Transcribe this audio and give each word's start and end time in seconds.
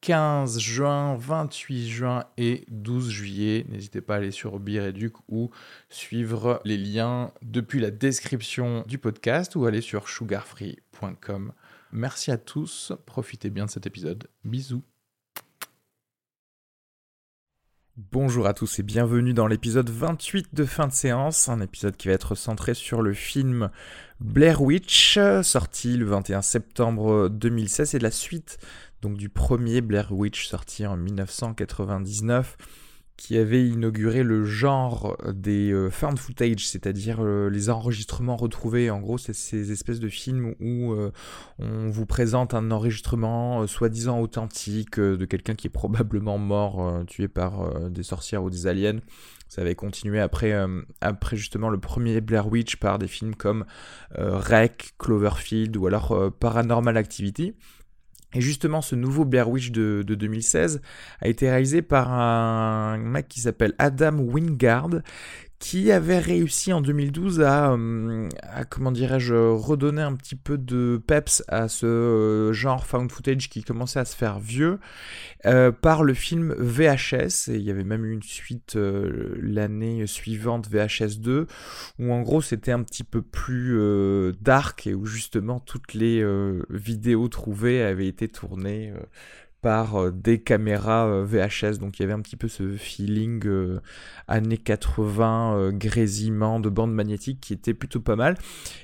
15 0.00 0.58
juin, 0.58 1.16
28 1.16 1.88
juin 1.88 2.24
et 2.36 2.64
12 2.68 3.10
juillet. 3.10 3.66
N'hésitez 3.68 4.00
pas 4.00 4.14
à 4.14 4.16
aller 4.18 4.30
sur 4.30 4.58
Bireduc 4.60 5.14
ou 5.28 5.50
suivre 5.88 6.60
les 6.64 6.76
liens 6.76 7.32
depuis 7.42 7.80
la 7.80 7.90
description 7.90 8.84
du 8.86 8.98
podcast 8.98 9.56
ou 9.56 9.66
aller 9.66 9.80
sur 9.80 10.08
sugarfree.com. 10.08 11.52
Merci 11.92 12.30
à 12.30 12.38
tous, 12.38 12.92
profitez 13.06 13.50
bien 13.50 13.66
de 13.66 13.70
cet 13.70 13.86
épisode. 13.86 14.28
Bisous. 14.44 14.82
Bonjour 17.96 18.46
à 18.46 18.52
tous 18.52 18.78
et 18.78 18.82
bienvenue 18.82 19.32
dans 19.32 19.46
l'épisode 19.46 19.88
28 19.88 20.48
de 20.52 20.66
fin 20.66 20.86
de 20.86 20.92
séance, 20.92 21.48
un 21.48 21.62
épisode 21.62 21.96
qui 21.96 22.08
va 22.08 22.14
être 22.14 22.34
centré 22.34 22.74
sur 22.74 23.00
le 23.00 23.14
film 23.14 23.70
Blair 24.20 24.60
Witch, 24.60 25.18
sorti 25.42 25.96
le 25.96 26.04
21 26.04 26.42
septembre 26.42 27.30
2016 27.30 27.94
et 27.94 27.98
de 27.98 28.02
la 28.02 28.10
suite 28.10 28.58
donc 29.02 29.16
du 29.16 29.28
premier 29.28 29.80
Blair 29.80 30.12
Witch 30.12 30.46
sorti 30.46 30.86
en 30.86 30.96
1999 30.96 32.56
qui 33.16 33.38
avait 33.38 33.66
inauguré 33.66 34.22
le 34.22 34.44
genre 34.44 35.16
des 35.32 35.72
euh, 35.72 35.90
found 35.90 36.18
footage, 36.18 36.68
c'est-à-dire 36.68 37.18
euh, 37.20 37.48
les 37.48 37.70
enregistrements 37.70 38.36
retrouvés. 38.36 38.90
En 38.90 39.00
gros, 39.00 39.16
c'est 39.16 39.32
ces 39.32 39.72
espèces 39.72 40.00
de 40.00 40.08
films 40.08 40.54
où 40.60 40.92
euh, 40.92 41.10
on 41.58 41.88
vous 41.88 42.04
présente 42.04 42.52
un 42.52 42.70
enregistrement 42.70 43.66
soi-disant 43.66 44.20
authentique 44.20 45.00
de 45.00 45.24
quelqu'un 45.24 45.54
qui 45.54 45.66
est 45.66 45.70
probablement 45.70 46.38
mort, 46.38 47.04
tué 47.06 47.28
par 47.28 47.90
des 47.90 48.02
sorcières 48.02 48.42
ou 48.42 48.50
des 48.50 48.66
aliens. 48.66 49.00
Ça 49.48 49.62
avait 49.62 49.74
continué 49.74 50.20
après, 50.20 50.54
justement 51.32 51.70
le 51.70 51.78
premier 51.78 52.20
Blair 52.20 52.48
Witch 52.48 52.76
par 52.76 52.98
des 52.98 53.08
films 53.08 53.34
comme 53.34 53.64
Rec, 54.16 54.94
Cloverfield 54.98 55.76
ou 55.76 55.86
alors 55.86 56.32
Paranormal 56.38 56.96
Activity. 56.96 57.54
Et 58.34 58.40
justement, 58.40 58.82
ce 58.82 58.94
nouveau 58.94 59.24
Blair 59.24 59.48
Witch 59.48 59.70
de, 59.70 60.02
2016 60.02 60.80
a 61.20 61.28
été 61.28 61.48
réalisé 61.48 61.80
par 61.80 62.12
un 62.12 62.98
mec 62.98 63.28
qui 63.28 63.40
s'appelle 63.40 63.74
Adam 63.78 64.18
Wingard, 64.18 64.90
qui 65.58 65.90
avait 65.90 66.18
réussi 66.18 66.72
en 66.72 66.80
2012 66.80 67.40
euh, 67.40 68.28
à, 68.42 68.64
comment 68.64 68.92
dirais-je, 68.92 69.34
redonner 69.34 70.02
un 70.02 70.14
petit 70.14 70.36
peu 70.36 70.58
de 70.58 71.00
peps 71.06 71.42
à 71.48 71.68
ce 71.68 71.86
euh, 71.86 72.52
genre 72.52 72.86
found 72.86 73.10
footage 73.10 73.48
qui 73.48 73.62
commençait 73.62 73.98
à 73.98 74.04
se 74.04 74.14
faire 74.14 74.38
vieux 74.38 74.78
euh, 75.46 75.72
par 75.72 76.04
le 76.04 76.12
film 76.12 76.54
VHS. 76.58 77.48
Et 77.48 77.56
il 77.56 77.62
y 77.62 77.70
avait 77.70 77.84
même 77.84 78.04
eu 78.04 78.12
une 78.12 78.22
suite 78.22 78.76
l'année 78.76 80.06
suivante, 80.06 80.68
VHS 80.68 81.20
2, 81.20 81.46
où 81.98 82.12
en 82.12 82.20
gros 82.22 82.42
c'était 82.42 82.72
un 82.72 82.82
petit 82.82 83.04
peu 83.04 83.22
plus 83.22 83.78
dark 84.40 84.86
et 84.86 84.94
où 84.94 85.06
justement 85.06 85.60
toutes 85.60 85.94
les 85.94 86.24
vidéos 86.70 87.28
trouvées 87.28 87.82
avaient 87.82 88.08
été 88.08 88.28
tournées 88.28 88.92
par 89.62 89.96
euh, 89.96 90.10
des 90.10 90.38
caméras 90.38 91.06
euh, 91.06 91.24
VHS. 91.24 91.78
Donc 91.78 91.98
il 91.98 92.02
y 92.02 92.04
avait 92.04 92.12
un 92.12 92.20
petit 92.20 92.36
peu 92.36 92.48
ce 92.48 92.76
feeling 92.76 93.46
euh, 93.46 93.80
années 94.28 94.58
80, 94.58 95.72
grésillement 95.72 96.60
de 96.60 96.68
bande 96.68 96.92
magnétique 96.92 97.40
qui 97.40 97.52
était 97.52 97.74
plutôt 97.74 98.00
pas 98.00 98.16
mal. 98.16 98.36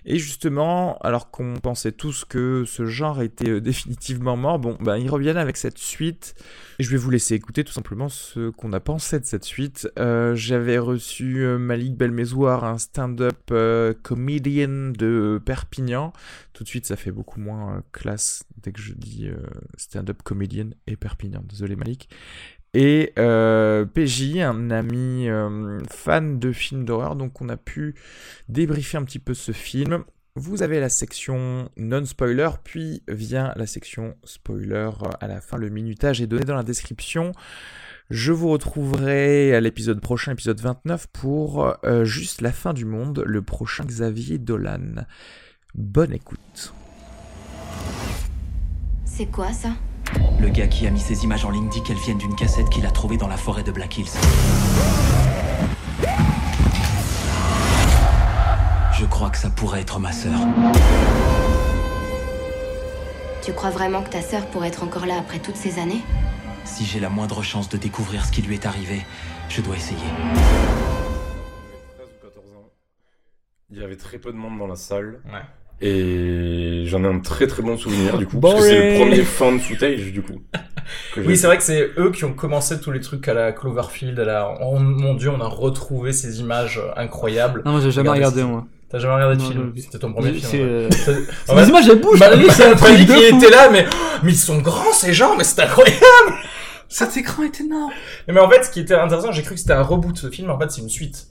Et 0.05 0.19
justement, 0.19 0.99
alors 0.99 1.31
qu'on 1.31 1.55
pensait 1.55 1.93
tous 1.93 2.25
que 2.25 2.65
ce 2.67 2.87
genre 2.87 3.23
était 3.23 3.61
définitivement 3.61 4.37
mort, 4.37 4.59
bon, 4.59 4.77
ben 4.81 4.97
ils 4.97 5.11
reviennent 5.11 5.37
avec 5.37 5.57
cette 5.57 5.79
suite. 5.79 6.35
Et 6.79 6.83
je 6.85 6.91
vais 6.91 6.97
vous 6.97 7.11
laisser 7.11 7.35
écouter 7.35 7.65
tout 7.65 7.73
simplement 7.73 8.09
ce 8.09 8.51
qu'on 8.51 8.73
a 8.73 8.81
pensé 8.81 9.21
de 9.21 9.25
cette 9.25 9.45
suite. 9.45 9.89
J'avais 9.97 10.79
reçu 10.79 11.45
Malik 11.59 11.97
Belmezouar, 11.97 12.65
un 12.65 12.79
stand-up 12.79 13.53
comedian 14.03 14.93
de 14.97 15.41
Perpignan. 15.45 16.13
Tout 16.53 16.65
de 16.65 16.69
suite, 16.69 16.87
ça 16.87 16.97
fait 16.97 17.13
beaucoup 17.13 17.41
moins 17.41 17.83
classe 17.93 18.45
dès 18.63 18.73
que 18.73 18.81
je 18.81 18.93
dis 18.93 19.29
stand-up 19.77 20.23
comedian 20.23 20.71
et 20.87 20.97
Perpignan. 20.97 21.43
Désolé 21.49 21.77
Malik. 21.77 22.09
Et 22.75 23.13
euh, 23.19 23.85
PJ, 23.85 24.39
un 24.39 24.71
ami 24.71 25.29
euh, 25.29 25.79
fan 25.91 26.39
de 26.39 26.53
films 26.53 26.85
d'horreur, 26.87 27.17
donc 27.17 27.43
on 27.43 27.49
a 27.51 27.59
pu 27.59 27.95
débriefer 28.49 28.97
un 28.97 29.05
petit 29.05 29.19
peu 29.19 29.35
ce 29.35 29.53
film. 29.53 30.05
Vous 30.37 30.63
avez 30.63 30.81
la 30.81 30.89
section 30.89 31.69
non-spoiler, 31.77 32.49
puis 32.65 33.03
vient 33.09 33.53
la 33.57 33.67
section 33.67 34.17
spoiler 34.25 34.89
à 35.21 35.29
la 35.29 35.43
fin. 35.43 35.59
Le 35.59 35.69
minutage 35.69 36.23
est 36.23 36.27
donné 36.27 36.45
dans 36.45 36.55
la 36.55 36.63
description. 36.63 37.33
Je 38.09 38.33
vous 38.33 38.49
retrouverai 38.49 39.55
à 39.55 39.61
l'épisode 39.61 40.01
prochain, 40.01 40.33
épisode 40.33 40.61
29, 40.61 41.09
pour 41.09 41.77
euh, 41.85 42.05
juste 42.05 42.41
la 42.41 42.53
fin 42.53 42.73
du 42.73 42.87
monde, 42.87 43.23
le 43.27 43.43
prochain 43.43 43.85
Xavier 43.85 44.39
Dolan. 44.39 45.05
Bonne 45.75 46.13
écoute. 46.13 46.75
C'est 49.07 49.27
quoi 49.27 49.53
ça? 49.53 49.71
Le 50.39 50.51
gars 50.51 50.67
qui 50.67 50.87
a 50.87 50.91
mis 50.91 51.01
ces 51.01 51.25
images 51.25 51.47
en 51.47 51.51
ligne 51.51 51.71
dit 51.71 51.83
qu'elles 51.83 51.97
viennent 51.97 52.19
d'une 52.19 52.37
cassette 52.37 52.69
qu'il 52.69 52.85
a 52.85 52.91
trouvée 52.91 53.17
dans 53.17 53.29
la 53.29 53.39
forêt 53.39 53.63
de 53.63 53.73
Black 53.73 53.97
Hills. 53.97 54.11
Je 58.93 59.07
crois 59.07 59.31
que 59.31 59.39
ça 59.39 59.49
pourrait 59.49 59.81
être 59.81 59.99
ma 59.99 60.13
sœur. 60.13 60.39
Tu 63.43 63.55
crois 63.55 63.71
vraiment 63.71 64.03
que 64.03 64.11
ta 64.11 64.21
sœur 64.21 64.47
pourrait 64.49 64.69
être 64.69 64.83
encore 64.83 65.07
là 65.07 65.17
après 65.19 65.39
toutes 65.39 65.57
ces 65.57 65.79
années? 65.79 66.03
Si 66.65 66.85
j'ai 66.85 67.01
la 67.01 67.09
moindre 67.09 67.43
chance 67.43 67.71
de 67.71 67.79
découvrir 67.79 68.27
ce 68.27 68.33
qui 68.33 68.43
lui 68.43 68.55
est 68.55 68.67
arrivé, 68.67 69.07
je 69.49 69.63
dois 69.63 69.77
essayer. 69.77 69.99
Il 73.71 73.79
y 73.79 73.83
avait 73.83 73.97
très 73.97 74.19
peu 74.19 74.33
de 74.33 74.37
monde 74.37 74.59
dans 74.59 74.67
la 74.67 74.77
salle. 74.77 75.23
Ouais. 75.25 75.41
Et 75.83 76.85
j'en 76.87 77.03
ai 77.03 77.09
un 77.09 77.19
très 77.19 77.47
très 77.47 77.63
bon 77.63 77.77
souvenir 77.77 78.17
du 78.17 78.27
coup, 78.27 78.39
parce 78.39 78.55
que 78.55 78.61
c'est 78.61 78.93
le 78.93 78.99
premier 79.01 79.23
fan 79.23 79.59
footage 79.59 80.13
du 80.13 80.23
coup. 80.23 80.41
oui, 81.17 81.37
c'est 81.37 81.49
vrai 81.49 81.57
que 81.57 81.65
c'est 81.65 81.91
eux 81.99 82.13
qui 82.13 82.25
ont 82.25 82.35
commencé 82.35 82.81
tous 82.81 82.93
les 82.93 83.01
trucs 83.01 83.27
à 83.27 83.35
la 83.35 83.53
Cloverfield, 83.53 84.19
à 84.21 84.25
la... 84.25 84.55
Oh 84.63 84.79
mon 84.79 85.15
dieu, 85.15 85.31
on 85.31 85.41
a 85.41 85.49
retrouvé 85.49 86.13
ces 86.13 86.41
images 86.41 86.81
incroyables. 86.97 87.63
Non, 87.67 87.73
moi 87.73 87.81
j'ai 87.81 87.91
jamais 87.91 88.11
regardé 88.11 88.45
moi. 88.45 88.65
T'as 88.91 88.99
jamais 88.99 89.15
regardé 89.15 89.37
de 89.37 89.43
film 89.43 89.73
C'était 89.77 89.99
ton 89.99 90.13
premier 90.13 90.35
film. 90.35 90.63
Euh... 90.63 90.89
les 91.49 91.69
images 91.69 91.89
elles 91.89 92.01
bougent. 92.01 92.23
c'est 92.51 92.67
un 92.67 92.75
truc 92.77 92.97
qui 92.97 93.25
était 93.25 93.51
là, 93.51 93.71
mais 93.71 93.87
mais 94.23 94.33
ils 94.33 94.37
sont 94.37 94.59
grands 94.59 94.93
ces 94.93 95.13
gens, 95.13 95.35
mais 95.37 95.45
c'est 95.45 95.63
incroyable. 95.63 95.99
Cet 96.93 97.17
écran 97.17 97.43
est 97.45 97.59
énorme. 97.59 97.91
Mais 98.29 98.39
en 98.39 98.51
fait, 98.51 98.65
ce 98.65 98.71
qui 98.71 98.81
était 98.81 98.95
intéressant, 98.95 99.33
j'ai 99.33 99.43
cru 99.43 99.55
que 99.55 99.61
c'était 99.61 99.73
un 99.73 99.83
reboot. 99.83 100.19
Ce 100.19 100.29
film, 100.29 100.51
en 100.51 100.59
fait, 100.59 100.71
c'est 100.71 100.83
une 100.83 100.91
suite. 100.91 101.27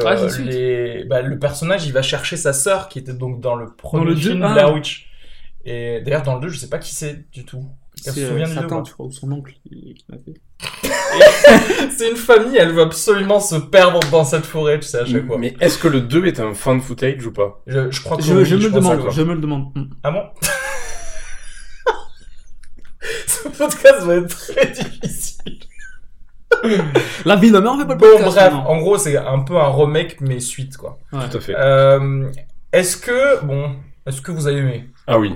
Parce 0.00 0.36
que 0.36 0.42
les... 0.42 1.04
bah, 1.04 1.22
le 1.22 1.38
personnage, 1.38 1.86
il 1.86 1.92
va 1.92 2.02
chercher 2.02 2.36
sa 2.36 2.52
sœur, 2.52 2.88
qui 2.88 2.98
était 2.98 3.14
donc 3.14 3.40
dans 3.40 3.56
le 3.56 3.74
premier 3.74 4.06
le 4.06 4.16
film 4.16 4.38
Blair 4.38 4.68
ah. 4.68 4.72
Witch. 4.72 5.08
Et 5.64 6.00
d'ailleurs, 6.02 6.22
dans 6.22 6.34
le 6.34 6.40
2, 6.42 6.48
je 6.48 6.58
sais 6.58 6.68
pas 6.68 6.78
qui 6.78 6.94
c'est 6.94 7.30
du 7.30 7.44
tout. 7.44 7.64
C'est 7.94 8.10
se 8.10 8.26
souvient 8.26 8.48
euh, 8.48 8.54
Satan, 8.54 8.82
tu 8.82 8.92
crois, 8.92 9.06
ou 9.06 9.12
son 9.12 9.30
oncle 9.32 9.54
qui 9.62 10.04
l'a 10.08 10.18
fait. 10.18 10.34
c'est 11.96 12.10
une 12.10 12.16
famille, 12.16 12.56
elle 12.56 12.72
veut 12.72 12.82
absolument 12.82 13.40
se 13.40 13.56
perdre 13.56 14.00
dans 14.10 14.24
cette 14.24 14.46
forêt, 14.46 14.80
tu 14.80 14.88
sais, 14.88 14.98
à 14.98 15.06
chaque 15.06 15.26
fois. 15.26 15.38
Mais 15.38 15.54
est-ce 15.60 15.78
que 15.78 15.88
le 15.88 16.00
2 16.00 16.26
est 16.26 16.40
un 16.40 16.54
fan 16.54 16.80
footage 16.80 17.24
ou 17.26 17.32
pas 17.32 17.62
je, 17.66 17.90
je 17.90 18.02
crois 18.02 18.16
que 18.16 18.22
je, 18.22 18.44
je, 18.44 18.56
me 18.56 18.62
le 18.62 18.70
demande, 18.70 19.10
je 19.10 19.22
me 19.22 19.34
le 19.34 19.40
demande. 19.40 19.72
Ah 20.02 20.10
bon 20.10 20.22
Ce 23.26 23.48
podcast 23.48 24.02
va 24.02 24.16
être 24.16 24.28
très 24.28 24.66
difficile. 24.72 25.60
La 27.24 27.36
vie 27.36 27.50
de 27.50 27.58
mère, 27.58 27.72
on 27.72 27.78
fait 27.78 27.86
pas 27.86 27.94
le 27.94 28.00
Bon, 28.00 28.30
bref, 28.30 28.52
en 28.54 28.78
gros, 28.78 28.98
c'est 28.98 29.16
un 29.16 29.40
peu 29.40 29.56
un 29.56 29.68
remake, 29.68 30.16
mais 30.20 30.40
suite, 30.40 30.76
quoi. 30.76 30.98
Tout 31.10 31.36
à 31.36 31.40
fait. 31.40 31.54
Euh, 31.56 32.28
est-ce 32.72 32.96
que, 32.96 33.44
bon, 33.44 33.76
est-ce 34.06 34.20
que 34.20 34.32
vous 34.32 34.46
avez 34.46 34.58
aimé? 34.58 34.88
Ah 35.06 35.18
oui. 35.18 35.34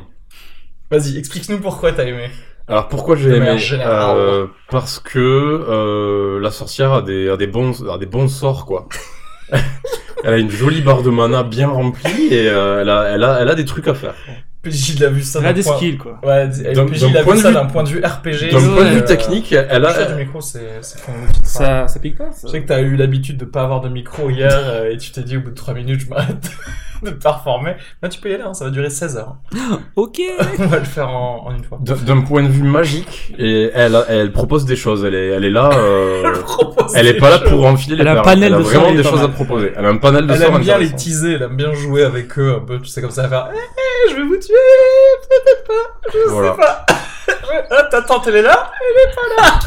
Vas-y, 0.91 1.19
explique-nous 1.19 1.59
pourquoi 1.61 1.93
t'as 1.93 2.05
aimé. 2.05 2.31
Alors 2.67 2.89
pourquoi 2.89 3.17
j'ai 3.17 3.31
aimé? 3.35 3.57
euh, 3.73 4.47
Parce 4.71 4.99
que 4.99 5.19
euh, 5.19 6.39
la 6.41 6.51
sorcière 6.51 6.93
a 6.93 7.03
des, 7.03 7.29
a 7.31 7.37
des 7.37 7.47
bons, 7.47 7.89
a 7.89 7.97
des 7.99 8.07
bons 8.07 8.29
sorts, 8.29 8.67
quoi. 8.67 8.89
elle 10.25 10.35
a 10.35 10.37
une 10.37 10.51
jolie 10.51 10.83
barre 10.83 11.03
de 11.03 11.11
mana 11.11 11.43
bien 11.43 11.69
remplie 11.69 12.27
et 12.31 12.49
euh, 12.49 12.83
elle, 12.83 12.91
a, 12.91 13.05
elle, 13.05 13.25
a, 13.25 13.41
elle 13.41 13.49
a 13.49 13.55
des 13.55 13.65
trucs 13.65 13.89
à 13.89 13.95
faire. 13.95 14.15
PJ 14.69 15.01
l'a 15.01 15.09
vu 15.09 15.23
ça. 15.23 15.41
Elle 15.41 15.47
a 15.47 15.53
des 15.53 15.63
skills, 15.63 15.99
quoi. 15.99 16.21
Ouais, 16.23 16.49
PJ 16.49 17.13
l'a 17.13 17.23
vu 17.23 17.39
ça 17.39 17.53
d'un 17.53 17.67
point 17.67 17.83
de 17.83 17.89
vue 17.89 18.01
RPG. 18.05 18.53
D'un 18.53 18.61
point 18.61 18.85
de 18.85 18.95
vue 18.95 19.05
technique, 19.05 19.53
elle 19.53 19.85
a. 19.85 20.05
du 20.05 20.15
micro, 20.15 20.41
c'est, 20.41 20.81
Ça, 21.43 21.89
ça 21.89 22.01
pique 22.01 22.17
pas, 22.17 22.31
Je 22.43 22.49
sais 22.49 22.63
que 22.63 22.67
t'as 22.67 22.81
eu 22.81 22.97
l'habitude 22.97 23.37
de 23.37 23.45
pas 23.45 23.63
avoir 23.63 23.81
de 23.81 23.89
micro 23.89 24.31
hier, 24.31 24.51
euh, 24.53 24.91
et 24.91 24.97
tu 24.97 25.11
t'es 25.11 25.23
dit 25.23 25.37
au 25.37 25.41
bout 25.41 25.51
de 25.51 25.55
3 25.55 25.75
minutes, 25.75 26.01
je 26.01 26.09
m'arrête. 26.09 26.51
de 27.03 27.11
performer. 27.11 27.77
Là, 28.03 28.09
tu 28.09 28.21
peux 28.21 28.31
y 28.31 28.35
aller, 28.35 28.43
hein, 28.43 28.55
ça 28.55 28.65
va 28.65 28.71
durer 28.71 28.91
16 28.91 29.17
heures. 29.17 29.37
ok. 29.97 30.21
On 30.59 30.67
va 30.67 30.79
le 30.79 30.85
faire 30.85 31.09
en, 31.09 31.47
en 31.47 31.55
une 31.55 31.65
fois. 31.65 31.79
D'un 31.81 32.21
point 32.23 32.43
de 32.43 32.49
vue 32.49 32.63
magique, 32.63 33.33
et 33.39 33.71
elle, 33.75 33.97
elle 34.09 34.33
propose 34.33 34.65
des 34.65 34.77
choses. 34.77 35.05
Elle 35.05 35.15
est, 35.15 35.29
elle 35.29 35.45
est 35.45 35.51
là. 35.51 35.71
euh, 35.75 36.33
propose 36.43 36.95
elle 36.97 37.07
est 37.07 37.19
pas 37.19 37.31
là 37.31 37.39
pour 37.39 37.65
enfiler 37.67 37.97
les 37.97 38.03
Elle 38.03 38.09
a 38.09 38.21
un 38.21 38.23
panel 38.23 38.45
Elle 38.49 38.55
a 38.55 38.59
de 38.59 38.63
vraiment 38.63 38.93
des 38.93 39.03
choses 39.03 39.23
à 39.23 39.29
proposer. 39.29 39.73
Elle 39.77 39.85
a 39.85 39.89
un 39.89 39.97
panel 39.99 40.27
de 40.27 40.33
Elle 40.35 40.43
aime 40.43 40.59
bien 40.59 40.79
les 40.79 40.93
teaser, 40.93 41.35
elle 41.35 41.43
aime 41.43 41.57
bien 41.57 41.73
jouer 41.75 42.03
avec 42.05 42.39
eux 42.39 42.55
un 42.57 42.61
peu, 42.65 42.79
tu 42.81 42.89
sais, 42.89 43.01
comme 43.01 43.11
ça, 43.11 43.25
à 43.25 43.29
faire 43.29 43.49
Eh, 43.55 44.11
je 44.11 44.17
vais 44.17 44.23
vous 44.23 44.37
tuer, 44.37 44.55
peut-être 45.29 45.65
pas, 45.67 46.09
je 46.13 46.31
Voilà. 46.31 46.51
sais 46.53 46.57
pas. 46.57 46.87
ah, 47.71 47.83
ta 47.91 48.03
tante, 48.03 48.27
elle 48.29 48.37
est 48.37 48.43
là 48.43 48.71
Elle 48.81 49.11
est 49.11 49.15
pas 49.15 49.43
là 49.43 49.59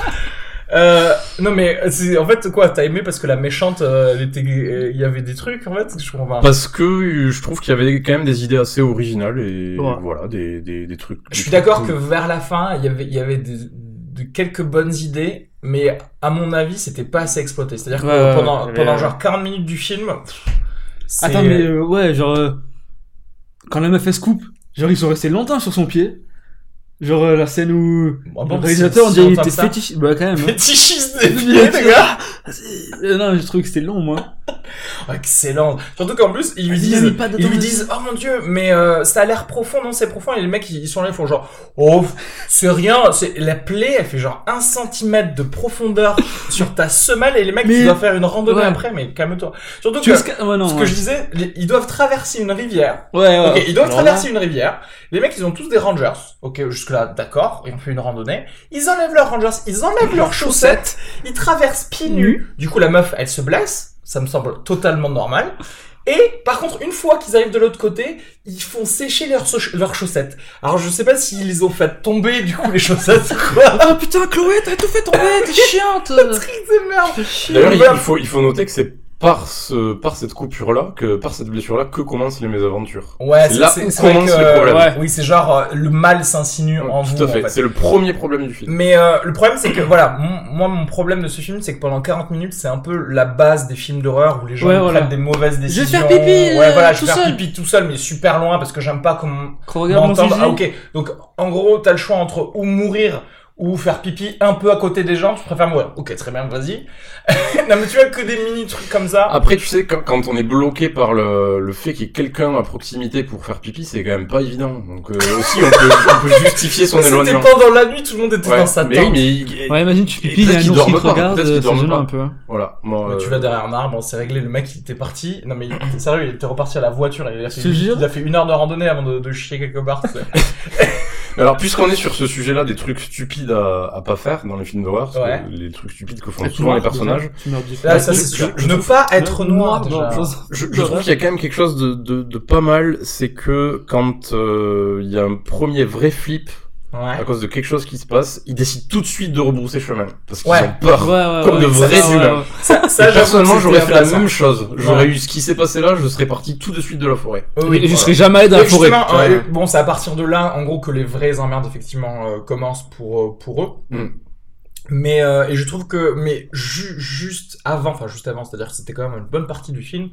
euh, 0.73 1.13
non 1.39 1.51
mais 1.51 1.79
c'est 1.89 2.18
en 2.18 2.25
fait 2.25 2.50
quoi 2.51 2.69
t'as 2.69 2.83
aimé 2.85 3.01
parce 3.03 3.19
que 3.19 3.27
la 3.27 3.35
méchante 3.35 3.81
euh, 3.81 4.13
elle 4.15 4.21
était 4.21 4.41
euh, 4.41 4.91
il 4.91 4.97
y 4.97 5.03
avait 5.03 5.21
des 5.21 5.35
trucs 5.35 5.65
en 5.68 5.75
fait 5.75 5.94
je 6.01 6.12
comprends 6.12 6.27
pas 6.27 6.39
Parce 6.41 6.68
que 6.68 6.83
euh, 6.83 7.31
je 7.31 7.41
trouve 7.41 7.59
qu'il 7.59 7.71
y 7.71 7.77
avait 7.79 8.01
quand 8.01 8.13
même 8.13 8.23
des 8.25 8.44
idées 8.45 8.57
assez 8.57 8.79
originales 8.81 9.39
et 9.39 9.77
Ouais. 9.77 9.95
voilà, 10.01 10.27
des, 10.27 10.62
des, 10.62 10.88
des 10.88 10.97
trucs. 10.97 11.19
je 11.31 11.41
suis 11.41 11.51
d'accord 11.51 11.85
que 11.85 11.91
vers 11.91 12.27
la 12.27 12.39
fin 12.39 12.75
il 12.77 12.85
y 12.85 12.88
avait 12.88 13.03
il 13.06 13.13
y 13.13 13.19
avait 13.19 13.38
des, 13.38 13.57
de 13.57 14.23
quelques 14.23 14.62
bonnes 14.63 14.94
idées 14.95 15.50
mais 15.63 15.97
à 16.21 16.29
mon 16.29 16.53
avis 16.53 16.77
c'était 16.77 17.03
pas 17.03 17.21
assez 17.21 17.39
exploité 17.39 17.77
c'est 17.77 17.91
à 17.91 17.97
dire 17.97 18.01
que 18.01 18.07
Ouais, 18.07 18.35
pendant 18.35 18.68
ouais. 18.68 18.73
pendant 18.73 18.97
genre 18.97 19.18
40 19.18 19.44
minutes 19.44 19.65
du 19.65 19.77
film 19.77 20.07
pff, 20.25 20.45
Attends, 21.23 21.44
mais 21.44 21.62
euh, 21.62 21.81
ouais, 21.83 22.13
genre, 22.13 22.38
euh, 22.38 22.51
quand 23.69 23.81
la 23.81 23.89
meuf 23.89 24.09
se 24.09 24.19
coupe, 24.21 24.44
genre 24.77 24.89
ils 24.89 24.95
sont 24.95 25.09
restés 25.09 25.27
longtemps 25.27 25.59
sur 25.59 25.73
son 25.73 25.85
pied. 25.85 26.21
Genre 27.01 27.24
euh, 27.24 27.36
la 27.36 27.48
scène 27.48 27.71
où 27.71 28.18
bon, 28.36 28.45
le 28.45 28.56
réalisateur, 28.57 29.07
on 29.07 29.12
dirait 29.12 29.33
était 29.33 29.50
fétiche. 29.50 29.98
Bah 29.98 30.13
quand 30.13 30.25
même. 30.25 30.36
Hein. 30.36 30.48
fétichiste 30.48 31.19
des 31.19 31.30
pieds 31.36 31.71
les 31.71 31.89
gars 31.89 32.18
Euh, 33.03 33.18
non, 33.18 33.36
je 33.36 33.45
trouve 33.45 33.62
que 33.62 33.68
c'était 33.68 33.81
long, 33.81 34.00
moi. 34.01 34.36
Oh, 35.09 35.13
excellent. 35.13 35.77
Surtout 35.95 36.15
qu'en 36.15 36.31
plus, 36.31 36.53
ils 36.57 36.69
lui 36.69 36.80
disent, 36.80 37.01
mis 37.03 37.12
pas 37.12 37.27
ils 37.38 37.48
lui 37.48 37.57
disent, 37.57 37.88
oh 37.92 38.00
mon 38.06 38.13
dieu, 38.13 38.42
mais 38.45 38.71
euh, 38.71 39.03
ça 39.03 39.21
a 39.21 39.25
l'air 39.25 39.48
profond, 39.48 39.83
non, 39.83 39.92
c'est 39.92 40.07
profond. 40.09 40.33
Et 40.33 40.42
les 40.42 40.48
mecs, 40.48 40.69
ils 40.69 40.88
sont 40.88 41.01
là, 41.01 41.09
ils 41.09 41.13
font 41.13 41.25
genre, 41.27 41.50
oh, 41.77 42.06
c'est 42.48 42.69
rien, 42.69 43.12
c'est 43.12 43.33
la 43.38 43.56
plaie, 43.56 43.95
elle 44.00 44.06
fait 44.06 44.18
genre 44.19 44.44
un 44.48 44.62
centimètre 44.62 45.36
de 45.36 45.44
profondeur 45.44 46.15
sur 46.50 46.74
ta 46.75 46.89
semelle 46.89 47.38
et 47.38 47.44
les 47.44 47.51
mecs, 47.51 47.65
Mais- 47.65 47.75
tu 47.75 47.83
dois 47.86 47.95
faire 47.95 48.13
une 48.15 48.25
randonnée 48.25 48.62
Ouais. 48.62 48.65
après, 48.68 48.92
mais 48.92 49.13
calme-toi. 49.13 49.51
Surtout 49.81 50.01
Tu 50.01 50.12
que, 50.12 50.18
ce 50.18 50.24
que... 50.24 50.44
Ouais, 50.44 50.57
non, 50.57 50.68
ce 50.68 50.74
que 50.75 50.80
ouais. 50.81 50.86
je 50.86 50.94
disais, 50.94 51.30
ils 51.56 51.68
doivent 51.68 51.88
traverser 51.88 52.39
une 52.42 52.51
rivière. 52.51 53.06
Ouais, 53.13 53.39
ouais. 53.39 53.50
Ok, 53.51 53.63
ils 53.68 53.74
doivent 53.74 53.88
Alors 53.88 54.04
traverser 54.04 54.25
là- 54.27 54.31
une 54.31 54.38
rivière. 54.38 54.81
Les 55.12 55.19
mecs, 55.19 55.33
ils 55.38 55.45
ont 55.45 55.51
tous 55.51 55.68
des 55.69 55.77
rangers. 55.77 56.12
Ok, 56.42 56.62
jusque 56.69 56.89
là, 56.92 57.06
d'accord. 57.06 57.63
Ils 57.68 57.74
ont 57.74 57.77
fait 57.77 57.92
une 57.92 58.00
randonnée. 58.00 58.45
Ils 58.71 58.89
enlèvent 58.89 59.13
leurs 59.13 59.30
rangers, 59.30 59.50
ils 59.68 59.83
enlèvent 59.83 60.15
leurs 60.15 60.33
chaussettes. 60.33 60.97
Ils 61.25 61.33
traversent 61.33 61.86
pieds 61.86 62.09
nus. 62.09 62.47
Du 62.57 62.69
coup, 62.69 62.80
la 62.80 62.89
meuf, 62.89 63.13
elle 63.18 63.27
se 63.27 63.42
blesse. 63.42 63.90
Ça 64.11 64.19
me 64.19 64.27
semble 64.27 64.61
totalement 64.65 65.07
normal. 65.07 65.53
Et 66.05 66.41
par 66.43 66.59
contre, 66.59 66.81
une 66.81 66.91
fois 66.91 67.17
qu'ils 67.17 67.37
arrivent 67.37 67.51
de 67.51 67.59
l'autre 67.59 67.79
côté, 67.79 68.17
ils 68.45 68.61
font 68.61 68.83
sécher 68.83 69.25
leurs, 69.27 69.47
so- 69.47 69.57
leurs 69.73 69.95
chaussettes. 69.95 70.35
Alors, 70.61 70.77
je 70.77 70.89
sais 70.89 71.05
pas 71.05 71.15
s'ils 71.15 71.47
les 71.47 71.63
ont 71.63 71.69
fait 71.69 72.01
tomber, 72.01 72.41
du 72.41 72.53
coup, 72.57 72.69
les 72.71 72.77
chaussettes 72.79 73.33
quoi. 73.53 73.63
Oh 73.89 73.95
putain, 73.95 74.27
Chloé, 74.27 74.55
t'as 74.65 74.75
tout 74.75 74.89
fait 74.89 75.01
tomber, 75.03 75.19
t'es 75.45 75.53
chiante. 75.69 76.11
D'ailleurs, 76.11 77.71
il, 77.71 77.77
Voilà. 77.77 77.93
il 77.93 77.99
faut, 77.99 78.17
il 78.17 78.27
faut 78.27 78.41
noter 78.41 78.65
que 78.65 78.71
c'est 78.71 78.95
par 79.21 79.47
ce, 79.47 79.94
par 79.94 80.15
cette 80.15 80.33
coupure-là, 80.33 80.94
que 80.95 81.15
par 81.15 81.33
cette 81.33 81.47
blessure-là, 81.47 81.85
que 81.85 82.01
commencent 82.01 82.41
les 82.41 82.47
mésaventures. 82.47 83.15
Ouais, 83.19 83.47
C'est 83.50 83.59
là 83.59 83.71
où 83.77 83.79
commencent 83.79 84.33
que, 84.35 84.39
les 84.39 84.53
problèmes. 84.53 84.75
ouais, 84.75 84.94
Oui, 85.00 85.09
c'est 85.09 85.21
genre, 85.23 85.56
euh, 85.57 85.63
le 85.73 85.89
mal 85.89 86.25
s'insinue 86.25 86.81
en 86.81 87.01
vous, 87.03 87.15
Tout 87.18 87.23
à 87.23 87.27
en 87.27 87.29
fait. 87.29 87.50
C'est 87.50 87.62
le 87.62 87.69
premier 87.69 88.13
problème 88.13 88.47
du 88.47 88.53
film. 88.53 88.71
Mais 88.73 88.97
euh, 88.97 89.18
le 89.23 89.31
problème 89.33 89.57
c'est 89.57 89.71
que 89.71 89.81
voilà, 89.81 90.18
mon- 90.19 90.51
moi 90.51 90.68
mon 90.68 90.85
problème 90.85 91.21
de 91.21 91.27
ce 91.27 91.39
film 91.41 91.62
c'est 91.62 91.75
que 91.75 91.79
pendant 91.79 92.01
40 92.01 92.31
minutes 92.31 92.53
c'est 92.53 92.68
un 92.68 92.77
peu 92.79 92.95
la 93.09 93.25
base 93.25 93.68
des 93.68 93.75
films 93.75 94.01
d'horreur 94.01 94.41
où 94.44 94.47
les 94.47 94.56
gens 94.56 94.68
Ouais, 94.68 94.75
ils 94.75 94.79
voilà. 94.81 95.00
prennent 95.01 95.09
des 95.12 95.18
mauvaises 95.18 95.57
vais 95.59 95.68
décisions. 95.68 96.00
faire 96.00 96.07
pipi, 96.07 96.21
Ouais 96.25 96.59
euh, 96.68 96.71
voilà, 96.73 96.94
je 96.94 97.00
tout 97.01 97.06
vais 97.06 97.12
faire 97.13 97.23
seul. 97.23 97.35
pipi 97.38 97.53
tout 97.53 97.65
seul 97.65 97.88
mais 97.88 97.97
super 97.97 98.39
loin 98.39 98.57
parce 98.57 98.71
que 98.71 98.81
j'aime 98.81 99.01
pas 99.01 99.15
qu'on 99.15 99.51
Qu'on 99.68 99.81
regarde 99.81 100.01
mon 100.03 100.07
m'entende. 100.09 100.33
Ah 100.41 100.47
ok, 100.50 100.71
donc 100.94 101.09
en 101.38 101.50
gros 101.50 101.77
t'as 101.77 101.91
le 101.91 101.97
choix 101.97 102.18
entre 102.18 102.51
ou 102.56 102.63
mourir 102.63 103.21
ou 103.61 103.77
faire 103.77 104.01
pipi 104.01 104.35
un 104.41 104.53
peu 104.53 104.71
à 104.71 104.75
côté 104.75 105.03
des 105.03 105.15
gens, 105.15 105.35
tu 105.35 105.43
préfères 105.45 105.67
mourir. 105.69 105.91
Ok, 105.95 106.13
très 106.15 106.31
bien, 106.31 106.45
vas-y. 106.47 106.85
non 107.69 107.75
mais 107.79 107.85
tu 107.87 107.99
as 107.99 108.05
que 108.05 108.21
des 108.21 108.35
mini 108.43 108.65
trucs 108.65 108.89
comme 108.89 109.07
ça. 109.07 109.27
Après, 109.31 109.55
tu 109.55 109.65
sais, 109.67 109.85
quand, 109.85 110.01
quand 110.03 110.27
on 110.27 110.35
est 110.35 110.41
bloqué 110.43 110.89
par 110.89 111.13
le, 111.13 111.59
le 111.59 111.71
fait 111.73 111.93
qu'il 111.93 112.07
y 112.07 112.09
ait 112.09 112.11
quelqu'un 112.11 112.55
à 112.57 112.63
proximité 112.63 113.23
pour 113.23 113.45
faire 113.45 113.59
pipi, 113.59 113.85
c'est 113.85 114.03
quand 114.03 114.09
même 114.17 114.27
pas 114.27 114.41
évident. 114.41 114.73
Donc 114.73 115.11
euh, 115.11 115.13
aussi, 115.39 115.59
on 115.59 115.69
peut, 115.69 115.89
on 116.09 116.27
peut 116.27 116.33
justifier 116.43 116.87
son 116.87 116.97
C'était 116.97 117.09
éloignement. 117.09 117.39
pendant 117.41 117.69
la 117.73 117.85
nuit, 117.85 118.01
tout 118.01 118.15
le 118.17 118.23
monde 118.23 118.33
était 118.33 118.49
Ouais, 118.49 118.57
dans 118.57 118.65
sa 118.65 118.83
tente. 118.83 118.91
mais 118.93 118.99
oui, 118.99 119.09
mais 119.11 119.25
il- 119.65 119.71
Ouais, 119.71 119.81
imagine, 119.83 120.05
tu 120.05 120.17
Et 120.25 120.29
pipi, 120.29 120.41
il 120.41 120.51
y 120.51 120.55
a 120.55 120.59
un 120.59 120.67
ours 120.69 120.85
qui 120.85 120.91
te 120.93 120.97
regarde, 121.07 121.35
peut-être 121.35 121.47
qu'ils 121.61 121.63
c'est 121.63 121.77
gênant 121.77 121.99
un 121.99 122.05
peu. 122.05 122.19
hein. 122.19 122.33
voilà. 122.47 122.79
Moi, 122.81 123.05
Mais 123.09 123.13
euh, 123.15 123.17
tu 123.19 123.29
vas 123.29 123.37
derrière 123.37 123.63
un 123.63 123.73
arbre, 123.73 124.01
c'est 124.01 124.17
réglé. 124.17 124.39
Le 124.41 124.49
mec, 124.49 124.67
il 124.75 124.79
était 124.79 124.95
parti. 124.95 125.41
Non, 125.45 125.53
mais 125.55 125.67
il 125.67 125.73
était 125.75 125.99
sérieux, 125.99 126.23
il 126.27 126.33
était 126.35 126.47
reparti 126.47 126.79
à 126.79 126.81
la 126.81 126.89
voiture. 126.89 127.29
Il 127.29 127.45
a 127.45 127.49
fait, 127.51 127.61
Je 127.61 127.67
te 127.69 127.73
jure. 127.73 127.95
il 127.99 128.03
a 128.03 128.09
fait 128.09 128.21
une 128.21 128.35
heure 128.35 128.47
de 128.47 128.53
randonnée 128.53 128.89
avant 128.89 129.03
de, 129.03 129.19
de 129.19 129.31
chier 129.31 129.59
quelque 129.59 129.79
part. 129.85 130.01
Alors, 131.38 131.57
puisqu'on 131.57 131.88
est 131.89 131.95
sur 131.95 132.13
ce 132.13 132.28
sujet-là, 132.28 132.63
des 132.66 132.75
trucs 132.75 133.00
stupides 133.00 133.51
à, 133.51 133.86
à 133.94 134.01
pas 134.01 134.16
faire 134.16 134.45
dans 134.45 134.57
les 134.57 134.66
films 134.66 134.83
d'horreur, 134.83 135.12
parce 135.12 135.25
Ouais. 135.25 135.44
que 135.50 135.56
les 135.56 135.72
trucs 135.72 135.92
stupides 135.92 136.19
que 136.22 136.31
font 136.31 136.50
souvent 136.50 136.75
les 136.75 136.81
personnages, 136.81 137.30
déjà. 137.45 137.57
Là, 137.94 138.00
ça, 138.00 138.13
je- 138.13 138.45
ne 138.66 138.74
trouve- 138.74 138.88
pas 138.88 139.07
être 139.12 139.45
noir, 139.45 139.81
déjà. 139.81 140.10
je 140.51 140.66
trouve 140.81 141.00
qu'il 141.00 141.10
y 141.10 141.12
a 141.12 141.16
quand 141.16 141.25
même 141.31 141.39
quelque 141.39 141.54
chose 141.54 141.75
de, 141.78 141.94
de, 141.94 142.24
de 142.24 142.38
pas 142.38 142.62
mal, 142.62 142.98
c'est 143.04 143.31
que 143.33 143.83
quand 143.88 144.33
euh, 144.33 145.00
il 145.04 145.10
y 145.10 145.18
a 145.19 145.24
un 145.24 145.36
premier 145.36 145.83
vrai 145.83 146.12
flip 146.12 146.50
à 146.93 147.23
cause 147.23 147.39
de 147.39 147.47
quelque 147.47 147.65
chose 147.65 147.85
qui 147.85 147.97
se 147.97 148.05
passe, 148.05 148.41
ils 148.45 148.53
décident 148.55 148.85
tout 148.89 149.01
de 149.01 149.05
suite 149.05 149.31
de 149.31 149.39
rebrousser 149.39 149.79
chemin 149.79 150.07
parce 150.27 150.43
qu'ils 150.43 150.51
Ouais. 150.51 150.63
ont 150.63 150.73
peur. 150.81 151.07
Ouais, 151.07 151.13
ouais, 151.13 151.41
Comme 151.45 151.55
ouais, 151.55 151.61
de 151.61 151.65
vrais 151.67 152.13
humains. 152.13 152.39
ouais. 152.39 152.43
Ça, 152.61 152.81
Et 152.85 152.89
ça 152.89 153.03
j'avoue 153.05 153.15
personnellement, 153.15 153.55
que 153.55 153.59
j'aurais 153.61 153.81
fait 153.81 153.93
la 153.93 154.05
même 154.05 154.27
chose. 154.27 154.69
J'aurais 154.77 155.05
Ouais. 155.05 155.09
eu 155.11 155.15
ce 155.17 155.27
qui 155.27 155.41
s'est 155.41 155.55
passé 155.55 155.79
là, 155.81 155.95
je 155.95 156.07
serais 156.07 156.25
parti 156.25 156.57
tout 156.57 156.71
de 156.71 156.81
suite 156.81 156.99
de 156.99 157.07
la 157.07 157.15
forêt. 157.15 157.45
Oui, 157.57 157.63
Et 157.63 157.69
oui, 157.69 157.75
je 157.79 157.81
voilà. 157.88 157.95
serais 157.97 158.13
jamais 158.13 158.39
allé 158.39 158.49
dans 158.49 158.57
la 158.57 158.63
Et 158.63 158.67
forêt. 158.67 158.91
euh, 158.91 159.39
bon, 159.49 159.65
c'est 159.67 159.77
à 159.77 159.83
partir 159.83 160.15
de 160.15 160.23
là, 160.23 160.53
en 160.57 160.63
gros, 160.63 160.79
que 160.79 160.91
les 160.91 161.03
vraies 161.05 161.39
emmerdes, 161.39 161.65
effectivement, 161.65 162.27
euh, 162.27 162.39
commencent 162.39 162.89
pour, 162.89 163.21
euh, 163.21 163.37
pour 163.39 163.63
eux. 163.63 163.69
Mm. 163.89 164.07
Mais, 164.89 165.21
euh, 165.21 165.47
et 165.47 165.55
je 165.55 165.65
trouve 165.65 165.87
que, 165.87 166.15
mais 166.17 166.49
ju- 166.51 166.99
juste 166.99 167.59
avant, 167.63 167.91
enfin, 167.91 168.07
juste 168.07 168.27
avant, 168.27 168.44
c'est-à-dire 168.44 168.67
que 168.67 168.73
c'était 168.75 168.94
quand 168.94 169.07
même 169.07 169.19
une 169.19 169.25
bonne 169.29 169.47
partie 169.47 169.71
du 169.71 169.81
film, 169.83 170.09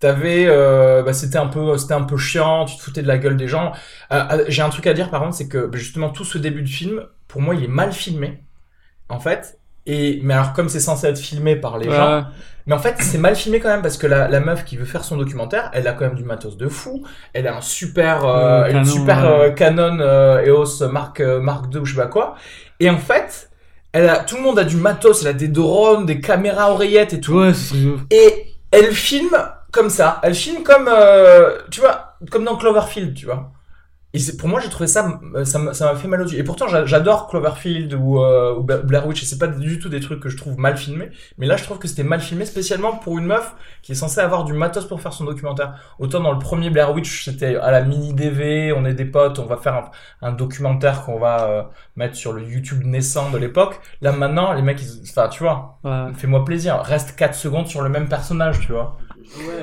t'avais, 0.00 0.46
euh, 0.48 1.02
bah, 1.02 1.12
c'était 1.12 1.38
un 1.38 1.46
peu, 1.46 1.76
c'était 1.78 1.94
un 1.94 2.02
peu 2.02 2.16
chiant, 2.16 2.64
tu 2.64 2.76
te 2.76 2.82
foutais 2.82 3.02
de 3.02 3.08
la 3.08 3.18
gueule 3.18 3.36
des 3.36 3.48
gens. 3.48 3.72
Euh, 4.12 4.22
euh, 4.32 4.44
j'ai 4.48 4.62
un 4.62 4.70
truc 4.70 4.86
à 4.86 4.94
dire, 4.94 5.10
par 5.10 5.20
contre, 5.22 5.34
c'est 5.36 5.48
que, 5.48 5.66
bah, 5.66 5.78
justement, 5.78 6.10
tout 6.10 6.24
ce 6.24 6.38
début 6.38 6.62
de 6.62 6.68
film, 6.68 7.04
pour 7.28 7.40
moi, 7.42 7.54
il 7.54 7.64
est 7.64 7.68
mal 7.68 7.92
filmé, 7.92 8.42
en 9.08 9.20
fait. 9.20 9.58
Et, 9.86 10.20
mais 10.22 10.34
alors, 10.34 10.52
comme 10.52 10.68
c'est 10.68 10.80
censé 10.80 11.06
être 11.08 11.18
filmé 11.18 11.56
par 11.56 11.78
les 11.78 11.88
Ouais. 11.88 11.96
gens, 11.96 12.26
mais 12.66 12.74
en 12.74 12.78
fait, 12.78 12.96
c'est 13.00 13.18
mal 13.18 13.34
filmé 13.34 13.60
quand 13.60 13.70
même 13.70 13.82
parce 13.82 13.96
que 13.96 14.06
la, 14.06 14.28
la 14.28 14.40
meuf 14.40 14.64
qui 14.64 14.76
veut 14.76 14.84
faire 14.84 15.02
son 15.04 15.16
documentaire, 15.16 15.70
elle 15.72 15.88
a 15.88 15.92
quand 15.92 16.04
même 16.04 16.14
du 16.14 16.22
matos 16.24 16.56
de 16.56 16.68
fou. 16.68 17.04
Elle 17.32 17.46
a 17.48 17.56
un 17.56 17.60
super, 17.62 18.24
euh, 18.24 18.64
Euh, 18.64 18.66
une 18.66 18.72
Canon, 18.74 18.84
super 18.84 19.18
ouais. 19.24 19.30
euh, 19.48 19.50
Canon 19.52 19.98
euh, 20.00 20.44
EOS 20.44 20.86
Mark 20.90 21.20
Mark 21.20 21.66
II 21.74 21.80
ou 21.80 21.84
je 21.86 21.94
sais 21.94 22.00
pas 22.00 22.06
quoi. 22.08 22.36
Et 22.78 22.90
en 22.90 22.98
fait, 22.98 23.50
elle 23.92 24.08
a, 24.08 24.18
tout 24.18 24.36
le 24.36 24.42
monde 24.42 24.58
a 24.58 24.64
du 24.64 24.76
matos. 24.76 25.22
Elle 25.22 25.28
a 25.28 25.32
des 25.32 25.48
drones, 25.48 26.06
des 26.06 26.20
caméras 26.20 26.70
oreillettes 26.70 27.14
et 27.14 27.20
tout. 27.20 27.38
Ouais. 27.38 27.52
Et 28.10 28.54
elle 28.70 28.92
filme 28.92 29.36
comme 29.72 29.90
ça. 29.90 30.20
Elle 30.22 30.34
filme 30.34 30.62
comme, 30.62 30.88
euh, 30.88 31.58
tu 31.70 31.80
vois, 31.80 32.16
comme 32.30 32.44
dans 32.44 32.56
Cloverfield, 32.56 33.14
tu 33.14 33.26
vois. 33.26 33.52
Et 34.12 34.18
c'est 34.18 34.36
pour 34.36 34.48
moi, 34.48 34.58
j'ai 34.58 34.68
trouvé 34.68 34.88
ça, 34.88 35.20
euh, 35.36 35.44
ça 35.44 35.60
m'a 35.60 35.72
ça 35.72 35.84
m'a 35.92 35.96
fait 35.96 36.08
mal 36.08 36.20
aux 36.20 36.26
yeux. 36.26 36.36
Et 36.40 36.42
pourtant, 36.42 36.66
j'a- 36.66 36.84
j'adore 36.84 37.28
Cloverfield 37.28 37.94
ou, 37.94 38.20
euh, 38.20 38.56
ou 38.56 38.64
Bla- 38.64 38.78
Blair 38.78 39.06
Witch. 39.06 39.22
Et 39.22 39.26
c'est 39.26 39.38
pas 39.38 39.46
du 39.46 39.78
tout 39.78 39.88
des 39.88 40.00
trucs 40.00 40.18
que 40.18 40.28
je 40.28 40.36
trouve 40.36 40.58
mal 40.58 40.76
filmés. 40.76 41.10
Mais 41.38 41.46
là, 41.46 41.56
je 41.56 41.62
trouve 41.62 41.78
que 41.78 41.86
c'était 41.86 42.02
mal 42.02 42.20
filmé, 42.20 42.44
spécialement 42.44 42.96
pour 42.96 43.18
une 43.18 43.26
meuf 43.26 43.54
qui 43.82 43.92
est 43.92 43.94
censée 43.94 44.18
avoir 44.20 44.42
du 44.42 44.52
matos 44.52 44.84
pour 44.88 45.00
faire 45.00 45.12
son 45.12 45.22
documentaire. 45.26 45.74
Autant 46.00 46.18
dans 46.18 46.32
le 46.32 46.40
premier 46.40 46.70
Blair 46.70 46.92
Witch, 46.92 47.24
c'était 47.24 47.54
à 47.54 47.70
la 47.70 47.82
mini 47.82 48.12
DV, 48.12 48.72
on 48.72 48.84
est 48.84 48.94
des 48.94 49.04
potes, 49.04 49.38
on 49.38 49.46
va 49.46 49.56
faire 49.58 49.74
un, 49.76 49.90
un 50.28 50.32
documentaire 50.32 51.04
qu'on 51.04 51.20
va 51.20 51.44
euh, 51.44 51.62
mettre 51.94 52.16
sur 52.16 52.32
le 52.32 52.42
YouTube 52.42 52.82
naissant 52.84 53.30
de 53.30 53.38
l'époque. 53.38 53.78
Là, 54.00 54.10
maintenant, 54.10 54.52
les 54.54 54.62
mecs, 54.62 54.82
ils, 54.82 55.08
enfin, 55.08 55.28
tu 55.28 55.44
vois, 55.44 55.78
Ouais. 55.84 56.08
fais-moi 56.16 56.44
plaisir. 56.44 56.80
Reste 56.82 57.14
4 57.14 57.36
secondes 57.36 57.68
sur 57.68 57.80
le 57.80 57.88
même 57.88 58.08
personnage, 58.08 58.58
tu 58.58 58.72
vois. 58.72 58.96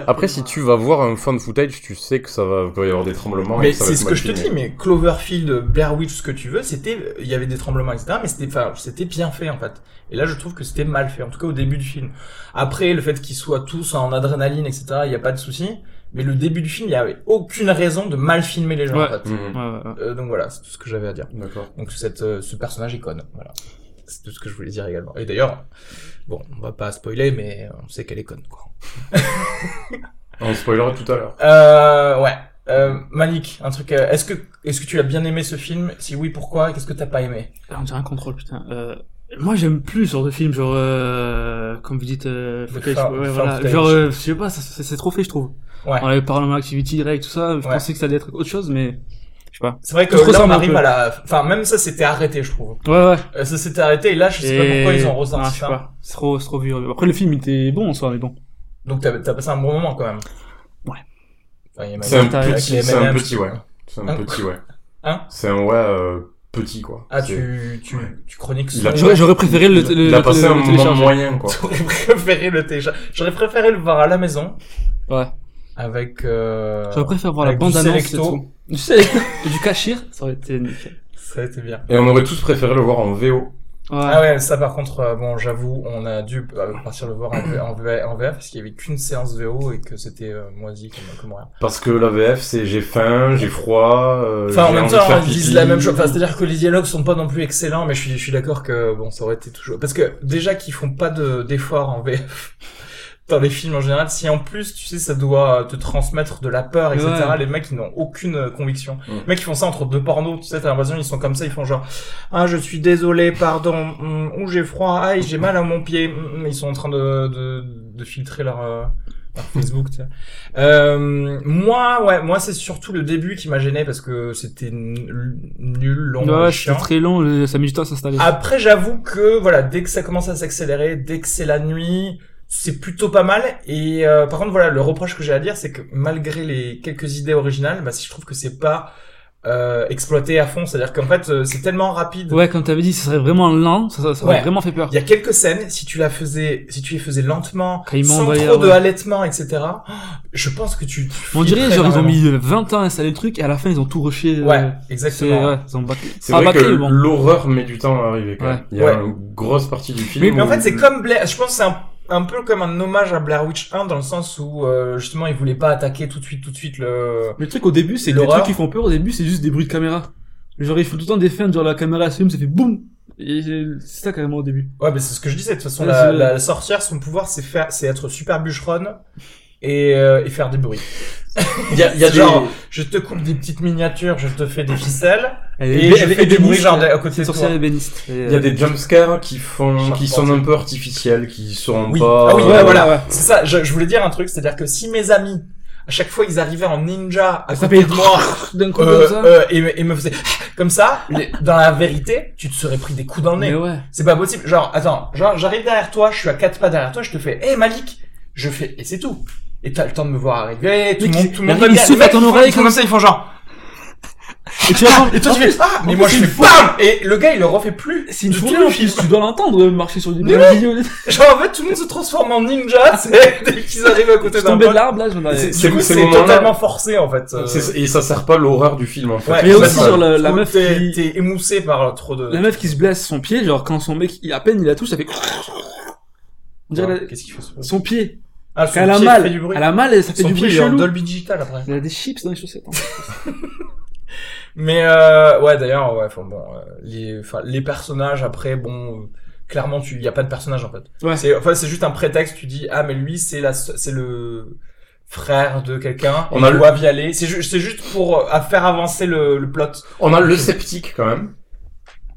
Après, 0.08 0.28
si 0.28 0.44
tu 0.44 0.62
vas 0.62 0.76
voir 0.76 1.02
un 1.02 1.16
fan 1.16 1.40
footage, 1.40 1.82
tu 1.82 1.96
sais 1.96 2.22
que 2.22 2.30
ça 2.30 2.44
va, 2.46 2.66
va 2.66 2.86
y 2.86 2.90
avoir 2.90 3.04
des 3.04 3.14
tremblements. 3.14 3.58
Mais 3.58 3.74
c'est 3.74 3.96
ce 3.96 4.06
que 4.06 4.16
je 4.16 4.24
te 4.28 4.32
dis, 4.32 4.50
mais 4.52 4.74
Cloverfield, 4.78 5.52
Blair 5.66 5.96
Witch, 5.96 6.12
ce 6.12 6.22
que 6.24 6.32
tu 6.32 6.50
veux, 6.50 6.64
c'était, 6.64 7.16
il 7.20 7.28
y 7.28 7.36
avait 7.36 7.46
des 7.48 7.58
tremblements, 7.58 7.92
etc. 7.94 8.20
Mais 8.22 8.28
c'était, 8.28 8.48
enfin, 8.48 8.72
c'était 8.76 9.06
bien 9.06 9.30
fait 9.32 9.50
en 9.50 9.58
fait. 9.58 9.82
Et 10.10 10.16
là, 10.16 10.26
je 10.26 10.36
trouve 10.36 10.54
que 10.54 10.64
c'était 10.64 10.86
mal 10.86 11.10
fait, 11.10 11.24
en 11.24 11.30
tout 11.30 11.40
cas 11.40 11.48
au 11.48 11.54
début 11.54 11.78
du 11.78 11.84
film. 11.86 12.12
Après, 12.54 12.94
le 12.94 13.02
fait 13.02 13.20
qu'ils 13.22 13.36
soient 13.36 13.60
tous 13.62 13.94
en 13.94 14.12
adrénaline, 14.14 14.66
etc. 14.66 14.86
Il 15.04 15.10
n'y 15.10 15.16
a 15.16 15.20
pas 15.20 15.32
de 15.34 15.38
souci. 15.38 15.70
Mais 16.14 16.24
le 16.24 16.36
début 16.36 16.62
du 16.62 16.70
film, 16.70 16.88
il 16.88 16.92
n'y 16.92 16.96
avait 16.96 17.18
aucune 17.26 17.70
raison 17.70 18.06
de 18.06 18.16
mal 18.16 18.42
filmer 18.42 18.78
les 18.78 18.88
gens 18.88 18.96
Ouais. 18.98 19.08
en 19.08 19.10
fait. 19.10 19.30
Euh, 20.02 20.14
donc 20.16 20.28
voilà, 20.30 20.50
c'est 20.50 20.62
tout 20.62 20.70
ce 20.70 20.78
que 20.78 20.90
j'avais 20.90 21.10
à 21.10 21.14
dire. 21.14 21.28
D'accord. 21.34 21.66
Donc 21.78 21.92
cette, 21.92 22.22
euh, 22.22 22.42
ce 22.42 22.56
personnage 22.56 22.94
icône, 22.94 23.24
voilà. 23.36 23.52
C'est 24.08 24.24
tout 24.24 24.32
ce 24.32 24.40
que 24.40 24.50
je 24.50 24.56
voulais 24.56 24.72
dire 24.72 24.88
également. 24.88 25.16
Et 25.18 25.26
d'ailleurs, 25.26 25.66
bon, 26.28 26.42
on 26.58 26.62
va 26.62 26.72
pas 26.72 26.92
spoiler, 26.92 27.32
mais 27.32 27.70
on 27.84 27.88
sait 27.90 28.06
qu'elle 28.06 28.20
est 28.20 28.24
conne, 28.24 28.44
quoi. 28.50 28.64
On 30.40 30.54
spoilera 30.54 30.92
tout 30.92 31.12
à 31.12 31.16
l'heure. 31.16 31.36
Euh, 31.44 32.22
ouais. 32.22 32.36
Euh, 32.70 33.00
Malik, 33.12 33.60
un 33.64 33.70
truc. 33.72 33.92
euh, 33.92 34.10
est-ce 34.12 34.24
que 34.26 34.34
est-ce 34.64 34.82
que 34.82 34.86
tu 34.86 35.00
as 35.00 35.04
bien 35.04 35.24
aimé 35.24 35.42
ce 35.42 35.56
film? 35.56 35.92
Si 36.00 36.16
oui, 36.16 36.30
pourquoi? 36.30 36.74
Qu'est-ce 36.74 36.86
que 36.86 36.94
t'as 36.94 37.06
pas 37.08 37.22
aimé? 37.22 37.52
Ah, 37.72 37.78
On 37.80 37.84
dirait 37.84 37.98
un 37.98 38.04
contrôle, 38.04 38.36
putain. 38.36 38.64
Euh, 38.70 38.96
Moi, 39.40 39.56
j'aime 39.56 39.82
plus 39.82 40.06
ce 40.06 40.12
genre 40.14 40.24
de 40.26 40.32
film, 40.32 40.54
genre, 40.54 40.74
euh, 40.76 41.78
comme 41.78 41.98
vous 41.98 42.06
dites, 42.06 42.26
euh, 42.28 42.68
footage, 42.68 42.98
ouais, 43.12 43.30
voilà. 43.30 43.66
Genre, 43.68 43.88
euh, 43.88 44.06
je 44.12 44.16
sais 44.16 44.36
pas, 44.36 44.50
c'est 44.50 44.98
trop 44.98 45.12
fait, 45.12 45.24
je 45.24 45.30
trouve. 45.30 45.52
Ouais. 45.86 46.00
On 46.04 46.08
avait 46.08 46.22
Paranormal 46.22 46.60
Activity 46.60 46.96
direct, 46.98 47.24
tout 47.24 47.30
ça, 47.30 47.60
je 47.60 47.68
Ouais. 47.68 47.74
pensais 47.74 47.94
que 47.94 48.00
ça 48.00 48.06
allait 48.06 48.18
être 48.18 48.34
autre 48.34 48.48
chose, 48.50 48.70
mais, 48.70 49.00
je 49.60 49.66
sais 49.68 49.72
pas. 49.72 49.80
C'est 49.82 49.94
vrai 49.94 50.06
que 50.08 50.16
là, 50.16 50.46
on 50.46 50.50
arrive 50.52 50.76
à 50.76 50.82
la, 50.84 51.16
enfin, 51.24 51.42
même 51.44 51.66
ça, 51.66 51.78
c'était 51.80 52.04
arrêté, 52.04 52.44
je 52.44 52.52
trouve. 52.52 52.78
Ouais, 52.88 52.92
ouais. 53.12 53.16
Euh, 53.36 53.44
Ça 53.46 53.58
s'était 53.58 53.82
arrêté, 53.82 54.12
et 54.12 54.16
là, 54.16 54.30
je 54.30 54.42
sais 54.42 54.56
Et- 54.56 54.58
pas 54.60 54.64
pourquoi 54.76 54.94
ils 54.94 55.08
ont 55.08 55.12
Ah, 55.12 55.20
ressorti 55.20 55.50
je 55.50 55.54
sais 55.56 55.60
ça. 55.62 55.68
pas. 55.68 55.94
C'est 56.02 56.14
trop, 56.14 56.40
c'est 56.40 56.46
trop 56.46 56.60
vieux. 56.60 56.76
Après, 56.92 57.06
le 57.08 57.14
film 57.14 57.34
était 57.34 57.72
bon 57.72 57.90
en 57.90 57.94
soi, 57.94 58.12
mais 58.12 58.18
bon. 58.20 58.36
Donc, 58.86 59.02
t'as 59.02 59.18
t'as 59.20 59.34
passé 59.34 59.50
un 59.50 59.58
bon 59.58 59.74
moment, 59.74 59.96
quand 59.96 60.06
même. 60.06 60.20
Ouais. 60.86 60.98
Enfin, 61.78 61.90
C'est 62.02 62.18
un 62.18 62.26
petit, 62.28 62.74
les 62.74 62.82
c'est 62.84 62.94
un 62.94 63.02
M&M's, 63.10 63.24
petit, 63.24 63.36
ouais. 63.38 63.52
C'est 63.88 64.02
un 64.02 64.08
Hein 64.10 64.16
petit, 64.18 64.44
ouais. 64.44 64.58
Hein 65.04 65.22
C'est 65.30 65.48
un 65.50 65.60
ouais 65.64 65.74
euh, 65.76 66.20
petit, 66.52 66.82
quoi. 66.82 67.08
Ah, 67.10 67.22
tu, 67.22 67.82
tu, 67.84 67.98
tu 68.28 68.38
chroniques 68.38 68.70
son- 68.72 68.92
J'aurais, 68.96 69.16
j'aurais 69.16 69.36
préféré 69.36 69.68
le, 69.70 69.82
le, 69.82 69.92
Il 70.08 70.14
a 70.16 70.22
passé 70.22 70.42
le- 70.44 70.48
un 70.52 70.56
moment 70.56 70.96
moyen, 70.96 71.38
quoi. 71.38 71.52
J'aurais 71.62 71.78
préféré 71.84 72.50
le 72.50 72.66
télécharger. 72.66 73.00
J'aurais 73.14 73.32
préféré 73.32 73.72
le 73.72 73.78
voir 73.78 74.00
à 74.00 74.08
la 74.08 74.18
maison. 74.18 74.56
Ouais. 75.10 75.26
Avec, 75.78 76.26
euh... 76.26 76.86
J'aurais 76.94 77.06
préféré 77.06 77.34
voir 77.34 77.46
la 77.46 77.50
avec 77.52 77.60
du 77.60 77.66
bande-annonce 77.66 77.96
et 77.98 78.02
Selecto. 78.02 78.30
tout. 78.32 78.52
Du 78.70 78.78
Selecto. 78.78 79.20
du 79.46 79.60
Cachir, 79.64 79.98
ça 80.12 80.24
aurait 80.26 80.34
été 80.34 80.60
nickel. 80.60 80.98
Ça 81.16 81.42
a 81.42 81.44
été 81.46 81.62
bien. 81.62 81.82
Et 81.90 81.98
on 81.98 82.08
aurait 82.08 82.24
tous 82.24 82.40
préféré 82.42 82.74
le 82.74 82.82
voir 82.82 83.00
en 83.00 83.14
VO. 83.14 83.54
Ouais. 83.90 83.98
Ah 84.02 84.20
ouais, 84.20 84.38
ça 84.40 84.58
par 84.58 84.76
contre, 84.76 85.00
euh, 85.00 85.16
bon, 85.16 85.38
j'avoue, 85.38 85.82
on 85.88 86.06
a 86.06 86.22
dû 86.22 86.46
euh, 86.58 86.74
partir 86.84 87.08
le 87.08 87.14
voir 87.14 87.32
en, 87.32 87.42
V- 87.42 87.58
en, 87.58 87.74
V- 87.74 88.04
en 88.04 88.16
VF 88.18 88.32
parce 88.34 88.48
qu'il 88.50 88.58
y 88.58 88.62
avait 88.62 88.74
qu'une 88.74 88.98
séance 88.98 89.38
VO 89.40 89.72
et 89.72 89.80
que 89.80 89.96
c'était 89.96 90.30
euh, 90.34 90.44
moisi 90.58 90.90
comme, 90.90 91.00
comme 91.22 91.34
rien. 91.38 91.48
Parce 91.62 91.80
que 91.80 91.92
la 91.92 92.10
VF, 92.10 92.42
c'est 92.42 92.66
j'ai 92.66 92.82
faim, 92.82 93.38
j'ai 93.38 93.48
froid, 93.48 94.22
euh, 94.26 94.50
Enfin, 94.50 94.66
en 94.66 94.74
même 94.74 94.90
temps, 94.90 95.00
faire 95.00 95.22
ils 95.26 95.32
disent 95.32 95.54
la 95.54 95.64
même 95.66 95.80
chose. 95.80 95.94
Enfin, 95.94 96.08
c'est-à-dire 96.08 96.36
que 96.36 96.44
les 96.44 96.56
dialogues 96.58 96.84
sont 96.84 97.04
pas 97.06 97.16
non 97.16 97.28
plus 97.28 97.44
excellents, 97.44 97.86
mais 97.86 97.94
je 97.94 98.02
suis, 98.02 98.12
je 98.12 98.18
suis 98.18 98.32
d'accord 98.34 98.62
que 98.64 98.94
bon, 98.94 99.10
ça 99.10 99.24
aurait 99.24 99.36
été 99.36 99.52
toujours. 99.52 99.80
Parce 99.80 99.94
que 99.94 100.16
déjà 100.22 100.56
qu'ils 100.56 100.74
font 100.74 100.90
pas 100.90 101.10
de 101.10 101.44
d'efforts 101.44 101.88
en 101.90 102.02
VF 102.02 102.58
dans 103.28 103.40
les 103.40 103.50
films 103.50 103.76
en 103.76 103.82
général, 103.82 104.10
si 104.10 104.30
en 104.30 104.40
plus, 104.40 104.74
tu 104.74 104.86
sais, 104.86 105.00
ça 105.00 105.14
doit 105.14 105.68
te 105.70 105.76
transmettre 105.76 106.40
de 106.40 106.48
la 106.48 106.64
peur, 106.64 106.94
etc. 106.94 107.08
Ouais. 107.30 107.38
Les 107.38 107.46
mecs, 107.46 107.68
ils 107.72 107.76
n'ont 107.76 107.92
aucune 107.98 108.36
euh, 108.36 108.50
conviction. 108.50 108.96
Mm. 109.08 109.12
Les 109.12 109.24
mecs, 109.28 109.40
ils 109.40 109.44
font 109.44 109.54
ça 109.54 109.66
entre 109.66 109.86
deux 109.86 110.02
pornos. 110.02 110.40
Tu 110.40 110.48
sais, 110.48 110.62
t'as 110.62 110.70
l'impression 110.70 110.96
ils 110.98 111.04
sont 111.04 111.20
comme 111.20 111.36
ça, 111.36 111.44
ils 111.46 111.52
font 111.52 111.66
genre, 111.66 111.86
ah, 112.32 112.48
je 112.48 112.56
suis 112.56 112.80
désolé, 112.80 113.34
pardon, 113.34 113.76
hum, 114.00 114.32
ou 114.38 114.48
j'ai 114.48 114.64
froid, 114.64 115.02
ah, 115.04 115.20
j'ai 115.20 115.38
mal 115.38 115.58
à 115.58 115.62
mon 115.62 115.84
pied. 115.84 116.08
Hum, 116.08 116.36
hum, 116.42 116.48
Ils 116.48 116.54
sont 116.56 116.70
en 116.70 116.74
train 116.74 116.90
de 116.90 117.28
de, 117.28 117.64
de 117.96 118.04
filtrer 118.06 118.44
leur 118.44 118.62
euh, 118.62 118.84
leur 119.36 119.46
Facebook, 119.46 119.90
tu 119.90 119.98
sais. 119.98 120.08
Euh, 120.58 121.40
moi, 121.44 122.06
ouais, 122.06 122.22
moi 122.24 122.40
c'est 122.40 122.54
surtout 122.54 122.94
le 122.94 123.04
début 123.04 123.36
qui 123.36 123.50
m'a 123.50 123.60
gêné 123.60 123.84
parce 123.84 124.00
que 124.00 124.32
c'était 124.32 124.72
nul, 124.72 125.38
nul, 125.60 125.98
long, 125.98 126.26
Ouais, 126.28 126.52
chiant. 126.52 126.76
très 126.76 127.00
long, 127.02 127.46
ça 127.46 127.58
met 127.60 127.68
du 127.68 127.74
temps 127.74 127.82
à 127.82 127.86
s'installer. 127.86 128.18
Après, 128.22 128.58
j'avoue 128.58 129.00
que 129.00 129.38
voilà, 129.40 129.62
dès 129.64 129.84
que 129.84 129.90
ça 129.90 130.02
commence 130.02 130.30
à 130.30 130.36
s'accélérer, 130.38 130.96
dès 130.96 131.20
que 131.20 131.28
c'est 131.28 131.46
la 131.46 131.60
nuit, 131.60 132.20
c'est 132.48 132.80
plutôt 132.80 133.10
pas 133.10 133.24
mal. 133.24 133.44
Et 133.66 134.06
euh, 134.08 134.26
par 134.28 134.40
contre, 134.40 134.52
voilà, 134.52 134.70
le 134.70 134.82
reproche 134.82 135.16
que 135.18 135.24
j'ai 135.24 135.34
à 135.34 135.40
dire, 135.40 135.58
c'est 135.58 135.72
que 135.72 135.82
malgré 135.92 136.44
les 136.44 136.80
quelques 136.80 137.18
idées 137.18 137.34
originales, 137.34 137.82
bah, 137.84 137.92
si 137.92 138.06
je 138.06 138.10
trouve 138.10 138.26
que 138.26 138.34
c'est 138.36 138.60
pas 138.60 138.94
euh, 139.46 139.86
exploité 139.90 140.40
à 140.40 140.48
fond, 140.48 140.66
c'est-à-dire 140.66 140.92
qu'en 140.92 141.06
fait, 141.06 141.30
euh, 141.30 141.46
c'est 141.46 141.62
tellement 141.62 141.94
rapide. 141.94 142.34
Ouais, 142.34 142.50
comme 142.50 142.64
t'avais 142.64 142.82
dit, 142.82 142.92
ça 142.92 143.06
serait 143.06 143.18
vraiment 143.20 143.50
lent, 143.54 143.88
ça, 143.90 144.02
ça, 144.02 144.16
ça 144.16 144.26
Ouais. 144.26 144.32
aurait 144.34 144.42
vraiment 144.42 144.60
fait 144.62 144.74
peur. 144.74 144.90
Il 144.92 144.96
y 144.96 144.98
a 144.98 145.02
quelques 145.04 145.34
scènes, 145.34 145.70
si 145.70 145.86
tu 145.86 146.00
la 146.00 146.10
faisais, 146.10 146.66
si 146.70 146.82
tu 146.82 146.94
les 146.96 147.00
faisais 147.00 147.22
lentement, 147.22 147.86
sans 148.04 148.26
trop 148.26 148.34
de 148.58 148.66
ouais. 148.68 148.72
halètement, 148.72 149.24
etc. 149.24 149.48
Je 150.34 150.50
pense 150.50 150.76
que 150.76 150.84
tu. 150.86 151.08
tu 151.08 151.38
On 151.38 151.44
dirait, 151.44 151.72
genre, 151.72 151.86
ils 151.86 151.98
ont 151.98 152.04
mis 152.04 152.30
20 152.30 152.74
ans 152.74 152.80
à 152.82 152.86
installer 152.86 153.10
le 153.10 153.16
truc, 153.16 153.40
et 153.40 153.44
à 153.44 153.48
la 153.48 153.58
fin, 153.58 153.70
ils 153.70 153.80
ont 153.80 153.86
tout 153.86 154.02
rushé. 154.02 154.38
euh, 154.40 154.44
Ouais, 154.44 154.72
c'est, 154.88 154.94
exactement. 154.94 155.46
ouais, 155.50 155.60
ils 155.70 155.78
ont 155.78 155.82
bâclé. 155.82 156.10
C'est 156.20 156.34
Pas 156.34 156.42
vrai 156.42 156.54
que 156.54 156.60
bâclé, 156.60 156.78
bon. 156.78 156.90
l'horreur 156.90 157.48
met 157.48 157.64
du 157.64 157.78
temps 157.78 158.04
à 158.04 158.08
arriver, 158.10 158.38
même. 158.42 158.64
Il 158.72 158.80
y 158.80 158.82
a 158.82 158.86
Ouais. 158.86 158.94
une 158.96 159.16
grosse 159.34 159.68
partie 159.70 159.94
du 159.94 160.02
film. 160.04 160.26
Mais, 160.26 160.32
mais 160.32 160.42
en 160.42 160.48
fait, 160.48 160.60
c'est 160.62 160.76
comme 160.76 161.02
Blair. 161.04 161.26
Je 161.26 161.38
pense 161.38 161.48
que 161.48 161.54
c'est 161.54 161.64
un, 161.64 161.78
un 162.10 162.24
peu 162.24 162.44
comme 162.44 162.62
un 162.62 162.80
hommage 162.80 163.14
à 163.14 163.20
Blair 163.20 163.46
Witch 163.46 163.74
1 163.74 163.86
dans 163.86 163.96
le 163.96 164.02
sens 164.02 164.40
où 164.40 164.66
euh, 164.66 164.98
justement 164.98 165.28
ils 165.28 165.36
voulaient 165.36 165.56
pas 165.56 165.70
attaquer 165.70 166.08
tout 166.08 166.20
de 166.20 166.26
suite, 166.26 166.44
tout 166.44 166.52
de 166.52 166.56
suite 166.56 166.78
le. 166.78 167.34
Mais 167.38 167.46
le 167.46 167.50
truc 167.50 167.66
au 167.66 167.72
début, 167.72 167.98
c'est 167.98 168.12
les 168.14 168.28
trucs 168.28 168.44
qui 168.46 168.54
font 168.54 168.68
peur 168.70 168.86
au 168.86 168.90
début, 168.90 169.12
c'est 169.12 169.26
juste 169.26 169.42
des 169.42 169.52
bruits 169.52 169.66
de 169.66 169.72
caméra. 169.72 170.14
Genre, 170.60 170.80
ils 170.80 170.86
font 170.86 170.96
tout 170.96 171.02
le 171.02 171.06
temps 171.06 171.18
des 171.18 171.30
feintes, 171.30 171.54
genre 171.54 171.64
la 171.64 171.76
caméra 171.76 172.10
s'allume, 172.10 172.32
ça 172.32 172.38
fait 172.38 172.48
boum! 172.48 172.82
C'est 173.20 173.80
ça 173.80 174.12
carrément 174.14 174.38
au 174.38 174.44
début. 174.44 174.70
Ouais, 174.80 174.92
mais 174.92 175.00
c'est 175.00 175.14
ce 175.14 175.20
que 175.20 175.30
je 175.30 175.36
disais. 175.36 175.52
De 175.52 175.56
toute 175.56 175.64
façon, 175.64 175.84
Ouais, 175.86 175.92
la, 175.92 176.12
la 176.12 176.40
sorcière, 176.40 176.82
son 176.82 177.00
pouvoir, 177.00 177.28
c'est 177.28 177.42
faire, 177.42 177.72
c'est 177.72 177.88
être 177.88 178.10
super 178.10 178.42
bûcheronne 178.42 178.90
et, 179.62 179.94
euh, 179.96 180.26
et 180.26 180.30
faire 180.30 180.50
des 180.50 180.58
bruits. 180.58 180.80
il 181.72 181.78
y 181.78 181.84
a, 181.84 181.94
il 181.94 182.00
y 182.00 182.06
a 182.06 182.10
des... 182.12 182.18
genre, 182.18 182.48
je 182.70 182.84
te 182.84 182.98
coupe 182.98 183.22
des 183.24 183.34
petites 183.36 183.60
miniatures, 183.62 184.18
je 184.20 184.28
te 184.28 184.46
fais 184.46 184.64
des 184.64 184.76
ficelles 184.76 185.32
Elle 185.60 185.72
et 185.72 185.96
je 185.96 186.06
fais 186.08 186.26
du 186.26 186.38
bruit 186.40 186.58
genre 186.58 186.80
à 186.82 186.98
côté 186.98 187.22
de 187.24 187.26
toi. 187.32 187.50
Il 188.10 188.32
y 188.32 188.36
a 188.36 188.40
des 188.40 188.56
jumpscares 188.58 189.20
qui 189.20 189.38
font, 189.38 189.92
qui 189.94 190.08
sont 190.08 190.30
un 190.32 190.40
peu 190.40 190.54
artificiels, 190.54 191.28
qui 191.28 191.54
sont 191.56 191.90
Oui. 191.92 192.00
pas... 192.00 192.30
Ah 192.32 192.36
oui, 192.36 192.44
euh, 192.44 192.48
ouais, 192.48 192.64
voilà. 192.64 193.04
C'est 193.10 193.24
ça. 193.24 193.46
Je, 193.46 193.64
je 193.64 193.74
voulais 193.74 193.86
dire 193.86 194.04
un 194.06 194.10
truc, 194.10 194.30
c'est-à-dire 194.30 194.56
que 194.56 194.66
si 194.66 194.90
mes 194.90 195.12
amis, 195.12 195.42
à 195.88 195.92
chaque 195.92 196.10
fois, 196.10 196.26
ils 196.28 196.38
arrivaient 196.40 196.66
en 196.66 196.82
ninja 196.82 197.46
à 197.48 197.56
Ça 197.56 197.68
côté 197.68 197.84
de 197.84 197.94
moi. 197.94 198.20
d'un 198.54 198.72
coup 198.72 198.82
euh, 198.82 199.08
comme 199.08 199.10
ça. 199.24 199.26
euh, 199.26 199.46
et, 199.50 199.62
me- 199.62 199.80
et 199.80 199.84
me 199.84 199.96
faisait 199.96 200.12
comme 200.58 200.70
ça, 200.70 201.02
les- 201.10 201.32
dans 201.42 201.56
la 201.56 201.72
vérité, 201.72 202.34
tu 202.38 202.50
te 202.50 202.56
serais 202.56 202.78
pris 202.78 202.94
des 202.94 203.06
coups 203.06 203.24
dans 203.24 203.36
le 203.36 203.40
nez. 203.42 203.52
Mais 203.52 203.58
ouais. 203.58 203.80
C'est 203.92 204.04
pas 204.04 204.16
possible. 204.16 204.46
Genre, 204.48 204.70
attends, 204.74 205.12
genre, 205.14 205.38
j'arrive 205.38 205.64
derrière 205.64 205.90
toi, 205.92 206.12
je 206.12 206.18
suis 206.20 206.30
à 206.30 206.34
quatre 206.34 206.60
pas 206.60 206.70
derrière 206.70 206.92
toi, 206.92 207.04
je 207.04 207.12
te 207.12 207.18
fais, 207.20 207.40
hé 207.42 207.56
Malik, 207.56 208.00
je 208.34 208.50
fais, 208.50 208.76
et 208.78 208.84
c'est 208.84 209.00
tout. 209.00 209.24
Et 209.64 209.74
t'as 209.74 209.86
le 209.86 209.92
temps 209.94 210.06
de 210.06 210.12
me 210.12 210.18
voir 210.18 210.44
arriver, 210.44 210.98
tout 211.00 211.06
le 211.06 211.12
monde, 211.12 211.32
tout 211.34 211.42
le 211.42 211.48
monde 211.48 211.58
va 211.60 211.68
bien. 211.68 212.02
à 212.02 212.08
ton 212.10 212.24
oreille 212.24 212.50
ils 212.50 212.54
font 212.54 212.62
comme 212.64 212.72
ça, 212.72 212.82
ils 212.82 212.88
font 212.88 213.00
genre, 213.00 213.28
Et 214.70 214.74
tu 214.74 214.86
vas 214.86 214.92
et 215.14 215.20
toi 215.20 215.34
tu 215.34 215.42
fais, 215.42 215.56
ah, 215.60 215.82
mais 215.86 215.94
en 215.96 215.98
moi 215.98 216.08
je 216.08 216.18
fais 216.18 216.28
BAM! 216.42 216.70
Et 216.80 217.00
le 217.04 217.18
gars, 217.18 217.34
il 217.34 217.40
le 217.40 217.46
refait 217.48 217.72
plus. 217.74 218.08
C'est 218.12 218.28
une 218.28 218.34
fourmi 218.34 218.56
en 218.58 218.70
plus, 218.70 218.96
tu 218.96 219.06
dois 219.08 219.20
l'entendre 219.20 219.66
marcher 219.72 220.00
sur 220.00 220.12
Mais 220.12 220.38
des 220.38 220.50
vidéos. 220.56 220.76
Genre, 221.08 221.36
en 221.36 221.42
fait, 221.42 221.52
tout 221.52 221.64
le 221.64 221.70
monde 221.70 221.78
se 221.78 221.84
transforme 221.86 222.32
en 222.32 222.42
ninja, 222.42 222.96
c'est, 222.98 223.10
dès 223.46 223.62
qu'ils 223.64 223.86
arrivent 223.86 224.10
à 224.12 224.18
côté 224.20 224.42
d'un 224.42 224.52
tombais 224.52 224.66
de 224.66 224.70
pote. 224.70 224.76
l'arbre 224.76 225.00
là, 225.00 225.10
j'en 225.10 225.26
avais. 225.26 225.52
c'est- 225.52 225.70
Du 225.70 226.12
totalement 226.12 226.54
forcé, 226.54 226.98
en 226.98 227.10
fait. 227.10 227.26
euh. 227.34 227.46
Et 227.76 227.88
ça 227.88 228.02
sert 228.02 228.26
pas 228.26 228.38
l'horreur 228.38 228.76
du 228.78 228.86
film, 228.86 229.12
en 229.12 229.20
fait. 229.20 229.32
Ouais, 229.32 229.44
Mais 229.44 229.54
aussi, 229.56 229.76
genre, 229.80 229.98
la- 229.98 230.32
meuf 230.32 230.52
qui- 230.52 230.92
t'es 230.94 231.18
émoussé 231.18 231.62
par 231.62 231.94
trop 231.96 232.16
de... 232.16 232.28
La 232.28 232.40
meuf 232.40 232.58
qui 232.58 232.68
se 232.70 232.76
blesse 232.78 233.06
son 233.06 233.20
pied, 233.20 233.44
genre 233.44 233.64
quand 233.64 233.80
son 233.80 233.96
mec, 233.96 234.20
il, 234.22 234.32
à 234.32 234.40
peine 234.40 234.62
il 234.62 234.66
la 234.68 234.76
touche, 234.76 234.90
ça 234.90 234.98
fait. 234.98 235.06
Qu'est-ce 236.74 237.24
qu'il 237.24 237.34
fait 237.34 237.42
son 237.62 237.82
pied. 237.82 238.20
Ah, 238.60 238.68
son 238.68 238.80
elle 238.82 238.90
a 238.90 239.00
mal, 239.00 239.22
fait 239.24 239.30
du 239.30 239.40
bruit. 239.40 239.56
elle 239.56 239.64
a 239.64 239.72
mal 239.72 239.94
et 239.94 240.02
ça 240.02 240.14
fait 240.14 240.24
Son 240.24 240.28
du 240.30 240.34
bruit 240.34 240.50
chelou. 240.52 240.78
Dolby 240.78 241.04
Digital 241.04 241.42
après. 241.42 241.62
Il 241.68 241.74
a 241.74 241.80
des 241.80 241.90
chips 241.90 242.24
dans 242.24 242.32
les 242.32 242.36
chaussettes. 242.36 242.64
hein. 242.68 243.32
Mais 244.56 244.82
euh, 244.84 245.40
ouais, 245.42 245.58
d'ailleurs, 245.58 245.96
ouais, 245.96 246.06
enfin 246.06 246.24
bon, 246.24 246.38
euh, 246.56 246.60
les, 246.82 247.20
enfin 247.20 247.42
les 247.44 247.62
personnages 247.62 248.24
après, 248.24 248.56
bon, 248.56 249.02
euh, 249.02 249.06
clairement, 249.48 249.80
tu, 249.80 250.02
y 250.02 250.08
a 250.08 250.12
pas 250.12 250.24
de 250.24 250.30
personnage 250.30 250.66
en 250.66 250.72
fait. 250.72 250.84
Ouais. 251.06 251.16
C'est, 251.16 251.36
enfin, 251.36 251.54
c'est 251.54 251.68
juste 251.68 251.84
un 251.84 251.92
prétexte. 251.92 252.36
Tu 252.38 252.48
dis, 252.48 252.68
ah, 252.72 252.82
mais 252.84 252.96
lui, 252.96 253.20
c'est 253.20 253.40
la, 253.42 253.54
c'est 253.54 253.92
le 253.92 254.58
frère 255.06 255.62
de 255.62 255.78
quelqu'un. 255.78 256.28
On 256.32 256.42
a 256.44 256.50
le- 256.50 256.60
y 256.82 256.88
aller. 256.88 257.14
C'est 257.14 257.28
ju- 257.28 257.44
c'est 257.44 257.60
juste 257.60 257.82
pour 257.94 258.18
euh, 258.20 258.26
à 258.32 258.42
faire 258.42 258.66
avancer 258.66 259.06
le, 259.06 259.38
le 259.38 259.52
plot. 259.52 259.66
On 260.00 260.14
a 260.14 260.20
le 260.20 260.36
sceptique, 260.36 260.94
quand 260.98 261.06
même. 261.06 261.34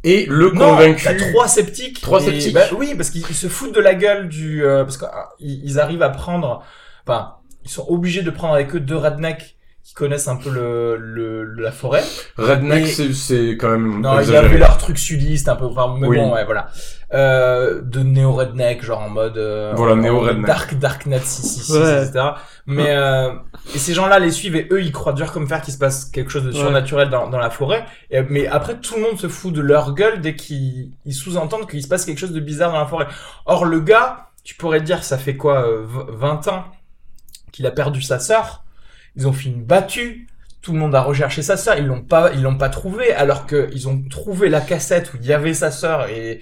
Et 0.02 0.26
le 0.26 0.50
Non, 0.52 0.71
convaincu. 0.71 1.04
t'as 1.04 1.14
trois 1.14 1.47
sceptiques. 1.49 2.00
Trois 2.00 2.23
Et- 2.23 2.26
sceptiques. 2.26 2.54
bah 2.54 2.64
oui, 2.76 2.95
parce 2.97 3.11
qu'ils 3.11 3.23
ils 3.28 3.35
se 3.35 3.49
foutent 3.49 3.75
de 3.75 3.80
la 3.80 3.95
gueule 3.95 4.28
du, 4.28 4.64
euh, 4.64 4.85
parce 4.85 4.97
qu'ils 4.97 5.61
ils 5.64 5.78
arrivent 5.78 6.02
à 6.02 6.09
prendre, 6.11 6.62
enfin, 7.07 7.35
ils 7.64 7.71
sont 7.71 7.85
obligés 7.88 8.23
de 8.23 8.30
prendre 8.30 8.54
avec 8.54 8.75
eux 8.75 8.80
deux 8.80 8.97
rednecks 8.97 9.57
qui 9.85 9.95
connaissent 9.95 10.29
un 10.29 10.37
peu 10.37 10.51
le, 10.51 10.97
le 10.97 11.43
la 11.61 11.73
forêt. 11.73 12.03
Redneck, 12.37 12.85
Et- 12.85 12.87
c'est, 12.87 13.13
c'est 13.13 13.57
quand 13.59 13.71
même 13.71 14.01
Non, 14.01 14.13
il 14.15 14.17
y 14.19 14.21
exagéré. 14.21 14.47
avait 14.47 14.59
leur 14.59 14.79
truc 14.79 14.99
sudiste 14.99 15.49
un 15.49 15.57
peu, 15.57 15.65
enfin, 15.65 15.97
mais 15.99 16.07
Oui. 16.07 16.17
bon, 16.19 16.33
ouais, 16.35 16.45
voilà. 16.45 16.69
Euh, 17.13 17.81
de 17.83 18.01
néo-redneck, 18.01 18.85
genre 18.85 19.01
en 19.01 19.09
mode, 19.11 19.37
euh, 19.37 19.73
Voilà, 19.75 19.95
en 19.95 19.97
néo-redneck. 19.97 20.37
mode 20.39 20.47
Dark, 20.47 20.75
darknet, 20.79 21.19
si, 21.25 21.43
si, 21.43 21.61
si, 21.61 21.73
Ouais. 21.73 22.05
etc. 22.07 22.25
Mais, 22.67 22.91
euh, 22.91 23.33
et 23.75 23.79
ces 23.79 23.95
gens-là 23.95 24.21
les 24.21 24.31
suivent 24.31 24.55
et 24.55 24.69
eux, 24.71 24.81
ils 24.81 24.93
croient 24.93 25.13
dur 25.13 25.33
comme 25.33 25.49
fer 25.49 25.61
qu'il 25.61 25.75
se 25.75 25.79
passe 25.79 26.05
quelque 26.05 26.31
chose 26.31 26.45
de 26.45 26.51
Ouais. 26.53 26.55
surnaturel 26.59 27.11
dans, 27.11 27.29
dans 27.29 27.39
la 27.39 27.51
forêt. 27.51 27.85
Et, 28.13 28.23
mais 28.23 28.47
après, 28.47 28.77
tout 28.79 28.95
le 28.95 29.01
monde 29.03 29.19
se 29.19 29.27
fout 29.29 29.53
de 29.53 29.61
leur 29.61 29.95
gueule 29.95 30.21
dès 30.21 30.37
qu'ils 30.37 30.93
ils 31.05 31.15
sous-entendent 31.15 31.69
qu'il 31.69 31.83
se 31.83 31.89
passe 31.89 32.05
quelque 32.05 32.19
chose 32.19 32.33
de 32.33 32.41
bizarre 32.41 32.71
dans 32.71 32.79
la 32.79 32.87
forêt. 32.87 33.09
Or, 33.47 33.65
le 33.65 33.81
gars, 33.81 34.29
tu 34.45 34.55
pourrais 34.55 34.81
dire, 34.83 35.03
ça 35.03 35.19
fait 35.19 35.37
quoi, 35.37 35.67
euh, 35.67 35.85
v- 35.85 36.05
20 36.13 36.47
ans 36.47 36.65
qu'il 37.51 37.67
a 37.67 37.73
perdu 37.73 38.03
sa 38.03 38.21
sœur? 38.21 38.63
Ils 39.21 39.29
ont 39.29 39.35
fait 39.35 39.50
une 39.50 39.62
battue. 39.62 40.27
Tout 40.62 40.73
le 40.73 40.79
monde 40.79 40.95
a 40.95 41.03
recherché 41.03 41.43
sa 41.43 41.59
sœur. 41.59 41.77
Ils 41.77 41.87
l'ont 41.87 42.00
pas, 42.00 42.33
ils 42.33 42.43
l'ont 42.43 42.57
pas 42.57 42.71
trouvé. 42.71 43.12
Alors 43.12 43.47
que 43.47 43.69
ils 43.75 43.87
ont 43.87 44.03
trouvé 44.09 44.49
la 44.49 44.62
cassette 44.62 45.12
où 45.12 45.19
il 45.21 45.27
y 45.27 45.35
avait 45.35 45.53
sa 45.53 45.71
sœur 45.71 46.09
et, 46.09 46.41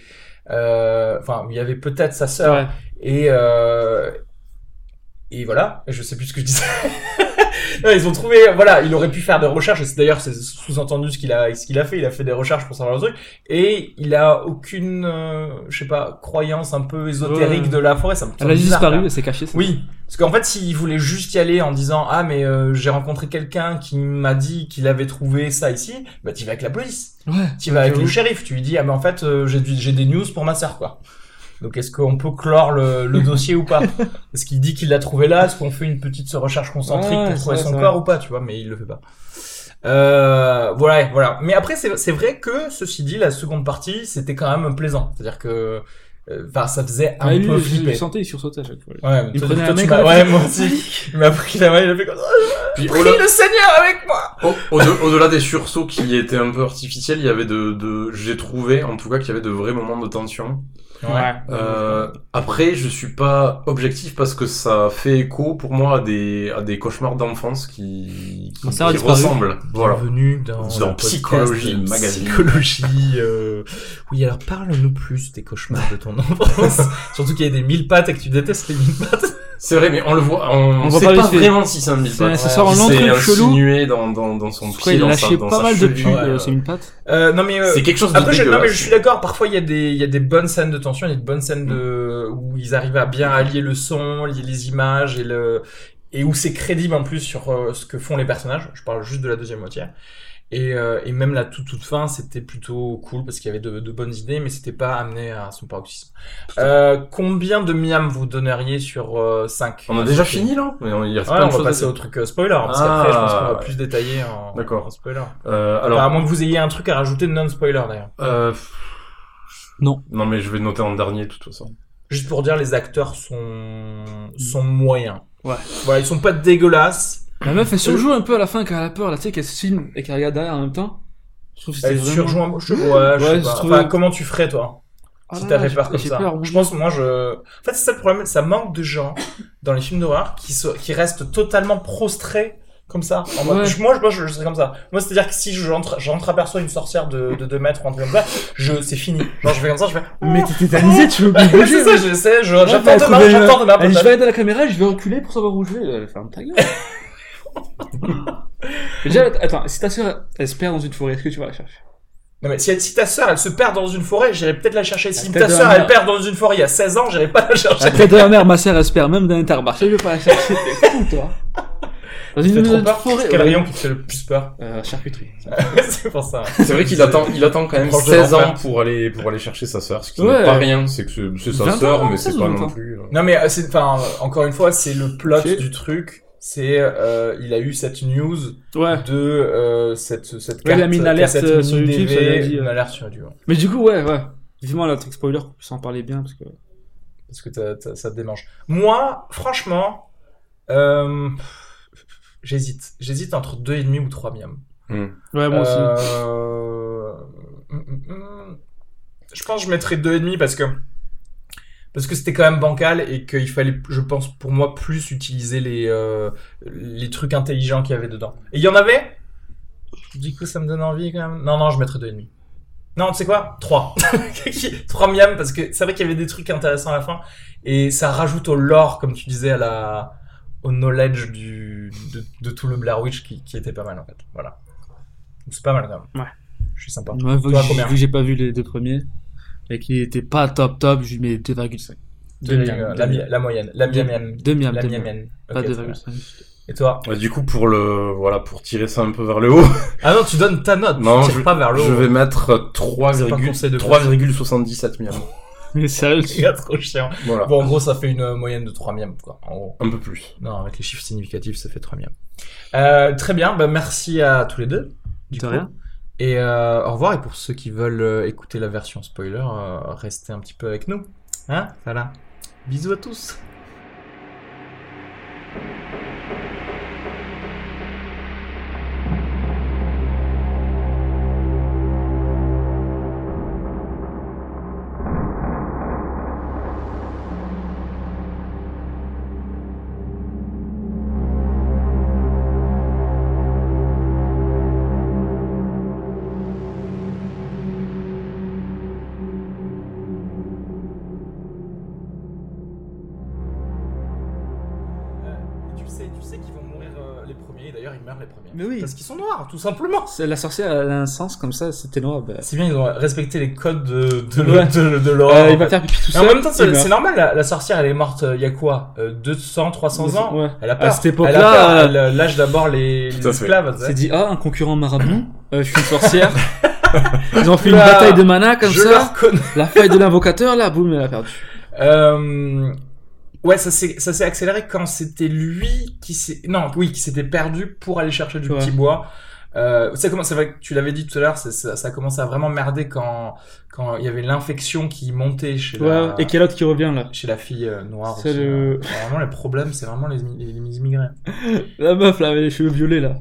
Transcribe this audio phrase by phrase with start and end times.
[0.51, 2.71] euh, enfin, où il y avait peut-être sa sœur.
[3.01, 4.13] Et, euh,
[5.33, 5.83] et voilà.
[5.89, 6.65] Je sais plus ce que je disais.
[7.85, 10.35] non, ils ont trouvé, voilà, il aurait pu faire des recherches, et c'est d'ailleurs c'est
[10.35, 12.97] sous-entendu ce qu'il a, ce qu'il a fait, il a fait des recherches pour savoir
[12.97, 13.15] le truc,
[13.49, 17.69] et il a aucune, euh, je sais pas, croyance un peu ésotérique Ouais.
[17.69, 19.47] de la forêt, ça me Elle a disparu, elle s'est cachée.
[19.55, 22.91] Oui, parce qu'en fait, s'il voulait juste y aller en disant ah mais euh, j'ai
[22.91, 25.95] rencontré quelqu'un qui m'a dit qu'il avait trouvé ça ici,
[26.25, 27.35] bah tu vas avec la police, Ouais.
[27.61, 30.05] tu vas avec le shérif, tu lui dis ah mais en fait euh, j'ai des
[30.07, 31.01] news pour ma sœur quoi.
[31.63, 33.83] Donc est-ce qu'on peut clore le, le dossier ou pas?
[34.35, 37.31] Est-ce qu'il dit qu'il l'a trouvé là Est-ce qu'on fait une petite recherche concentrique Ouais,
[37.31, 39.01] pour trouver son corps ou pas Tu vois, mais il le fait pas.
[39.85, 41.39] Euh, voilà, voilà.
[41.43, 45.13] Mais après, c'est vrai que, ceci dit, la seconde partie, c'était quand même plaisant.
[45.17, 45.83] C'est-à-dire que,
[46.31, 47.95] euh, enfin, ça faisait un Ah, lui, peu je, flipper.
[47.95, 48.95] sentais, il sursautait à chaque fois.
[49.09, 50.85] Ouais, Il toi, prenait toi, m'as- comme ouais, moi aussi.
[51.13, 52.23] Il m'a pris la main, il a fait comme ça.
[52.79, 54.37] Puis au-delà le Seigneur avec moi.
[54.71, 58.11] au- au- au-delà des sursauts qui étaient un peu artificiels, il y avait de, de
[58.13, 60.63] j'ai trouvé en tout cas qu'il y avait de vrais moments de tension.
[61.05, 61.33] Ouais.
[61.51, 66.51] Euh, après, je suis pas objectif parce que ça fait écho pour moi à des,
[66.57, 69.61] à des cauchemars d'enfance qui, qui, ça qui ressemblent.
[69.73, 69.95] Voilà.
[69.95, 72.25] Bienvenue dans, Dans podcast Psychologie Magazine.
[72.25, 72.85] Psychologie.
[73.15, 73.63] euh,
[74.11, 76.81] Oui, alors parle-nous plus des cauchemars de ton enfance.
[77.15, 79.37] Surtout qu'il y a des mille pattes et que tu détestes les mille pattes.
[79.61, 81.91] C'est vrai, mais on le voit, on, On sait voit pas pas vraiment si c'est
[81.91, 82.37] un mille C'est- pattes.
[82.39, 83.45] ça sort un Il long s'est truc chelou.
[83.47, 86.13] insinué dans, dans, dans son pied, a dans sa, dans pas mal de pubs, Ouais,
[86.15, 86.93] euh, c'est une patte.
[87.09, 89.21] Euh, non mais euh, C'est quelque chose de Après, je, non, mais je suis d'accord.
[89.21, 91.13] Parfois, il y a des, il y a des bonnes scènes de tension, il y
[91.13, 94.69] a des bonnes scènes de où ils arrivent à bien allier le son, lier les
[94.69, 95.63] images et le
[96.13, 98.69] et où c'est crédible en plus sur euh, ce que font les personnages.
[98.75, 99.83] Je parle juste de la deuxième moitié.
[100.51, 103.61] Et, euh, et même la toute toute fin, c'était plutôt cool parce qu'il y avait
[103.61, 106.11] de, de bonnes idées, mais c'était pas amené à son paroxysme.
[106.59, 110.75] Euh, combien de miam vous donneriez sur euh, 5 On a déjà fini là?
[110.81, 112.25] Mais on- Il reste Ouais, plein on de va choses à passer au truc euh,
[112.25, 113.65] spoiler, parce Ah, qu'après, je pense qu'on va ouais.
[113.65, 114.87] plus détailler en, D'accord.
[114.87, 115.21] en spoiler.
[115.45, 118.11] Euh, Alors, à moins que vous ayez un truc à rajouter non spoiler d'ailleurs.
[118.21, 118.55] euh,
[119.81, 120.03] Non.
[120.11, 121.75] non mais je vais noter en dernier de toute façon.
[122.11, 124.05] Juste pour dire, les acteurs sont
[124.39, 125.21] sont moyens.
[125.45, 125.57] Ouais.
[125.85, 127.27] Voilà, ils sont pas dégueulasses.
[127.45, 129.23] La meuf, elle surjoue un peu à la fin quand elle a peur, là, tu
[129.25, 131.01] sais, qu'elle se filme et qu'elle regarde derrière en même temps.
[131.57, 132.15] Je trouve que c'était Elle vraiment...
[132.15, 132.59] surjoue un peu.
[132.61, 133.61] Je, ouais, je sais pas.
[133.65, 134.83] Enfin, comment tu ferais toi
[135.29, 137.35] Ah si t'avais peur comme ça peur, Je pense, moi, je.
[137.35, 138.27] En fait, c'est ça le problème.
[138.27, 139.15] Ça manque de gens
[139.63, 140.69] dans les films d'horreur qui se...
[140.69, 143.23] qui restent totalement prostrés comme ça.
[143.41, 143.67] En mode- Ouais.
[143.67, 144.73] je- moi, je, moi, je, je serais comme ça.
[144.93, 148.05] Moi, c'est-à-dire que si j'entre, j'entreaperçois une sorcière de, de 2 mètres ou un truc
[148.05, 149.21] comme ça, je, c'est fini.
[149.43, 150.03] Genre, je fais comme ça, je fais.
[150.23, 151.67] Mais t'es tétanisé, tu veux Ouais, bouger.
[151.67, 153.67] c'est ça, je sais, je- j'attends trouvait- j'attends.
[153.81, 155.85] Elle dit, je vais regarder la caméra, je vais reculer pour savoir où je vais.
[155.87, 156.55] Elle ferme ta gueule.
[159.05, 161.47] Déjà, attends, si ta sœur, elle se perd dans une forêt, est-ce que tu vas
[161.47, 161.79] la chercher?
[162.41, 164.85] Non mais si, si ta sœur elle se perd dans une forêt, j'irai peut-être la
[164.85, 165.13] chercher.
[165.13, 167.49] Si ta sœur elle perd dans une forêt il y a 16 ans, j'irai pas
[167.51, 167.85] la chercher.
[167.85, 170.03] La tête de la mère, ma sœur, elle se perd même dans Intermarché, je vais
[170.03, 170.55] pas la chercher.
[170.81, 171.31] T'es fou, toi.
[172.37, 173.01] Dans une une peur.
[173.01, 173.25] forêt.
[173.29, 173.47] Quel ouais.
[173.47, 174.55] rayon qui te fait le plus peur?
[174.61, 175.31] Euh, charcuterie.
[175.89, 176.45] C'est pour ça.
[176.59, 178.49] C'est vrai qu'il attend, il attend quand même Proche de 16 l'enfer.
[178.51, 180.39] ans pour aller, pour aller chercher sa sœur, ce qui Ouais.
[180.39, 182.55] n'est pas rien, c'est que c'est- c'est 20 sa sœur, mais c'est 16 pas non
[182.55, 182.71] 20 ans.
[182.71, 183.01] plus.
[183.01, 183.03] euh.
[183.11, 186.23] Non mais euh, c'est enfin encore une fois c'est le plot du truc.
[186.41, 188.37] C'est euh, il a eu cette news
[188.77, 189.03] Ouais.
[189.03, 192.49] de euh, cette cette Ouais, il a mis une alerte, euh, sur YouTube, ça DV,
[192.49, 193.27] dit, une alerte sur YouTube.
[193.49, 194.21] Mais du coup, ouais, ouais.
[194.63, 196.45] Vivement la truc spoiler qu'on puisse en parler bien, parce que.
[197.29, 197.51] Parce que
[197.97, 198.47] ça te démange.
[198.69, 200.11] Moi, franchement,
[200.71, 201.29] euh,
[202.43, 202.93] j'hésite.
[203.01, 204.59] J'hésite entre deux et demi ou trois miams.
[204.91, 205.71] Ouais, moi aussi.
[205.77, 207.13] Euh,
[207.71, 208.59] hum, hum, hum.
[209.35, 210.65] Je pense que je mettrais deux et demi parce que
[211.99, 215.59] parce que c'était quand même bancal et qu'il fallait, je pense, pour moi, plus utiliser
[215.59, 216.31] les euh,
[216.65, 218.37] les trucs intelligents qu'il y avait dedans.
[218.53, 219.17] Et il y en avait?
[220.15, 221.43] Du coup, ça me donne envie quand même.
[221.43, 222.31] Non, non, je mettrais deux et demi.
[222.97, 223.57] Non, tu sais quoi?
[223.61, 223.97] Trois.
[224.89, 227.19] Trois miams parce que c'est vrai qu'il y avait des trucs intéressants à la fin
[227.65, 230.13] et ça rajoute au lore, comme tu disais, à la
[230.63, 234.05] au knowledge du de, de tout le Blair Witch qui, qui était pas mal en
[234.05, 234.19] fait.
[234.35, 234.61] Voilà.
[235.51, 236.25] C'est pas mal quand même.
[236.25, 236.31] Ouais.
[236.77, 237.15] Je suis sympa.
[237.15, 239.01] Ouais, Toi, vu que j'ai pas vu les deux premiers,
[239.71, 241.93] et qu'il était pas top top, je lui mets 2,5.
[242.43, 243.71] Deux la, moyenne.
[243.75, 244.37] La mienne.
[244.37, 245.29] Deux miams, La mienne.
[245.49, 245.83] Pas très bien.
[245.93, 246.45] 2,5.
[246.71, 247.01] Et toi?
[247.09, 249.65] Ouais, du coup, pour le, voilà, pour tirer ça un peu vers le haut,
[250.03, 251.01] Ah non, tu donnes ta note.
[251.01, 251.85] Non, tu je- pas vers le haut.
[251.85, 252.71] je vais mettre
[253.15, 255.15] C'est pas un conseil de 3,77 miams.
[255.75, 257.11] Mais sérieux, C'est gars trop chiant.
[257.27, 257.47] Voilà.
[257.47, 259.39] Bon, en gros, ça fait une moyenne de 3 miams, quoi.
[259.43, 259.77] En gros.
[259.81, 260.37] Un peu plus.
[260.41, 262.13] Non, avec les chiffres significatifs, ça fait 3 miams.
[262.75, 263.55] Euh, très bien.
[263.57, 264.93] Bah, merci à tous les deux.
[265.31, 265.51] Du De coup.
[265.53, 265.71] rien.
[266.19, 267.15] Et euh, au revoir.
[267.15, 270.67] Et pour ceux qui veulent euh, écouter la version spoiler, euh, restez un petit peu
[270.67, 271.05] avec nous.
[271.49, 272.13] Hein Voilà.
[272.67, 273.39] Bisous à tous.
[308.89, 310.07] Parce qu'ils sont noirs, tout simplement.
[310.07, 312.21] C'est- La sorcière elle a un sens comme ça, c'était noir.
[312.21, 312.35] Bah...
[312.41, 314.67] C'est bien, ils ont respecté les codes de, de, Ouais.
[314.67, 315.37] de, de l'horreur.
[315.45, 315.71] Euh, en il va fait.
[315.71, 316.35] faire pipi tout Mais en seul.
[316.35, 318.95] même temps, c'est normal, la, la sorcière, elle est morte euh, il y a quoi
[318.99, 320.35] euh, 200, 300 ans?
[320.35, 320.49] Ouais.
[320.61, 320.89] Elle a peur.
[320.89, 323.77] À cette Elle a époque-là, euh, elle lâche d'abord les, les esclaves.
[323.79, 326.31] C'est dit, ah, un concurrent marabout, euh, je suis une sorcière.
[327.37, 329.13] Ils ont fait une bataille de mana comme Je ça.
[329.57, 331.29] La faille de l'invocateur, là, boum, elle a perdu.
[331.81, 332.73] Euh,
[333.49, 337.25] ouais, ça s'est ça s'est accéléré quand c'était lui qui s'est non oui qui s'était
[337.25, 338.59] perdu pour aller chercher du Ouais.
[338.59, 339.07] petit bois.
[339.57, 341.91] Euh, c'est comment c'est vrai que tu l'avais dit tout à l'heure, ça, ça a
[341.91, 343.35] commencé à vraiment merder quand
[343.73, 346.93] quand il y avait l'infection qui montait chez Ouais, la et quel autre qui revient,
[346.95, 347.09] là?
[347.13, 348.19] chez la fille euh, noire.
[348.23, 348.87] C'est le- hein.
[349.09, 351.07] Vraiment les problèmes, c'est vraiment les, les, les immigrés.
[351.79, 353.17] La meuf, là, avec les cheveux violets, là.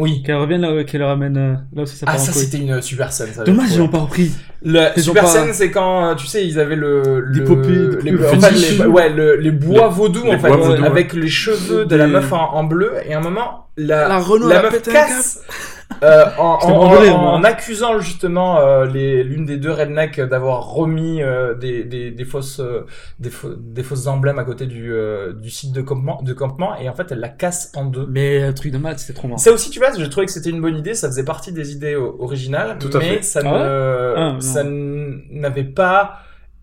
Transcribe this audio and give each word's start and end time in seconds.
Oui. 0.00 0.22
Qu'elle 0.24 0.36
revienne 0.36 0.62
là, 0.62 0.84
qu'elle 0.84 1.02
ramène, 1.02 1.36
euh, 1.36 1.54
là 1.74 1.82
aussi 1.82 1.96
ça 1.96 2.06
Ah 2.08 2.18
ça 2.18 2.32
c'était 2.32 2.58
une 2.58 2.80
super 2.82 3.12
scène. 3.12 3.28
ça, 3.32 3.44
j'ai 3.44 3.52
Dommage, 3.52 3.68
ils 3.72 3.78
l'ont 3.78 3.88
pas 3.88 3.98
repris. 3.98 4.32
La 4.62 4.92
Ils 4.96 5.02
super 5.02 5.22
pas- 5.24 5.28
scène, 5.30 5.52
c'est 5.52 5.70
quand 5.70 6.10
euh, 6.10 6.14
tu 6.14 6.26
sais 6.26 6.46
ils 6.46 6.58
avaient 6.60 6.76
le, 6.76 7.02
Des 7.32 7.38
le 7.40 7.44
les, 7.44 7.44
poupées 7.44 8.26
en 8.26 8.40
fait, 8.40 8.46
fétiches. 8.50 8.78
les- 8.78 8.86
ouais 8.86 9.08
le- 9.10 9.36
les 9.36 9.50
bois 9.52 9.88
Les- 9.88 9.94
vaudous 9.94 10.24
les 10.24 10.34
en 10.34 10.38
fait 10.38 10.84
avec 10.84 11.12
les 11.14 11.28
cheveux 11.28 11.84
de 11.86 11.96
la 11.96 12.06
meuf 12.06 12.32
en, 12.32 12.54
en 12.54 12.64
bleu 12.64 12.92
et 13.06 13.14
à 13.14 13.18
un 13.18 13.22
moment 13.22 13.66
la 13.76 14.08
La 14.08 14.18
Renault, 14.18 14.48
la 14.48 14.58
elle 14.60 14.66
a 14.66 14.70
meuf 14.70 14.82
casse 14.82 15.40
euh, 16.02 16.24
en, 16.38 16.58
en, 16.62 17.34
en- 17.34 17.44
accusant 17.44 17.98
justement 17.98 18.58
euh, 18.60 18.86
les 18.86 19.22
l'une 19.24 19.44
des 19.44 19.56
deux 19.56 19.72
rednecks 19.72 20.20
d'avoir 20.20 20.66
remis 20.72 21.22
euh, 21.22 21.54
des, 21.54 21.84
des, 21.84 22.10
des 22.10 22.24
fausses 22.24 22.60
euh, 22.60 22.86
des, 23.18 23.30
faux- 23.30 23.54
des 23.56 23.82
fausses 23.82 24.06
emblèmes 24.06 24.38
à 24.38 24.44
côté 24.44 24.66
du 24.66 24.92
euh, 24.92 25.32
du 25.32 25.50
site 25.50 25.72
de 25.72 25.82
campement 25.82 26.20
de 26.22 26.32
campement 26.32 26.76
et 26.76 26.88
en 26.88 26.94
fait 26.94 27.10
elle 27.12 27.20
la 27.20 27.28
casse 27.28 27.72
en 27.76 27.84
deux. 27.84 28.06
Mais 28.08 28.42
un 28.42 28.52
truc 28.52 28.72
de 28.72 28.78
maths, 28.78 28.98
c'était 29.00 29.14
trop 29.14 29.28
marrant. 29.28 29.38
Ça 29.38 29.52
aussi, 29.52 29.70
tu 29.70 29.78
vois, 29.78 29.88
j'ai 29.96 30.08
trouvé 30.08 30.26
que 30.26 30.32
c'était 30.32 30.50
une 30.50 30.60
bonne 30.60 30.76
idée, 30.76 30.94
ça 30.94 31.08
faisait 31.08 31.24
partie 31.24 31.52
des 31.52 31.72
idées 31.72 31.96
originales, 31.96 32.78
Tout 32.78 32.90
à 32.96 32.98
mais 33.00 33.16
fait. 33.16 33.22
ça 33.22 33.40
Ah 33.44 33.48
ne, 33.52 34.14
Ah, 34.16 34.36
ça 34.40 34.62
n'avait 34.64 35.64
pas 35.64 36.20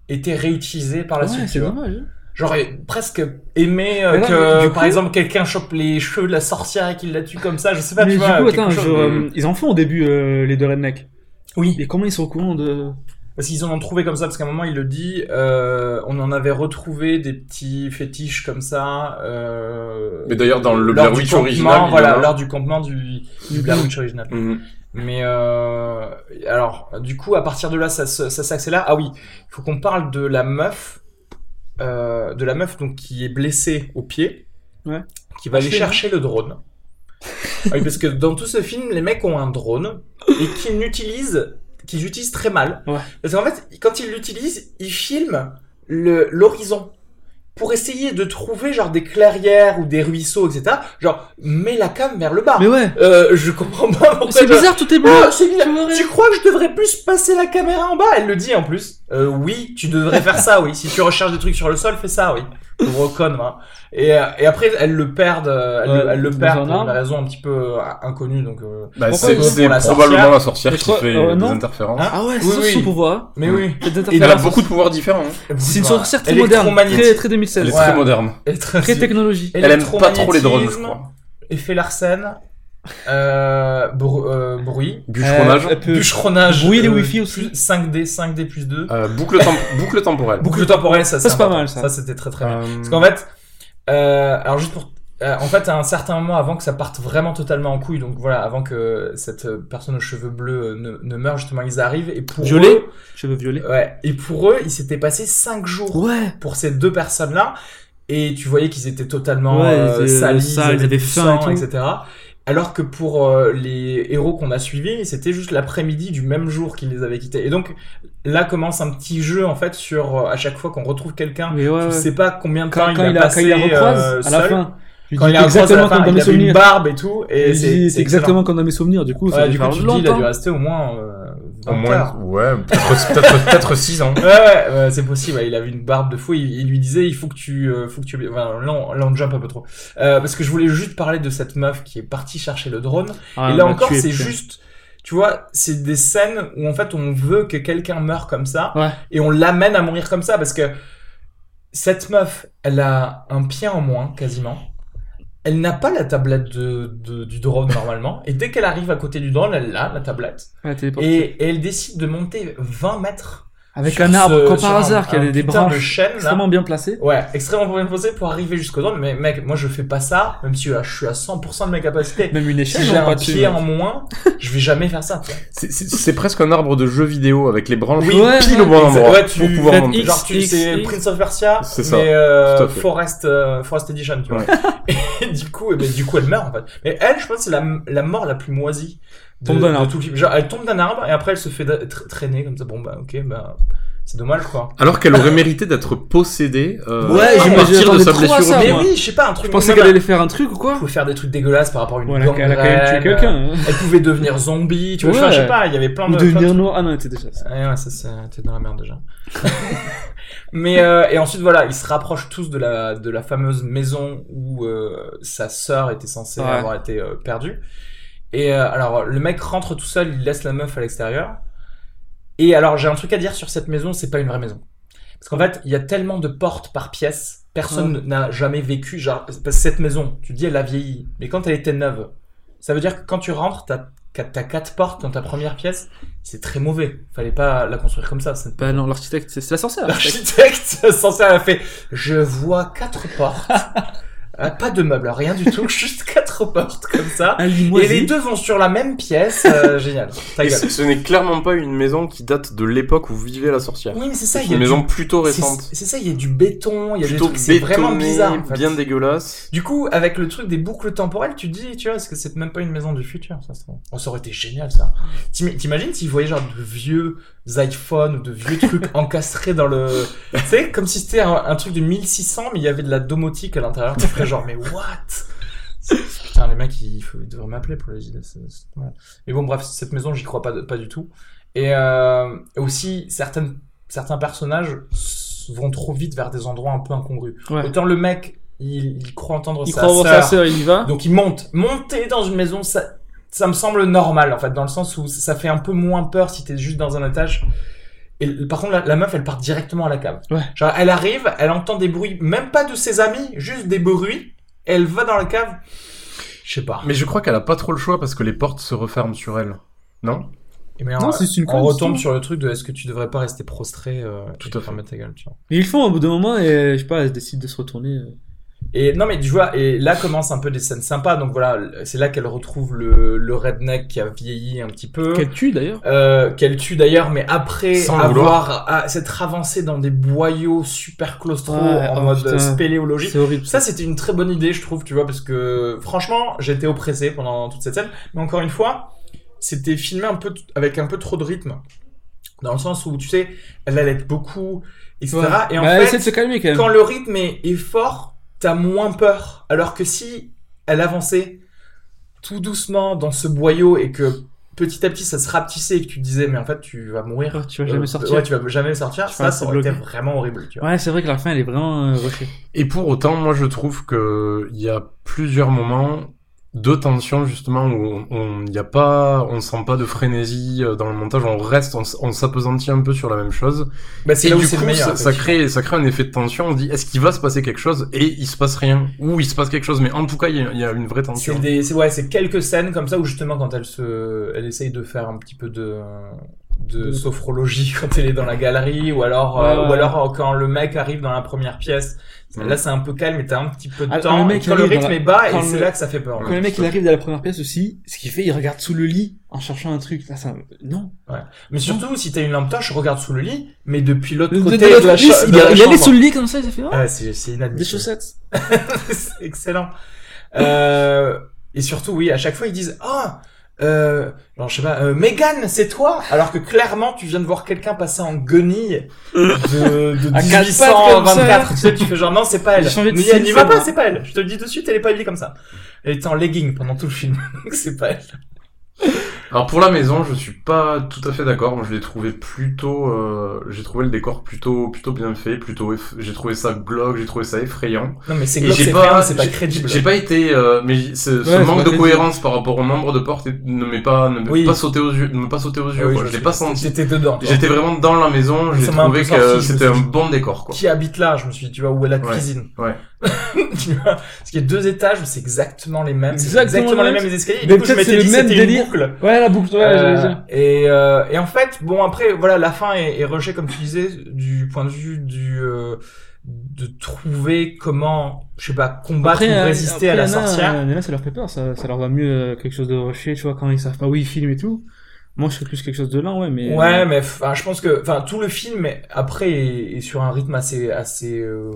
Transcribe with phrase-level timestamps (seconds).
[0.09, 1.45] été réutilisé par la Ouais, suite.
[1.45, 1.93] tu c'est dommage.
[1.99, 2.05] hein.
[2.37, 3.21] J'aurais presque
[3.55, 6.95] aimé euh, que, du par coup- exemple, quelqu'un chope les cheveux de la sorcière et
[6.95, 8.37] qu'il la tue comme ça, je sais pas, Mais tu du vois.
[8.41, 11.07] coup, attends, chose je- de- euh, ils en font au début, euh, les deux rednecks.
[11.55, 12.91] Oui, Et comment ils sont au courant de...
[13.35, 15.99] parce qu'ils en ont trouvé comme ça, parce qu'à un moment, il le dit, euh,
[16.05, 19.17] on en avait retrouvé des petits fétiches comme ça.
[19.23, 22.19] Euh, Mais d'ailleurs, dans le Blair Witch original, Voilà, a.
[22.21, 24.27] lors du campement du, du Blair Witch original.
[24.29, 24.59] Mhm.
[24.93, 26.05] Mais euh,
[26.47, 28.83] alors, du coup, à partir de là, ça, ça s'accélère.
[28.87, 29.19] Ah oui, il
[29.49, 30.99] faut qu'on parle de la meuf,
[31.81, 34.47] euh, de la meuf donc qui est blessée au pied,
[34.85, 35.01] Ouais.
[35.41, 36.57] qui va aller Parfait, chercher le drone.
[37.73, 41.55] Oui, parce que dans tout ce film, les mecs ont un drone et qu'ils n'utilisent,
[41.85, 42.83] qu'ils utilisent très mal.
[42.87, 42.99] Ouais.
[43.21, 45.53] Parce qu'en fait, quand ils l'utilisent, ils filment
[45.87, 46.91] le l'horizon
[47.57, 50.77] pour essayer de trouver genre des clairières ou des ruisseaux, etc.
[50.99, 52.57] Genre, mets la cam vers le bas.
[52.59, 52.91] Mais ouais.
[52.99, 54.31] Euh, je comprends pas pourquoi.
[54.31, 55.11] C'est bizarre, tout est bleu.
[55.11, 55.67] Oh, c'est bizarre.
[55.95, 58.05] Tu crois que je devrais plus passer la caméra en bas?
[58.15, 59.01] Elle le dit en plus.
[59.11, 60.75] Euh, oui, tu devrais faire ça, oui.
[60.75, 62.41] Si tu recherches des trucs sur le sol, fais ça, oui.
[62.79, 63.57] Gros con, moi.
[63.91, 66.81] Et, euh, et après, elles le perdent, euh, elles, Ouais, le, elles le perdent pour
[66.83, 68.59] une raison un petit peu euh, inconnue, donc.
[68.61, 69.35] euh, Bah, c'est
[69.87, 71.99] probablement la sorcière qui crois- fait euh, des interférences.
[72.01, 72.73] Hein Ah ouais, Oui, c'est ça oui.
[72.73, 73.31] son pouvoir.
[73.35, 73.75] Mais oui.
[74.11, 75.21] Il a beaucoup de pouvoirs différents.
[75.21, 75.55] hein.
[75.57, 77.63] C'est une sorcière très moderne, très, très 2016.
[77.63, 77.81] Elle est Ouais.
[77.83, 78.31] très moderne.
[78.59, 79.51] Très technologie.
[79.55, 81.01] Elle aime pas trop les drones, je crois.
[81.49, 82.35] Effet Larsen,
[83.09, 85.67] euh, euh, bruit, Bûcheronnage.
[85.71, 87.47] Euh, bûcheronnage, Bruit, euh, Wi-Fi aussi.
[87.49, 88.87] plus 5D, 5D plus 2.
[88.91, 90.41] Euh, boucle, tem- boucle temporelle.
[90.41, 91.81] Boucle temporelle, ça, Ça, c'est pas mal, ça.
[91.81, 92.61] Ça, c'était très très bien.
[92.77, 93.27] Parce qu'en fait,
[93.89, 94.91] euh, alors juste pour,
[95.23, 97.97] euh, en fait, à un certain moment, avant que ça parte vraiment totalement en couille,
[97.99, 102.09] donc voilà, avant que cette personne aux cheveux bleus ne, ne meure, justement, ils arrivent
[102.09, 102.67] et pour Violet.
[102.67, 102.83] eux,
[103.15, 103.65] Cheveux violets.
[103.65, 106.33] ouais, et pour eux, il s'était passé cinq jours Ouais.
[106.39, 107.55] pour ces deux personnes-là,
[108.09, 111.83] et tu voyais qu'ils étaient totalement Ouais, euh, salis, sales, ils avaient faim et etc.
[112.47, 116.77] Alors que pour euh, les héros qu'on a suivis, c'était juste l'après-midi du même jour
[116.77, 117.45] qu'ils les avaient quittés.
[117.45, 117.75] Et donc
[118.23, 121.53] là commence un petit jeu en fait sur euh, à chaque fois qu'on retrouve quelqu'un,
[121.67, 121.91] ouais, tu ouais.
[121.91, 123.57] sais pas combien de temps Quand, il quand a il a, passé quand il la
[123.57, 124.49] recroise, euh, à la seul.
[124.49, 124.77] fin.
[125.15, 126.53] Quand dis il a exactement comme dans il mes souvenirs.
[126.53, 127.25] barbe et tout.
[127.29, 129.99] Et c'est exactement comme dans mes souvenirs, du coup, ça Ouais, du coup, tu dis,
[129.99, 131.27] il a dû rester au moins euh,
[131.65, 134.13] 20 Au moins, ouais, peut-être peut-être peut-être 6 ans.
[134.17, 135.37] Ouais, ouais, c'est possible.
[135.37, 136.33] ouais, il avait une barbe de fou.
[136.33, 138.15] Il, il lui disait, il faut que tu, euh, faut que tu.
[138.29, 139.65] Enfin, là, on, jump un peu trop.
[139.97, 142.81] Euh, parce que je voulais juste parler de cette meuf qui est partie chercher le
[142.81, 143.11] drone.
[143.37, 144.59] Ah, et là bah, encore, c'est juste,
[145.03, 148.73] tu vois, c'est des scènes où en fait on veut que quelqu'un meure comme ça
[148.75, 148.89] Ouais.
[149.11, 150.69] et on l'amène à mourir comme ça parce que
[151.71, 154.57] cette meuf, elle a un pied en moins quasiment.
[155.47, 158.97] Elle n'a pas la tablette de, de- du drone normalement et dès qu'elle arrive à
[158.97, 161.01] côté du drone, elle a la tablette Ouais, téléport.
[161.03, 163.46] et, et elle décide de monter 20 mètres
[163.77, 166.09] Avec sur un arbre, ce- comme par hasard, qui a des de branches là.
[166.15, 166.97] extrêmement bien placées.
[167.01, 168.99] Ouais, extrêmement bien posé pour arriver jusqu'au drone.
[168.99, 171.71] Mais mec, moi je fais pas ça, même si euh, je suis à 100% de
[171.71, 172.29] mes capacités.
[172.33, 174.05] Même une échelle, Si j'ai pas un pied en moins,
[174.39, 175.21] je vais jamais faire ça.
[175.23, 175.39] tu vois.
[175.71, 178.61] C'est- presque un arbre de jeu vidéo avec les branches Oui, ouais, pile ouais.
[178.61, 179.99] au bon endroit Ouais, tu pour pouvoir monter.
[179.99, 180.77] X, Genre, tu c'est.
[180.79, 182.67] Prince of Persia, C'est ça, mais euh.
[182.67, 184.43] Forest, euh, Forest Edition, tu vois.
[185.21, 186.63] Et du coup, eh ben, du coup, elle meurt en fait.
[186.85, 188.99] Mais elle, je pense, que c'est la, la mort la plus moisie
[189.41, 189.87] de, Tombe d'un de arbre.
[189.91, 190.15] tout le film.
[190.15, 191.65] Genre, elle tombe d'un arbre et après elle se fait
[192.09, 192.65] traîner comme ça.
[192.65, 193.55] Bon bah, ok, bah.
[194.09, 194.69] C'est dommage, quoi.
[194.79, 198.41] Alors qu'elle aurait mérité d'être possédée euh, Ouais, à j'imagine- partir de sa blessure.
[198.41, 200.47] ça, Mais oui, je sais pas, un truc Je pensais qu'elle allait faire un truc
[200.49, 202.55] ou Elle quoi pouvait faire des trucs dégueulasses par rapport à une Voilà, elle a
[202.55, 203.35] quand même tué gangrène, quelqu'un.
[203.35, 203.49] hein.
[203.67, 205.19] Elle pouvait devenir zombie, tu vois.
[205.25, 205.31] Ouais.
[205.33, 206.19] je sais pas, il y avait plein Ou de.
[206.19, 206.75] de devenir noir.
[206.77, 207.49] Ah non, c'était déjà ça.
[207.51, 208.97] Ouais, ouais, ça, t'es dans la merde déjà.
[210.53, 214.23] Mais euh, et ensuite voilà, ils se rapprochent tous de la de la fameuse maison
[214.29, 216.47] où euh, sa sœur était censée Ouais.
[216.47, 217.59] avoir été euh, perdue.
[218.33, 221.37] Et euh, alors le mec rentre tout seul, il laisse la meuf à l'extérieur.
[222.37, 224.61] Et alors j'ai un truc à dire sur cette maison, c'est pas une vraie maison.
[225.19, 228.99] Parce qu'en fait, il y a tellement de portes par pièce, personne n'a jamais vécu
[228.99, 230.19] genre parce que cette maison.
[230.21, 232.09] Tu dis elle a vieilli, mais quand elle était neuve,
[232.59, 233.87] ça veut dire que quand tu rentres, t'as
[234.23, 235.89] t'as quatre portes dans ta première pièce,
[236.23, 237.01] c'est très mauvais.
[237.13, 238.33] Fallait pas la construire comme ça.
[238.57, 239.87] Bah non, l'architecte, c'est la sorcière.
[239.87, 240.37] l'architecte.
[240.37, 241.61] L'architecte censé elle a fait
[241.91, 243.51] je vois quatre portes
[244.39, 248.01] Euh, pas de meubles rien du tout juste quatre portes comme ça Un et les
[248.05, 250.59] deux vont sur la même pièce euh, génial Ta Et gueule.
[250.59, 253.97] ce ce n'est clairement pas une maison qui date de l'époque où vivait la sorcière.
[253.97, 254.85] oui mais c'est ça C'est il y a une maison du...
[254.85, 255.61] plutôt récente.
[255.73, 257.95] c'est ça il y a du béton il y a des Plutôt trucs c'est vraiment
[257.95, 258.53] bizarre en fait.
[258.53, 259.49] bien dégueulasse.
[259.51, 262.15] du coup avec le truc des boucles temporelles tu te dis tu vois est-ce que
[262.15, 264.93] c'est même pas une maison du futur ça, trouve oh, ça aurait été génial ça
[265.33, 267.17] T'im- t'imagines s'ils voyaient genre de vieux
[267.55, 271.55] iPhones ou de vieux trucs encastrés dans le tu sais comme si c'était un, un
[271.55, 274.43] truc de 1600 mais il y avait de la domotique à l'intérieur tu ferais genre
[274.45, 274.67] mais what?
[275.89, 278.19] Putain les mecs ils, devraient m'appeler pour les idées
[279.25, 281.09] mais bon bref cette maison j'y crois pas de- pas du tout
[281.55, 284.75] et euh, aussi certaines certains personnages
[285.55, 287.65] vont trop vite vers des endroits un peu incongrus Ouais.
[287.65, 290.63] autant le mec il, il croit entendre Il sa croit sœur sa sœur, il y
[290.63, 290.83] va.
[290.85, 291.47] donc il monte.
[291.53, 292.96] Monter dans une maison, ça,
[293.37, 296.03] ça me semble normal en fait, dans le sens où ça fait un peu moins
[296.03, 297.45] peur si t'es juste dans un étage.
[298.19, 300.21] Et par contre, la, la meuf, elle part directement à la cave.
[300.31, 300.41] Ouais.
[300.55, 304.33] Genre, elle arrive, elle entend des bruits, même pas de ses amis, juste des bruits.
[304.65, 305.53] Elle va dans la cave.
[306.43, 306.81] Je sais pas.
[306.85, 309.13] Mais je crois qu'elle a pas trop le choix parce que les portes se referment
[309.13, 309.55] sur elle.
[310.01, 310.29] Non?
[310.79, 312.87] Et mais Non, on, c'est une on retombe sur le truc de est-ce que tu
[312.87, 314.83] devrais pas rester prostré euh, Tout à fait.
[314.83, 315.37] ta gueule, tu vois.
[315.49, 317.57] Mais ils font au bout d'un moment et je sais pas, elle décide de se
[317.57, 317.95] retourner.
[317.97, 318.15] euh.
[318.73, 321.15] Et non, mais tu vois, et là commencent un peu des scènes sympas.
[321.15, 325.13] Donc voilà, c'est là qu'elle retrouve le, le redneck qui a vieilli un petit peu.
[325.13, 325.79] Qu'elle tue d'ailleurs.
[325.85, 331.17] Euh, qu'elle tue d'ailleurs, mais après Sans avoir à, s'être avancée dans des boyaux super
[331.17, 332.39] claustro Ouais, en oh, mode putain.
[332.39, 333.09] spéléologie.
[333.09, 333.45] C'est horrible.
[333.45, 337.11] Ça, c'était une très bonne idée, je trouve, tu vois, parce que franchement, j'étais oppressé
[337.11, 337.89] pendant toute cette scène.
[338.13, 338.89] Mais encore une fois,
[339.39, 341.55] c'était filmé un peu avec un peu trop de rythme,
[342.43, 343.29] dans le sens où tu sais,
[343.65, 344.61] elle allait beaucoup,
[345.01, 345.17] etc.
[345.19, 345.27] Ouais.
[345.51, 346.57] Et en Bah, fait, de se calmer quand même.
[346.57, 349.45] quand le rythme est, est fort, t'as moins peur.
[349.49, 350.31] Alors que si
[350.65, 351.39] elle avançait
[352.21, 354.11] tout doucement dans ce boyau et que
[354.55, 356.89] petit à petit ça se rapetissait et que tu te disais mais en fait tu
[356.91, 357.35] vas mourir.
[357.35, 358.15] Ouais, tu vas jamais Euh, sortir.
[358.15, 359.05] Ouais, tu vas jamais sortir.
[359.07, 360.47] Tu Ça, ça été vraiment horrible.
[360.49, 360.69] Tu vois.
[360.69, 362.27] Ouais, c'est vrai que la fin elle est vraiment euh, rushée.
[362.53, 366.11] Et pour autant, moi je trouve que il y a plusieurs moments
[366.53, 370.75] de tension justement où on il y a pas on sent pas de frénésie euh,
[370.75, 371.23] dans le montage.
[371.25, 373.69] On reste on, on s'appesanttit un peu sur la même chose.
[374.05, 374.97] Bah, c'est et là où du coup meilleur.
[374.97, 376.47] ça, crée ça crée un effet de tension.
[376.47, 377.89] On se dit est-ce qu'il va se passer quelque chose?
[377.93, 378.87] Et il se passe rien.
[378.99, 379.81] Ou il se passe quelque chose.
[379.81, 381.33] Mais en tout cas il y y a une vraie tension.
[381.35, 384.45] C'est des, c'est ouais, c'est quelques scènes comme ça où justement quand elle se, elle
[384.45, 385.75] essaye de faire un petit peu de,
[386.59, 389.69] de De- sophrologie quand elle est dans la galerie ou alors, euh, Ouais, ouais.
[389.69, 391.97] ou alors euh, quand le mec arrive dans la première pièce.
[392.35, 392.49] Mhm.
[392.49, 394.17] Là, c'est un peu calme et t'as un petit peu de Ah, temps.
[394.19, 395.77] le mec et quand le dans rythme la- est bas quand et c'est là que
[395.77, 396.19] ça fait peur.
[396.23, 398.59] Quand le mec il arrive de la première pièce aussi, ce qu'il fait, il regarde
[398.59, 400.07] sous le lit en cherchant un truc.
[400.09, 400.33] Là, ça...
[400.61, 400.91] Non.
[401.51, 404.41] Mais surtout, si t'as une lampe torche, regarde sous le lit, mais depuis l'autre De-
[404.41, 406.27] côté de- de, de- la, lui, cha- il, la il allait sous le lit comme
[406.27, 408.03] ça, il a fait oh, Ah, c'est, c'est des chaussettes.
[408.91, 409.69] c'est excellent.
[410.35, 411.17] Euh,
[411.53, 413.21] et surtout, oui, à chaque fois, ils disent, ah,
[413.59, 416.03] euh, genre, je sais pas, euh, Megan, c'est toi?
[416.11, 420.57] Alors que clairement, tu viens de voir quelqu'un passer en guenille de, de À quatre
[420.57, 421.47] pattes comme 1824.
[421.47, 421.53] ça.
[421.53, 422.67] Tu sais, tu fais genre, non, c'est pas elle.
[422.93, 424.05] Mais elle n'y va pas, c'est pas elle.
[424.05, 425.33] Je te le dis de suite, elle est pas habillée comme ça.
[425.83, 427.15] Elle était en legging pendant tout le film.
[427.43, 428.01] Donc c'est pas elle.
[429.31, 432.11] Alors pour la maison je suis pas tout à fait d'accord moi je l'ai trouvé
[432.11, 436.53] plutôt euh, j'ai trouvé le décor plutôt plutôt bien fait plutôt eff- j'ai trouvé ça
[436.53, 439.67] glauque j'ai trouvé ça effrayant Non, mais c'est glauque, c'est pas, c'est pas crédible.
[439.69, 442.93] J'ai pas été, euh, mais ce, ce Ouais, manque de cohérence par rapport au nombre
[442.93, 444.45] de portes ne m'est pas, ne Oui.
[444.45, 445.87] pas sauté aux yeux, ne m'est pas sauté aux Ah yeux.
[445.87, 446.05] oui, quoi.
[446.05, 446.61] je je l'ai pas senti.
[446.63, 447.19] J'étais dedans.
[447.21, 448.53] J'étais vraiment dans la maison.
[448.53, 450.55] J'ai trouvé que me c'était un bon décor, quoi.
[450.55, 451.17] Qui habite là?
[451.17, 452.49] Je me suis dit, tu vois, où est la cuisine?
[452.57, 452.75] Ouais.
[453.59, 456.83] tu vois parce qu'il y a deux étages où c'est exactement les mêmes Exactement exactement
[456.83, 457.05] les mêmes.
[457.13, 457.39] escaliers.
[457.43, 458.93] Et Mais du coup je m'étais le dit c'était une boucle.
[459.03, 462.73] Ouais, la boucle, ouais, Euh, et euh, et en fait bon après voilà la fin
[462.73, 465.75] est, est comme tu disais du point de vue du euh,
[466.27, 470.53] de trouver comment je sais pas combattre ou euh, résister à après, la Nana, sorcière.
[470.65, 473.13] Nana, ça leur fait peur, ça, ça leur va mieux euh, quelque chose de rushé,
[473.13, 474.65] tu vois, quand ils savent pas où ils filment et tout.
[475.17, 476.55] Moi, je serais plus quelque chose de lent, ouais, mais.
[476.55, 480.11] Ouais, mais enfin, je pense que, enfin, tout le film après est, est sur un
[480.11, 481.51] rythme assez assez euh,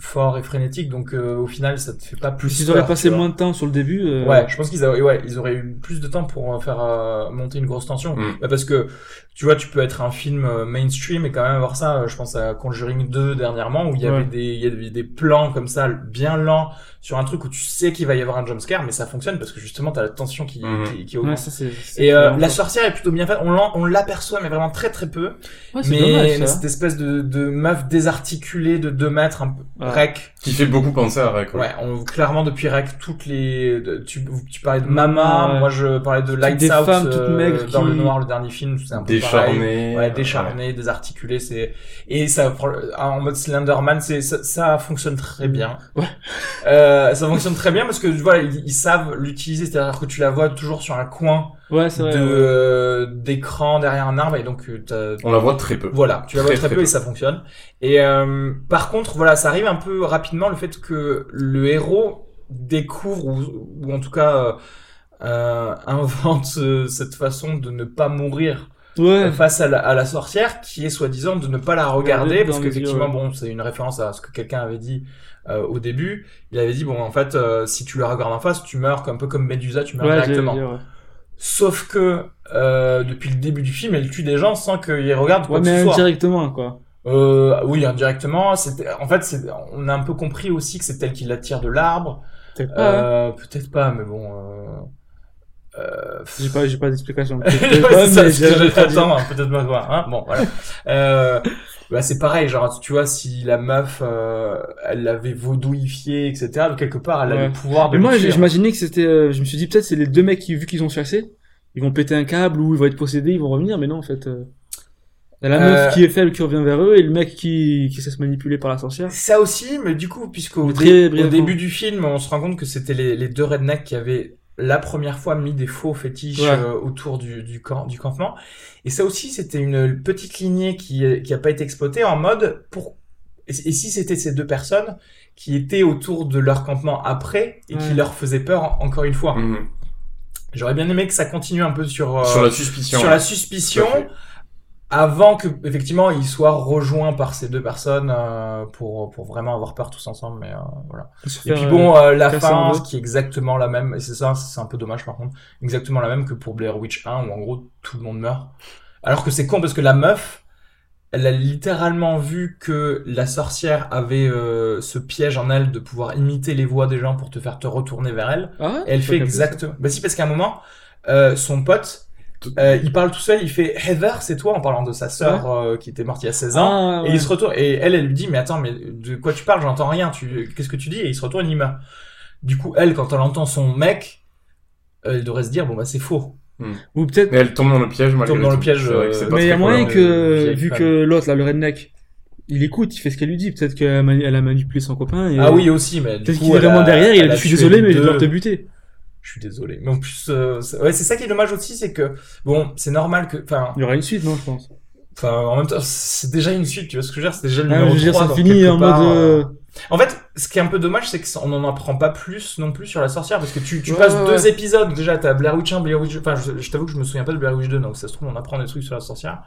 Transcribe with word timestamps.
fort 0.00 0.36
et 0.38 0.42
frénétique, 0.42 0.88
donc 0.88 1.14
euh, 1.14 1.36
au 1.36 1.46
final, 1.46 1.78
ça 1.78 1.92
te 1.94 2.02
fait 2.02 2.16
pas 2.16 2.30
plus. 2.32 2.50
S'ils 2.50 2.70
auraient 2.70 2.86
passé 2.86 3.10
moins 3.10 3.28
de 3.28 3.34
temps 3.34 3.52
sur 3.52 3.66
le 3.66 3.72
début. 3.72 4.02
euh, 4.04 4.26
Ouais, 4.26 4.46
je 4.48 4.56
pense 4.56 4.68
qu'ils 4.70 4.84
auraient, 4.84 5.00
ouais, 5.00 5.20
ils 5.24 5.38
auraient 5.38 5.54
eu 5.54 5.76
plus 5.80 6.00
de 6.00 6.08
temps 6.08 6.24
pour 6.24 6.54
euh, 6.54 6.58
faire 6.58 6.80
euh, 6.80 7.30
monter 7.30 7.58
une 7.58 7.66
grosse 7.66 7.86
tension. 7.86 8.16
Mm. 8.16 8.38
Bah, 8.40 8.48
parce 8.48 8.64
que 8.64 8.88
tu 9.38 9.44
vois, 9.44 9.54
tu 9.54 9.68
peux 9.68 9.78
être 9.80 10.02
un 10.02 10.10
film 10.10 10.44
euh, 10.44 10.64
mainstream 10.64 11.24
et 11.24 11.30
quand 11.30 11.44
même 11.44 11.54
avoir 11.54 11.76
ça. 11.76 12.08
Je 12.08 12.16
pense 12.16 12.34
à 12.34 12.54
Conjuring 12.54 13.08
2 13.08 13.36
dernièrement 13.36 13.88
où 13.88 13.94
il 13.94 14.00
y 14.00 14.06
avait 14.08 14.16
Ouais. 14.18 14.24
des, 14.24 14.42
il 14.42 14.60
y 14.60 14.66
avait 14.66 14.90
des 14.90 15.04
plans 15.04 15.52
comme 15.52 15.68
ça 15.68 15.86
bien 15.86 16.36
lents 16.36 16.70
sur 17.00 17.16
un 17.18 17.22
truc 17.24 17.44
où 17.44 17.48
tu 17.48 17.60
sais 17.62 17.92
qu'il 17.92 18.08
va 18.08 18.16
y 18.16 18.20
avoir 18.20 18.38
un 18.38 18.44
jumpscare, 18.44 18.82
mais 18.82 18.90
ça 18.90 19.06
fonctionne 19.06 19.38
parce 19.38 19.52
que 19.52 19.60
justement 19.60 19.92
t'as 19.92 20.02
la 20.02 20.08
tension 20.08 20.44
qui, 20.44 20.60
Mhm. 20.64 20.84
qui, 20.86 21.04
qui 21.06 21.16
Ouais, 21.16 21.22
augmente. 21.22 21.38
ça, 21.38 21.52
c'est. 21.52 21.70
c'est 21.84 22.02
Et 22.06 22.12
euh, 22.12 22.36
la 22.36 22.48
sorcière 22.48 22.84
est 22.86 22.92
plutôt 22.92 23.12
bien 23.12 23.28
faite. 23.28 23.38
On 23.44 23.56
on 23.74 23.84
l'aperçoit, 23.84 24.40
mais 24.42 24.48
vraiment 24.48 24.70
très 24.70 24.90
très 24.90 25.08
peu. 25.08 25.26
Ouais, 25.72 25.82
c'est 25.84 25.90
mais 25.90 26.00
dommage, 26.00 26.26
mais 26.40 26.46
ça. 26.48 26.54
cette 26.54 26.64
espèce 26.64 26.96
de, 26.96 27.20
de 27.22 27.44
meuf 27.46 27.86
désarticulée 27.86 28.80
de 28.80 28.90
2 28.90 29.08
mètres, 29.10 29.42
un 29.42 29.48
peu 29.48 29.84
Ouais. 29.84 29.90
rec. 29.92 30.34
Qui 30.42 30.52
fait 30.52 30.66
beaucoup 30.66 30.90
penser 30.92 31.20
à 31.20 31.30
Rec. 31.30 31.54
Ouais, 31.54 31.70
on, 31.80 32.02
clairement 32.04 32.42
depuis 32.42 32.68
Rec, 32.68 32.86
toutes 33.00 33.26
les, 33.26 33.80
tu, 34.06 34.24
tu 34.50 34.60
parlais 34.60 34.80
de 34.80 34.86
Mama, 34.86 35.52
Ouais. 35.52 35.58
moi 35.60 35.68
je 35.68 35.98
parlais 35.98 36.22
de 36.22 36.32
Lights 36.34 36.58
Des 36.58 36.70
Out, 36.70 36.84
femmes 36.84 37.04
toutes 37.04 37.14
euh, 37.20 37.36
maigres 37.36 37.64
dans 37.70 37.82
qui- 37.82 37.88
le 37.88 37.94
noir, 37.94 38.18
le 38.18 38.24
dernier 38.24 38.50
film, 38.50 38.78
c'est 38.78 38.94
un 38.94 39.02
peu. 39.02 39.12
Décharné. 39.32 39.96
Ouais, 39.96 40.10
décharné, 40.10 40.72
désarticulé, 40.72 41.38
c'est 41.38 41.74
et 42.08 42.28
ça 42.28 42.54
en 42.98 43.20
mode 43.20 43.36
Slenderman, 43.36 44.00
c'est 44.00 44.20
ça, 44.20 44.42
ça 44.42 44.78
fonctionne 44.78 45.16
très 45.16 45.48
bien. 45.48 45.78
Ouais. 45.96 46.04
Euh, 46.66 47.14
ça 47.14 47.26
fonctionne 47.26 47.54
très 47.54 47.70
bien 47.70 47.84
parce 47.84 47.98
que 47.98 48.08
voilà, 48.08 48.42
ils, 48.42 48.62
ils 48.66 48.72
savent 48.72 49.14
l'utiliser, 49.16 49.66
c'est-à-dire 49.66 49.98
que 49.98 50.06
tu 50.06 50.20
la 50.20 50.30
vois 50.30 50.48
toujours 50.50 50.82
sur 50.82 50.96
un 50.96 51.04
coin 51.04 51.52
Ouais, 51.70 51.88
de 51.88 52.02
vrai. 52.02 52.10
ouais. 52.10 52.16
euh, 52.16 53.06
d'écran 53.12 53.78
derrière 53.78 54.08
un 54.08 54.16
arbre 54.16 54.36
et 54.36 54.42
donc 54.42 54.62
euh, 54.90 55.16
On 55.22 55.30
la 55.32 55.38
voit 55.38 55.54
très 55.56 55.76
peu. 55.76 55.90
voilà, 55.92 56.24
tu 56.26 56.36
la 56.36 56.42
vois 56.42 56.52
Très, 56.52 56.58
très, 56.58 56.68
très 56.68 56.76
peu 56.76 56.82
et 56.82 56.86
ça 56.86 57.00
fonctionne. 57.00 57.42
Et 57.82 58.00
euh, 58.00 58.52
par 58.70 58.90
contre, 58.90 59.16
voilà, 59.18 59.36
ça 59.36 59.48
arrive 59.50 59.66
un 59.66 59.74
peu 59.74 60.02
rapidement 60.04 60.48
le 60.48 60.56
fait 60.56 60.80
que 60.80 61.26
le 61.30 61.66
héros 61.68 62.26
découvre 62.48 63.26
ou, 63.26 63.68
ou 63.82 63.92
en 63.92 64.00
tout 64.00 64.10
cas 64.10 64.34
euh, 64.34 64.52
euh, 65.22 65.74
invente 65.86 66.46
euh, 66.58 66.86
cette 66.86 67.14
façon 67.14 67.54
de 67.56 67.70
ne 67.70 67.84
pas 67.84 68.08
mourir 68.08 68.70
Ouais. 68.98 69.30
face 69.32 69.60
à 69.60 69.68
la, 69.68 69.78
à 69.78 69.94
la 69.94 70.04
sorcière, 70.04 70.60
qui 70.60 70.84
est 70.84 70.90
soi-disant 70.90 71.36
de 71.36 71.46
ne 71.48 71.58
pas 71.58 71.74
la 71.74 71.86
regarder 71.86 72.44
parce 72.44 72.58
qu'effectivement, 72.60 73.08
bon, 73.08 73.32
c'est 73.32 73.48
une 73.48 73.60
référence 73.62 74.00
à 74.00 74.12
ce 74.12 74.20
que 74.20 74.30
quelqu'un 74.32 74.60
avait 74.60 74.78
dit. 74.78 75.04
euh, 75.48 75.62
au 75.66 75.78
début, 75.78 76.26
il 76.52 76.58
avait 76.58 76.74
dit 76.74 76.84
bon 76.84 77.00
en 77.00 77.10
fait 77.10 77.34
euh, 77.34 77.64
si 77.66 77.84
tu 77.84 77.98
la 77.98 78.08
regardes 78.08 78.32
en 78.32 78.40
face, 78.40 78.62
tu 78.64 78.76
meurs 78.78 79.08
un 79.08 79.16
peu 79.16 79.26
comme 79.28 79.46
Medusa, 79.46 79.82
tu 79.84 79.96
meurs 79.96 80.06
Ouais, 80.06 80.14
directement. 80.14 80.54
dire. 80.54 80.80
Sauf 81.36 81.86
que 81.88 82.24
euh, 82.52 83.04
depuis 83.04 83.30
le 83.30 83.36
début 83.36 83.62
du 83.62 83.72
film, 83.72 83.94
elle 83.94 84.10
tue 84.10 84.24
des 84.24 84.38
gens 84.38 84.54
sans 84.54 84.78
qu'ils 84.78 85.14
regardent 85.14 85.46
quoi 85.46 85.60
que 85.60 85.64
mais 85.66 85.78
ce 85.78 85.84
soit. 85.84 85.94
indirectement, 85.94 86.50
quoi. 86.50 86.80
Euh, 87.06 87.60
oui, 87.64 87.86
indirectement. 87.86 88.56
C'était, 88.56 88.90
en 88.92 89.06
fait, 89.08 89.22
c'est, 89.24 89.42
on 89.72 89.88
a 89.88 89.94
un 89.94 90.02
peu 90.02 90.14
compris 90.14 90.50
aussi 90.50 90.78
que 90.78 90.84
c'est 90.84 91.00
elle 91.02 91.12
qui 91.12 91.24
l'attire 91.24 91.60
de 91.60 91.68
l'arbre. 91.68 92.22
Peut-être 92.56 92.74
pas. 92.74 92.90
hein. 92.90 93.04
Euh, 93.04 93.30
peut-être 93.32 93.70
pas, 93.70 93.92
mais 93.92 94.04
bon. 94.04 94.28
Euh... 95.78 96.24
J'ai 96.40 96.48
pas, 96.48 96.66
j'ai 96.66 96.76
pas 96.78 96.90
d'explication. 96.90 97.38
Peut-être 97.40 98.98
hein, 98.98 99.16
peut-être 99.28 99.50
pas 99.50 99.64
quoi. 99.64 99.86
Hein 99.94 100.06
bon, 100.10 100.24
voilà. 100.26 100.44
Euh, 100.88 101.40
bah, 101.90 102.02
c'est 102.02 102.18
pareil, 102.18 102.48
genre, 102.48 102.80
tu 102.80 102.92
vois, 102.92 103.06
si 103.06 103.44
la 103.44 103.56
meuf, 103.58 104.02
euh, 104.02 104.58
elle 104.84 105.04
l'avait 105.04 105.32
vaudouifié, 105.32 106.28
etc., 106.28 106.50
quelque 106.76 106.98
part, 106.98 107.24
elle 107.24 107.32
a 107.32 107.36
Ouais. 107.36 107.46
le 107.46 107.52
pouvoir 107.52 107.90
de 107.90 107.96
Mais 107.96 108.02
moi, 108.02 108.16
tuer. 108.16 108.30
j'imaginais 108.30 108.70
que 108.72 108.76
c'était. 108.76 109.06
euh, 109.06 109.32
je 109.32 109.40
me 109.40 109.44
suis 109.44 109.56
dit 109.58 109.66
peut-être 109.68 109.84
c'est 109.84 109.96
les 109.96 110.06
deux 110.06 110.22
mecs 110.22 110.38
qui, 110.40 110.54
vu 110.54 110.66
qu'ils 110.66 110.82
ont 110.82 110.88
chassé, 110.88 111.32
ils 111.74 111.82
vont 111.82 111.92
péter 111.92 112.14
un 112.14 112.24
câble 112.24 112.60
ou 112.60 112.74
ils 112.74 112.78
vont 112.78 112.86
être 112.86 112.96
possédés, 112.96 113.32
ils 113.32 113.40
vont 113.40 113.48
revenir. 113.50 113.78
Mais 113.78 113.86
non, 113.86 113.96
en 113.98 114.02
fait, 114.02 114.26
y 115.42 115.46
a 115.46 115.48
la 115.48 115.56
Euh, 115.56 115.84
meuf 115.86 115.94
qui 115.94 116.04
est 116.04 116.08
faible 116.08 116.32
qui 116.32 116.42
revient 116.42 116.62
vers 116.64 116.80
eux 116.82 116.96
et 116.96 117.02
le 117.02 117.10
mec 117.10 117.34
qui 117.36 117.90
qui 117.94 118.00
se 118.02 118.06
laisse 118.10 118.18
manipuler 118.18 118.58
par 118.58 118.70
la 118.70 118.78
sorcière. 118.78 119.10
Ça 119.12 119.40
aussi, 119.40 119.78
mais 119.84 119.94
du 119.94 120.08
coup, 120.08 120.28
puisqu'au 120.30 120.72
dé- 120.72 121.06
au 121.08 121.28
début 121.28 121.54
du 121.54 121.70
film, 121.70 122.04
on 122.04 122.18
se 122.18 122.28
rend 122.28 122.40
compte 122.40 122.58
que 122.58 122.66
c'était 122.66 122.94
les, 122.94 123.16
les 123.16 123.28
deux 123.28 123.44
rednecks 123.44 123.84
qui 123.84 123.94
avaient 123.94 124.36
la 124.58 124.78
première 124.78 125.18
fois 125.18 125.34
mis 125.36 125.54
des 125.54 125.66
faux 125.66 125.94
fétiches 125.94 126.40
Ouais. 126.40 126.48
euh, 126.50 126.72
autour 126.72 127.18
du, 127.18 127.42
du, 127.42 127.62
camp, 127.62 127.86
du 127.86 127.98
campement. 127.98 128.34
Et 128.84 128.90
ça 128.90 129.04
aussi, 129.04 129.30
c'était 129.30 129.58
une 129.58 130.02
petite 130.02 130.38
lignée 130.40 130.76
qui 130.76 131.22
qui 131.22 131.32
a 131.32 131.38
pas 131.38 131.50
été 131.50 131.62
exploitée 131.64 132.04
en 132.04 132.16
mode 132.16 132.64
pour 132.70 132.96
et, 133.46 133.52
et 133.52 133.72
si 133.72 133.90
c'était 133.90 134.16
ces 134.16 134.32
deux 134.34 134.46
personnes 134.46 134.96
qui 135.36 135.54
étaient 135.56 135.82
autour 135.84 136.26
de 136.26 136.38
leur 136.38 136.64
campement 136.64 137.02
après 137.04 137.60
et 137.68 137.76
qui 137.76 137.94
leur 137.94 138.12
faisaient 138.14 138.40
peur 138.40 138.62
en- 138.80 138.84
encore 138.86 139.04
une 139.04 139.14
fois. 139.14 139.36
Mhm. 139.36 139.66
J'aurais 140.54 140.74
bien 140.74 140.88
aimé 140.88 141.06
que 141.06 141.14
ça 141.14 141.24
continue 141.26 141.62
un 141.62 141.70
peu 141.72 141.84
sur 141.86 142.18
euh, 142.18 142.24
Sur 142.24 142.42
la 142.42 142.50
suspicion. 142.50 142.98
sur 142.98 143.10
la 143.10 143.20
suspicion. 143.20 143.86
Avant 144.90 145.36
que 145.36 145.48
effectivement 145.64 146.10
ils 146.10 146.24
soient 146.26 146.52
rejoints 146.52 147.12
par 147.12 147.34
ces 147.34 147.48
deux 147.48 147.62
personnes 147.62 148.10
euh, 148.14 148.64
pour 148.66 149.10
pour 149.10 149.26
vraiment 149.26 149.54
avoir 149.54 149.74
peur 149.74 149.90
tous 149.90 150.06
ensemble 150.06 150.40
mais 150.40 150.52
euh, 150.52 150.58
voilà. 150.88 151.10
Et 151.46 151.52
puis 151.52 151.64
euh, 151.64 151.68
bon 151.68 151.96
euh, 151.96 152.14
la 152.14 152.30
casser 152.30 152.46
en 152.46 152.72
fin 152.72 152.80
qui 152.80 152.96
est 152.96 152.98
exactement 152.98 153.58
la 153.58 153.68
même 153.68 153.94
et 153.94 154.00
c'est 154.00 154.14
ça 154.14 154.34
c'est 154.34 154.60
un 154.60 154.66
peu 154.66 154.78
dommage 154.78 155.04
par 155.04 155.16
contre 155.16 155.38
exactement 155.62 156.00
la 156.00 156.08
même 156.08 156.24
que 156.24 156.34
pour 156.34 156.54
Blair 156.54 156.78
Witch 156.78 157.06
1 157.06 157.26
où 157.26 157.32
en 157.32 157.38
gros 157.38 157.70
tout 157.82 157.98
le 157.98 158.02
monde 158.02 158.18
meurt. 158.18 158.48
Alors 159.02 159.24
que 159.24 159.30
c'est 159.30 159.46
con 159.46 159.60
parce 159.60 159.74
que 159.74 159.80
la 159.82 159.94
meuf 159.94 160.44
elle 161.10 161.26
a 161.26 161.30
littéralement 161.30 162.18
vu 162.18 162.58
que 162.60 163.02
la 163.06 163.26
sorcière 163.26 163.88
avait 163.90 164.28
euh, 164.28 164.80
ce 164.80 164.98
piège 164.98 165.38
en 165.38 165.48
elle 165.48 165.70
de 165.70 165.78
pouvoir 165.78 166.16
imiter 166.16 166.54
les 166.54 166.66
voix 166.66 166.86
des 166.86 166.98
gens 166.98 167.16
pour 167.16 167.30
te 167.30 167.40
faire 167.40 167.58
te 167.58 167.66
retourner 167.66 168.12
vers 168.12 168.30
elle. 168.30 168.50
Ah 168.60 168.68
ouais 168.68 168.82
et 168.86 168.92
elle 168.92 169.02
fait 169.02 169.16
exactement. 169.16 169.74
Bah 169.78 169.88
si, 169.88 170.00
parce 170.02 170.14
qu'à 170.14 170.24
un 170.24 170.26
moment, 170.26 170.60
euh, 171.08 171.34
son 171.34 171.64
pote, 171.64 172.07
euh, 172.58 172.78
il 172.82 172.92
parle 172.92 173.10
tout 173.10 173.18
seul, 173.20 173.40
il 173.42 173.48
fait 173.50 173.74
Heather, 173.86 174.22
c'est 174.22 174.36
toi, 174.36 174.56
en 174.56 174.60
parlant 174.60 174.82
de 174.82 174.92
sa 174.92 175.08
sœur 175.08 175.50
euh, 175.50 175.76
qui 175.76 175.90
était 175.90 176.04
morte 176.04 176.22
il 176.22 176.26
y 176.26 176.28
a 176.28 176.32
16 176.32 176.56
ans. 176.56 177.02
Ah, 177.04 177.08
Et 177.08 177.12
il 177.12 177.20
se 177.20 177.28
retourne, 177.28 177.52
et 177.56 177.74
elle, 177.74 177.94
elle 177.94 178.06
lui 178.06 178.14
dit, 178.14 178.28
mais 178.30 178.38
attends, 178.38 178.58
mais 178.58 178.72
de 178.72 179.16
quoi 179.16 179.32
tu 179.32 179.44
parles, 179.44 179.60
j'entends 179.62 179.88
rien, 179.88 180.10
tu, 180.10 180.48
qu'est-ce 180.56 180.68
que 180.68 180.76
tu 180.76 180.88
dis? 180.88 181.00
Et 181.00 181.08
il 181.08 181.14
se 181.14 181.20
retourne, 181.22 181.48
il 181.48 181.56
meurt. 181.56 181.74
Du 182.42 182.56
coup, 182.56 182.74
elle, 182.76 182.94
quand 182.94 183.12
elle 183.12 183.20
entend 183.20 183.46
son 183.46 183.74
mec, 183.74 184.24
euh, 185.06 185.14
elle 185.16 185.24
devrait 185.24 185.42
se 185.44 185.50
dire, 185.50 185.66
bon 185.66 185.74
bah 185.74 185.84
c'est 185.84 185.98
faux. 185.98 186.36
Ou 186.96 187.06
peut-être. 187.06 187.30
Mais 187.30 187.38
elle 187.38 187.54
tombe 187.54 187.70
dans 187.70 187.78
le 187.78 187.88
piège 187.88 188.12
malgré 188.14 188.34
Tombe 188.34 188.42
dans 188.42 188.48
tout. 188.50 188.54
le 188.56 188.60
piège, 188.60 188.88
euh, 188.90 189.12
Mais 189.30 189.42
il 189.44 189.48
y 189.48 189.52
a 189.52 189.56
moyen 189.56 189.84
que, 189.84 190.52
vu 190.54 190.68
femme. 190.70 190.78
que 190.78 191.02
l'autre, 191.04 191.28
là, 191.28 191.36
le 191.36 191.44
redneck, 191.44 191.92
il 192.48 192.64
écoute, 192.64 192.96
il 192.96 192.98
fait 192.98 193.10
ce 193.10 193.16
qu'elle 193.18 193.28
lui 193.28 193.36
dit. 193.36 193.52
Peut-être 193.52 193.74
qu'elle 193.74 193.90
a, 193.96 194.02
mani- 194.02 194.24
elle 194.24 194.34
a 194.34 194.40
manipulé 194.40 194.80
son 194.80 194.96
copain. 194.96 195.30
Et 195.30 195.38
Ah 195.38 195.52
oui, 195.52 195.70
aussi, 195.70 196.00
mais 196.00 196.18
Peut-être 196.18 196.38
qu'il 196.40 196.48
est 196.54 196.58
vraiment 196.58 196.80
a- 196.80 196.84
derrière, 196.84 197.14
il 197.14 197.22
a 197.22 197.28
dit, 197.28 197.32
je 197.34 197.36
suis 197.40 197.50
désolé, 197.50 197.80
mais 197.82 197.92
je 197.92 198.00
dois 198.00 198.16
te 198.16 198.24
buter. 198.24 198.66
Je 199.28 199.32
suis 199.32 199.40
désolé. 199.42 199.78
Mais 199.82 199.90
en 199.90 199.98
plus, 199.98 200.30
euh, 200.30 200.62
c'est- 200.62 200.78
ouais, 200.80 200.90
c'est 200.92 201.04
ça 201.04 201.14
qui 201.16 201.24
est 201.24 201.26
dommage 201.28 201.52
aussi, 201.52 201.76
c'est 201.76 201.92
que, 201.92 202.14
bon, 202.46 202.72
c'est 202.76 202.90
normal 202.90 203.28
que, 203.28 203.36
enfin, 203.44 203.74
Il 203.76 203.80
y 203.80 203.84
aura 203.84 203.94
une 203.94 204.00
suite, 204.00 204.24
non, 204.24 204.36
je 204.36 204.42
pense. 204.42 204.70
Enfin, 205.18 205.32
en 205.36 205.56
même 205.56 205.66
temps, 205.66 205.80
c'est 205.82 206.30
déjà 206.30 206.52
une 206.52 206.64
suite, 206.64 206.88
tu 206.88 206.96
vois 206.96 207.02
ce 207.02 207.08
que 207.10 207.16
je 207.16 207.20
veux 207.20 207.28
dire? 207.30 207.34
C'est 207.38 207.48
déjà 207.48 207.62
le 207.62 207.70
Ah, 207.70 207.78
numéro 207.78 207.90
je 207.90 207.94
veux 207.96 208.00
dire, 208.04 208.12
3, 208.12 208.22
ça 208.22 208.28
donc 208.28 208.36
finit 208.38 208.50
quelque 208.50 208.68
en 208.70 208.78
part, 208.78 209.00
mode. 209.00 209.08
euh, 209.12 209.44
euh, 209.44 209.44
En 209.90 209.98
fait, 209.98 210.16
ce 210.38 210.48
qui 210.48 210.58
est 210.58 210.62
un 210.62 210.66
peu 210.66 210.78
dommage, 210.78 211.08
c'est 211.10 211.20
qu'on 211.20 211.48
n'en 211.48 211.68
apprend 211.68 211.96
pas 211.96 212.08
plus 212.08 212.58
non 212.58 212.72
plus 212.72 212.86
sur 212.86 213.00
la 213.00 213.08
sorcière, 213.08 213.38
parce 213.38 213.50
que 213.52 213.58
tu, 213.60 213.82
tu 213.82 213.92
Ouais, 213.92 213.98
passes 213.98 214.14
ouais, 214.14 214.26
deux 214.26 214.44
ouais. 214.44 214.48
épisodes, 214.50 214.94
déjà 214.94 215.18
t'as 215.18 215.34
Blair 215.34 215.54
Witch 215.56 215.72
1, 215.72 215.80
Blair 215.80 216.00
Witch 216.00 216.14
2, 216.14 216.20
enfin 216.20 216.34
je, 216.36 216.60
je 216.62 216.70
t'avoue 216.70 216.86
que 216.86 216.92
je 216.92 216.96
me 216.96 217.04
souviens 217.04 217.24
pas 217.24 217.32
de 217.32 217.38
Blair 217.38 217.54
Witch 217.56 217.68
2, 217.68 217.78
donc 217.78 217.96
ça 217.96 218.08
se 218.08 218.14
trouve 218.14 218.28
on 218.32 218.36
apprend 218.36 218.58
des 218.58 218.66
trucs 218.66 218.82
sur 218.84 218.94
la 218.94 219.00
sorcière. 219.00 219.38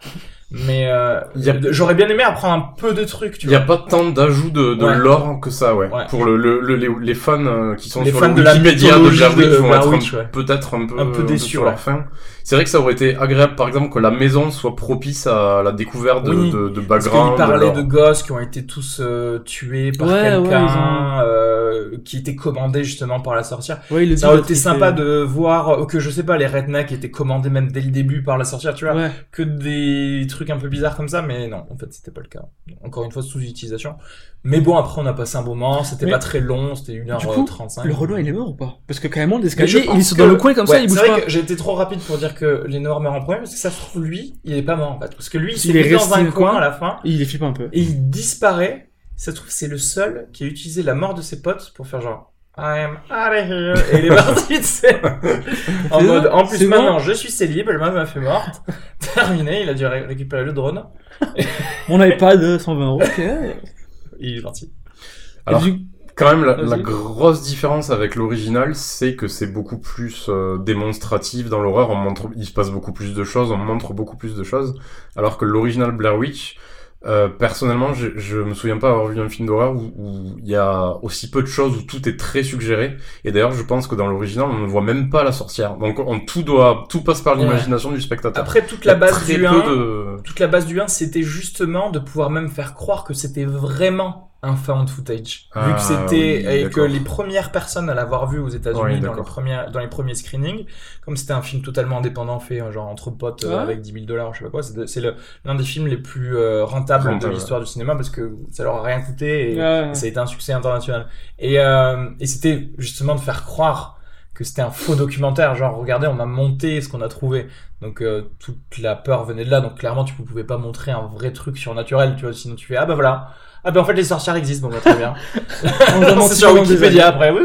Mais 0.54 0.88
euh, 0.91 1.21
a- 1.21 1.71
j'aurais 1.71 1.93
bien 1.95 2.10
aimé 2.10 2.23
apprendre 2.23 2.54
un 2.56 2.73
peu 2.77 2.93
de 2.93 3.06
trucs, 3.06 3.38
tu 3.38 3.47
Il 3.47 3.51
y 3.51 3.56
a 3.56 3.60
vois. 3.60 3.77
pas 3.77 3.86
tant 3.89 4.10
d'ajouts 4.10 4.49
de, 4.49 4.73
de 4.75 4.84
Ouais. 4.86 4.97
lore 4.97 5.39
que 5.41 5.49
ça, 5.49 5.73
ouais. 5.75 5.88
Ouais. 5.89 6.04
Pour 6.10 6.25
le, 6.25 6.36
le, 6.36 6.60
le- 6.60 6.75
les, 6.75 6.89
les 7.01 7.13
fans 7.15 7.45
euh, 7.45 7.75
qui 7.75 7.89
sont 7.89 8.01
Les 8.04 8.10
sur 8.12 8.19
fans 8.19 8.27
le 8.27 8.34
de 8.34 8.41
la 8.41 8.51
Wikipédia 8.54 8.89
de 8.95 8.99
mythologie 8.99 9.17
Blair 9.17 9.38
Witch 9.38 9.49
de 9.49 9.56
vont 9.56 10.21
être 10.21 10.32
peut-être 10.32 10.73
un 10.75 10.86
peu, 10.88 10.99
Un 10.99 11.06
peu 11.06 11.23
déçus, 11.23 11.51
sur 11.51 11.62
ouais. 11.63 11.69
leur 11.69 11.80
fin. 11.80 12.04
C'est 12.43 12.56
vrai 12.56 12.63
que 12.65 12.69
ça 12.71 12.80
aurait 12.82 12.93
été 12.93 13.15
agréable, 13.15 13.56
par 13.56 13.67
exemple, 13.69 13.93
que 13.93 13.99
la 13.99 14.12
maison 14.12 14.51
soit 14.51 14.75
propice 14.75 15.25
à 15.27 15.62
la 15.63 15.71
découverte 15.71 16.25
de, 16.25 16.32
Oui. 16.34 16.51
de, 16.51 16.67
de 16.69 16.82
Parce 16.82 17.08
qu'il 17.08 17.13
background. 17.17 17.62
lore. 17.62 17.73
de 17.73 17.82
gosses 17.84 18.23
qui 18.23 18.32
ont 18.34 18.39
été 18.39 18.65
tous 18.65 18.97
euh, 18.99 19.39
tués 19.39 19.91
par 19.93 20.08
Ouais, 20.10 20.13
ouais, 20.36 20.41
quelqu'un, 20.41 20.67
euh, 21.24 21.98
qui 22.06 22.17
étaient 22.17 22.36
commandés 22.36 22.84
justement 22.84 23.20
par 23.20 23.36
la 23.36 23.44
sorcière. 23.44 23.82
Ouais, 23.91 24.06
il 24.08 24.17
Ça 24.17 24.30
aurait 24.30 24.39
été 24.41 24.56
sympa 24.56 24.91
de 24.91 25.22
voir 25.22 25.70
euh, 25.70 25.86
que 25.86 26.00
je 26.00 26.10
sais 26.10 26.24
pas 26.24 26.38
les 26.38 26.48
rednecks 26.48 26.91
étaient 26.91 27.12
commandés 27.12 27.50
même 27.50 27.72
dès 27.72 27.82
le 27.82 27.91
début 27.91 28.24
par 28.24 28.38
la 28.38 28.46
sorcière, 28.46 28.74
tu 28.74 28.86
vois, 28.86 28.96
Ouais. 28.96 29.12
que 29.32 29.44
des 29.44 30.26
trucs 30.28 30.50
un 30.50 30.58
peu 30.58 30.67
bizarres 30.70 30.96
comme 30.96 31.08
ça, 31.10 31.22
mais 31.22 31.48
non, 31.48 31.63
en 31.70 31.78
fait 31.78 31.88
c'était 31.91 32.12
pas 32.12 32.22
le 32.22 32.28
cas. 32.28 32.41
Encore 32.84 33.04
une 33.04 33.12
fois 33.12 33.22
sous-utilisation. 33.22 33.96
Mais 34.44 34.60
bon, 34.60 34.76
après 34.78 35.00
on 35.02 35.06
a 35.06 35.13
passé 35.13 35.38
un 35.38 35.44
moment, 35.44 35.84
c'était 35.84 36.06
Mais- 36.06 36.12
pas 36.13 36.20
très 36.20 36.39
long, 36.39 36.74
c'était 36.76 36.94
Du 36.94 37.04
coup, 37.04 37.46
1h35. 37.46 37.86
le 37.86 37.94
Renoir, 37.94 38.20
il 38.20 38.28
est 38.28 38.32
mort 38.32 38.50
ou 38.50 38.56
pas? 38.56 38.80
Parce 38.88 39.00
que 39.00 39.08
carrément, 39.08 39.36
Mais 39.38 39.41
je 39.41 39.46
l'escalier, 39.56 39.86
il 39.94 40.00
est 40.02 40.12
que- 40.13 40.17
dans 40.17 40.28
le 40.28 40.36
coin 40.36 40.54
comme 40.54 40.65
ça, 40.67 40.80
il 40.80 40.88
bouge 40.88 40.98
C'est 40.98 41.08
vrai 41.08 41.20
pas. 41.20 41.26
que 41.26 41.30
j'ai 41.32 41.39
été 41.39 41.56
trop 41.56 41.74
rapide 41.76 42.00
pour 42.00 42.17
dire 42.17 42.34
que 42.34 42.63
les 42.67 42.80
Noirs 42.80 43.00
meurent 43.02 43.13
en 43.13 43.22
premier, 43.22 43.38
parce 43.39 43.52
que 43.52 43.60
ça 43.60 43.70
se 43.70 43.80
trouve 43.80 44.04
lui, 44.04 44.39
il 44.44 44.54
est 44.56 44.63
pas 44.63 44.76
mort 44.76 44.91
en 44.94 45.00
fait, 45.00 45.13
parce 45.15 45.30
que 45.30 45.38
lui 45.38 45.54
il 45.54 45.70
Il 45.70 45.78
est 45.78 45.91
dans 45.91 46.13
un 46.15 46.24
coin 46.26 46.32
coin. 46.52 46.58
à 46.58 46.62
la 46.62 46.72
fin 46.72 46.98
Et 47.06 47.10
il 47.12 47.22
est 47.22 47.26
flippant 47.26 47.50
un 47.50 47.54
peu. 47.54 47.70
et 47.72 47.80
il 47.82 48.10
disparaît. 48.10 48.88
Ça 49.22 49.30
se 49.30 49.36
trouve 49.36 49.52
c'est 49.52 49.68
le 49.68 49.78
seul 49.78 50.30
qui 50.34 50.46
a 50.46 50.48
utilisé 50.48 50.82
la 50.82 50.96
mort 50.96 51.14
de 51.14 51.22
ses 51.22 51.44
potes 51.44 51.74
pour 51.76 51.86
faire 51.86 52.02
genre 52.02 52.34
I 52.58 52.80
am 52.80 52.94
out 53.12 53.32
of 53.32 53.48
here 53.48 53.78
et 53.94 54.00
il 54.00 54.06
est 54.06 54.16
parti, 54.16 54.58
tu 54.58 54.64
sais. 54.64 55.00
En 55.92 56.02
mode, 56.02 56.26
en 56.26 56.48
plus 56.48 56.66
maintenant 56.66 56.94
bon 56.94 57.00
je 57.00 57.12
suis 57.12 57.30
célib, 57.30 57.70
elle 57.70 57.78
m'a 57.78 58.08
fait 58.08 58.20
morte. 58.20 58.64
Terminé, 59.14 59.62
il 59.62 59.70
a 59.70 59.76
dû 59.76 59.86
ré- 59.86 60.08
récupérer 60.08 60.44
le 60.44 60.54
drone. 60.54 60.86
Mon 61.88 62.04
iPad, 62.04 62.42
euh, 62.42 62.58
120 62.58 62.84
euros. 62.88 63.04
Ok. 63.04 63.22
Il 64.20 64.40
est 64.40 64.42
parti. 64.42 64.74
Alors, 65.46 65.62
du- 65.62 65.82
quand 66.16 66.32
même, 66.32 66.44
la, 66.44 66.56
la, 66.58 66.80
grosse 66.80 67.44
différence 67.44 67.92
avec 67.92 68.16
l'original, 68.16 68.74
c'est 68.74 69.16
que 69.16 69.28
c'est 69.28 69.54
beaucoup 69.54 69.78
plus 69.78 70.30
euh, 70.30 70.58
démonstratif 70.58 71.48
dans 71.48 71.62
l'horreur. 71.62 71.92
On 71.92 71.96
montre, 71.96 72.30
il 72.36 72.46
se 72.48 72.54
passe 72.54 72.72
beaucoup 72.72 72.92
plus 72.92 73.14
de 73.14 73.24
choses, 73.24 73.52
on 73.52 73.58
montre 73.58 73.94
beaucoup 73.94 74.18
plus 74.18 74.36
de 74.36 74.44
choses, 74.44 74.80
alors 75.16 75.38
que 75.38 75.46
l'original 75.46 75.92
Blair 75.92 76.18
Witch, 76.18 76.58
euh, 77.04 77.28
personnellement, 77.28 77.94
je, 77.94 78.10
je 78.16 78.38
me 78.38 78.54
souviens 78.54 78.78
pas 78.78 78.90
avoir 78.92 79.08
vu 79.08 79.20
un 79.20 79.30
film 79.30 79.48
d'horreur 79.48 79.76
où 79.76 80.36
il 80.38 80.48
y 80.48 80.56
a 80.56 80.98
aussi 81.02 81.30
peu 81.32 81.42
de 81.42 81.48
choses, 81.48 81.78
où 81.78 81.82
tout 81.82 82.08
est 82.08 82.18
très 82.18 82.44
suggéré. 82.44 82.98
Et 83.24 83.32
d'ailleurs, 83.32 83.54
je 83.54 83.64
pense 83.64 83.88
que 83.88 83.96
dans 83.96 84.08
l'original, 84.08 84.48
on 84.52 84.60
ne 84.60 84.68
voit 84.68 84.82
même 84.82 85.10
pas 85.10 85.24
la 85.24 85.32
sorcière. 85.32 85.78
Donc, 85.78 86.00
on, 86.00 86.20
tout 86.20 86.44
doit, 86.44 86.86
tout 86.90 87.02
passe 87.04 87.22
par 87.22 87.36
l'imagination 87.36 87.92
du 87.92 88.02
spectateur. 88.02 88.44
Après, 88.44 88.66
toute 88.66 88.86
la 88.86 88.96
base 88.96 89.26
du 89.26 89.46
1, 89.46 89.68
de... 89.68 90.18
toute 90.24 90.40
la 90.40 90.48
base 90.48 90.66
du 90.68 90.80
1, 90.80 90.88
c'était 90.88 91.24
justement 91.24 91.90
de 91.90 92.00
pouvoir 92.00 92.30
même 92.30 92.50
faire 92.50 92.76
croire 92.76 93.04
que 93.04 93.14
c'était 93.14 93.46
vraiment 93.46 94.31
un 94.43 94.56
found 94.56 94.89
footage. 94.89 95.47
vu 95.56 95.73
que 95.73 95.77
ah, 95.77 95.77
c'était 95.77 96.62
et 96.63 96.69
que 96.69 96.82
les 96.82 96.99
premières 96.99 97.51
personnes 97.51 97.89
à 97.89 97.93
l'avoir 97.93 98.27
vu 98.27 98.39
aux 98.39 98.49
États-Unis 98.49 98.99
dans 98.99 99.13
les 99.13 99.21
premiers 99.21 99.65
dans 99.71 99.80
les 99.80 99.88
premiers 99.88 100.15
screenings, 100.15 100.65
comme 101.06 101.15
c'était 101.15 101.34
un 101.34 101.43
film 101.43 101.62
totalement 101.62 101.99
indépendant 101.99 102.39
fait 102.39 102.60
genre 102.71 102.88
entre 102.88 103.12
potes 103.12 103.43
euh, 103.43 103.62
avec 103.62 103.82
10 103.82 103.93
000 103.93 104.06
dollars, 104.06 104.34
je 104.34 104.39
sais 104.39 104.45
pas 104.45 104.49
quoi, 104.49 104.63
c'est 104.63 105.01
l'un 105.45 105.56
des 105.56 105.63
films 105.63 105.88
les 105.88 105.97
plus 105.97 106.36
euh, 106.36 106.65
rentables 106.65 107.19
de 107.19 107.27
l'histoire 107.27 107.60
du 107.60 107.67
cinéma 107.67 107.95
parce 107.95 108.10
que 108.10 108.35
ça 108.52 108.63
leur 108.63 108.77
a 108.77 108.83
rien 108.83 109.02
coûté 109.02 109.54
et, 109.54 109.56
ça 109.94 110.06
a 110.06 110.08
été 110.08 110.17
un 110.17 110.25
succès 110.25 110.54
international. 110.54 111.08
Et 111.37 111.60
euh, 111.60 112.10
et 112.19 112.25
c'était 112.25 112.71
justement 112.79 113.13
de 113.13 113.19
faire 113.19 113.46
croire 113.46 114.00
que 114.33 114.44
c'était 114.44 114.62
un 114.63 114.71
faux 114.71 114.96
documentaire, 114.96 115.54
genre 115.56 115.77
regardez, 115.77 116.08
on 116.08 116.19
a 116.19 116.25
monté 116.25 116.81
ce 116.81 116.89
qu'on 116.89 117.02
a 117.02 117.10
trouvé. 117.10 117.48
Donc 117.81 118.04
toute 118.39 118.77
la 118.79 118.96
peur 118.96 119.25
venait 119.25 119.46
de 119.46 119.52
là. 119.52 119.62
Donc 119.62 119.77
clairement, 119.77 120.04
tu 120.04 120.15
pouvais 120.15 120.44
pas 120.44 120.58
montrer 120.58 120.92
un 120.92 121.02
vrai 121.02 121.31
truc 121.31 121.58
surnaturel, 121.58 122.15
tu 122.15 122.23
vois, 122.23 122.33
sinon 122.33 122.56
tu 122.56 122.65
fais 122.65 122.75
ah 122.75 122.85
bah 122.85 122.96
voilà 122.96 123.33
ah 123.64 123.70
ben 123.70 123.82
en 123.82 123.86
fait 123.86 123.94
les 123.94 124.04
sorcières 124.04 124.36
existent, 124.36 124.68
bon 124.68 124.74
bah, 124.74 124.82
très 124.82 124.96
bien. 124.96 125.14
c'est 126.28 126.36
sur 126.36 126.54
Wikipédia 126.54 127.10
après, 127.10 127.30
oui. 127.30 127.42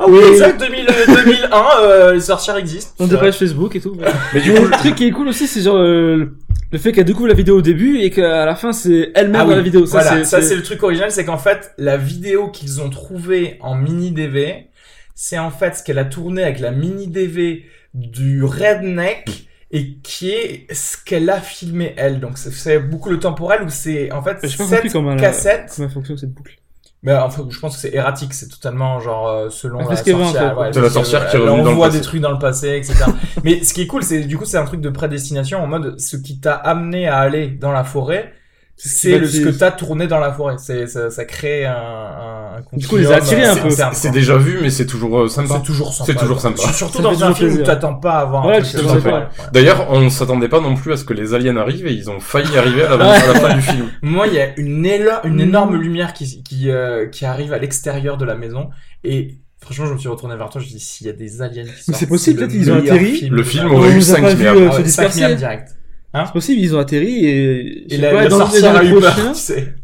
Ah 0.00 0.04
oui, 0.08 0.18
exact, 0.28 0.60
2000, 0.60 0.86
2001, 1.06 1.64
euh, 1.82 2.12
les 2.14 2.20
sorcières 2.20 2.56
existent. 2.56 2.92
On 2.98 3.06
page 3.06 3.36
Facebook 3.36 3.76
et 3.76 3.80
tout. 3.80 3.96
Mais 4.34 4.40
du 4.40 4.52
coup, 4.52 4.64
le 4.64 4.70
truc 4.70 4.96
qui 4.96 5.06
est 5.06 5.12
cool 5.12 5.28
aussi, 5.28 5.46
c'est 5.46 5.60
genre 5.60 5.76
euh, 5.76 6.36
le 6.72 6.78
fait 6.78 6.90
qu'elle 6.90 7.04
découvre 7.04 7.28
la 7.28 7.34
vidéo 7.34 7.58
au 7.58 7.62
début 7.62 7.98
et 7.98 8.10
qu'à 8.10 8.44
la 8.44 8.56
fin 8.56 8.72
c'est 8.72 9.12
elle-même 9.14 9.42
ah 9.42 9.44
dans 9.44 9.56
la 9.56 9.62
vidéo. 9.62 9.86
Ça, 9.86 10.00
voilà, 10.00 10.24
ça 10.24 10.42
c'est 10.42 10.56
le 10.56 10.62
truc 10.62 10.82
original, 10.82 11.12
c'est 11.12 11.24
qu'en 11.24 11.38
fait 11.38 11.74
la 11.78 11.96
vidéo 11.96 12.48
qu'ils 12.48 12.80
ont 12.80 12.90
trouvée 12.90 13.58
en 13.60 13.76
mini 13.76 14.10
DV, 14.10 14.66
c'est 15.14 15.38
en 15.38 15.50
fait 15.50 15.76
ce 15.76 15.84
qu'elle 15.84 15.98
a 15.98 16.04
tourné 16.04 16.42
avec 16.42 16.58
la 16.58 16.72
mini 16.72 17.06
DV 17.06 17.66
du 17.94 18.42
Redneck 18.42 19.48
et 19.70 19.94
qui 19.98 20.30
est 20.30 20.72
ce 20.72 20.96
qu'elle 20.96 21.30
a 21.30 21.40
filmé 21.40 21.94
elle. 21.96 22.20
Donc 22.20 22.38
c'est 22.38 22.78
beaucoup 22.78 23.10
le 23.10 23.18
temporel 23.18 23.62
où 23.62 23.70
c'est 23.70 24.12
en 24.12 24.22
fait 24.22 24.38
cette 24.40 24.92
comment 24.92 25.16
cassette. 25.16 25.72
comment 25.76 25.88
fonctionne 25.88 26.18
cette 26.18 26.32
boucle 26.32 26.60
mais 27.02 27.14
enfin, 27.14 27.46
je 27.48 27.58
pense 27.58 27.76
que 27.76 27.80
c'est 27.80 27.94
erratique, 27.94 28.34
c'est 28.34 28.48
totalement 28.48 29.00
genre 29.00 29.26
euh, 29.26 29.48
selon 29.48 29.78
la 29.88 29.96
sorcière. 29.96 30.58
Ouais, 30.58 30.70
c'est 30.70 30.82
la 30.82 30.90
sorcière 30.90 31.30
qui 31.30 31.38
revient 31.38 31.62
On 31.66 31.74
voit 31.74 31.88
des 31.88 32.02
trucs 32.02 32.20
dans 32.20 32.30
le 32.30 32.38
passé, 32.38 32.76
etc. 32.76 33.04
Mais 33.44 33.64
ce 33.64 33.72
qui 33.72 33.82
est 33.82 33.86
cool, 33.86 34.02
c'est 34.02 34.20
du 34.20 34.36
coup 34.36 34.44
c'est 34.44 34.58
un 34.58 34.66
truc 34.66 34.82
de 34.82 34.90
prédestination 34.90 35.62
en 35.62 35.66
mode 35.66 35.98
ce 35.98 36.18
qui 36.18 36.40
t'a 36.40 36.52
amené 36.52 37.08
à 37.08 37.18
aller 37.18 37.48
dans 37.48 37.72
la 37.72 37.84
forêt, 37.84 38.34
c'est 38.82 39.18
le, 39.18 39.26
ce 39.26 39.40
que 39.40 39.50
t'as 39.50 39.70
tourné 39.70 40.06
dans 40.06 40.18
la 40.18 40.32
forêt. 40.32 40.56
C'est 40.58 40.86
ça, 40.86 41.10
ça 41.10 41.24
crée 41.26 41.66
un, 41.66 41.74
un, 41.74 42.62
Du 42.72 42.86
coup, 42.86 42.96
les 42.96 43.12
a 43.12 43.16
attirés 43.16 43.44
un 43.44 43.56
peu. 43.56 43.68
C'est 43.92 44.10
déjà 44.10 44.38
vu, 44.38 44.58
mais 44.62 44.70
c'est 44.70 44.86
toujours 44.86 45.20
euh, 45.20 45.28
sympa. 45.28 45.56
C'est 45.56 45.66
toujours 45.66 45.92
sympa. 45.92 46.12
C'est 46.12 46.18
toujours 46.18 46.40
sympa. 46.40 46.72
Surtout 46.72 47.02
dans 47.02 47.22
un 47.22 47.34
film 47.34 47.52
où 47.52 47.62
t'attends 47.62 47.94
pas 47.94 48.14
à 48.14 48.20
avoir. 48.20 48.46
Ouais, 48.46 48.58
un 48.58 49.28
D'ailleurs, 49.52 49.90
on 49.90 50.08
s'attendait 50.08 50.48
pas 50.48 50.60
non 50.60 50.76
plus 50.76 50.92
à 50.92 50.96
ce 50.96 51.04
que 51.04 51.12
les 51.12 51.34
aliens 51.34 51.56
arrivent 51.58 51.86
et 51.86 51.92
ils 51.92 52.10
ont 52.10 52.20
failli 52.20 52.56
arriver 52.56 52.84
à 52.84 52.96
la, 52.96 53.14
fin 53.14 53.54
du 53.54 53.62
film. 53.62 53.90
Moi, 54.02 54.28
il 54.28 54.34
y 54.34 54.40
a 54.40 54.58
une, 54.58 54.86
une 55.24 55.40
énorme 55.40 55.76
lumière 55.76 56.14
qui 56.14 56.42
qui 56.42 56.70
euh, 56.70 57.06
qui 57.06 57.26
arrive 57.26 57.52
à 57.52 57.58
l'extérieur 57.58 58.16
de 58.16 58.24
la 58.24 58.34
maison 58.34 58.70
et 59.04 59.38
Franchement, 59.62 59.84
je 59.84 59.92
me 59.92 59.98
suis 59.98 60.08
retourné 60.08 60.36
vers 60.36 60.48
toi, 60.48 60.58
je 60.58 60.64
me 60.64 60.70
suis 60.70 60.78
dit, 60.78 60.84
s'il 60.84 61.06
y 61.06 61.10
a 61.10 61.12
des 61.12 61.42
aliens 61.42 61.64
qui 61.64 61.82
sortent. 61.82 61.98
C'est 61.98 62.06
possible, 62.06 62.38
peut-être 62.38 62.54
ils 62.54 62.72
ont 62.72 62.76
atterri. 62.76 63.28
Le 63.28 63.44
film 63.44 63.70
aurait 63.70 63.92
eu 63.92 64.00
5 64.00 64.34
milliards. 64.34 65.36
direct. 65.36 65.76
Hein 66.12 66.24
c'est 66.26 66.32
possible, 66.32 66.60
ils 66.60 66.74
ont 66.74 66.80
atterri 66.80 67.24
et, 67.24 67.94
et 67.94 67.96
la, 67.96 68.10
pas, 68.10 68.24
la 68.24 68.30
sorcière 68.30 68.76
a 68.76 68.84
eu 68.84 68.98
peur, 68.98 69.14
tu 69.32 69.38
sais. 69.38 69.74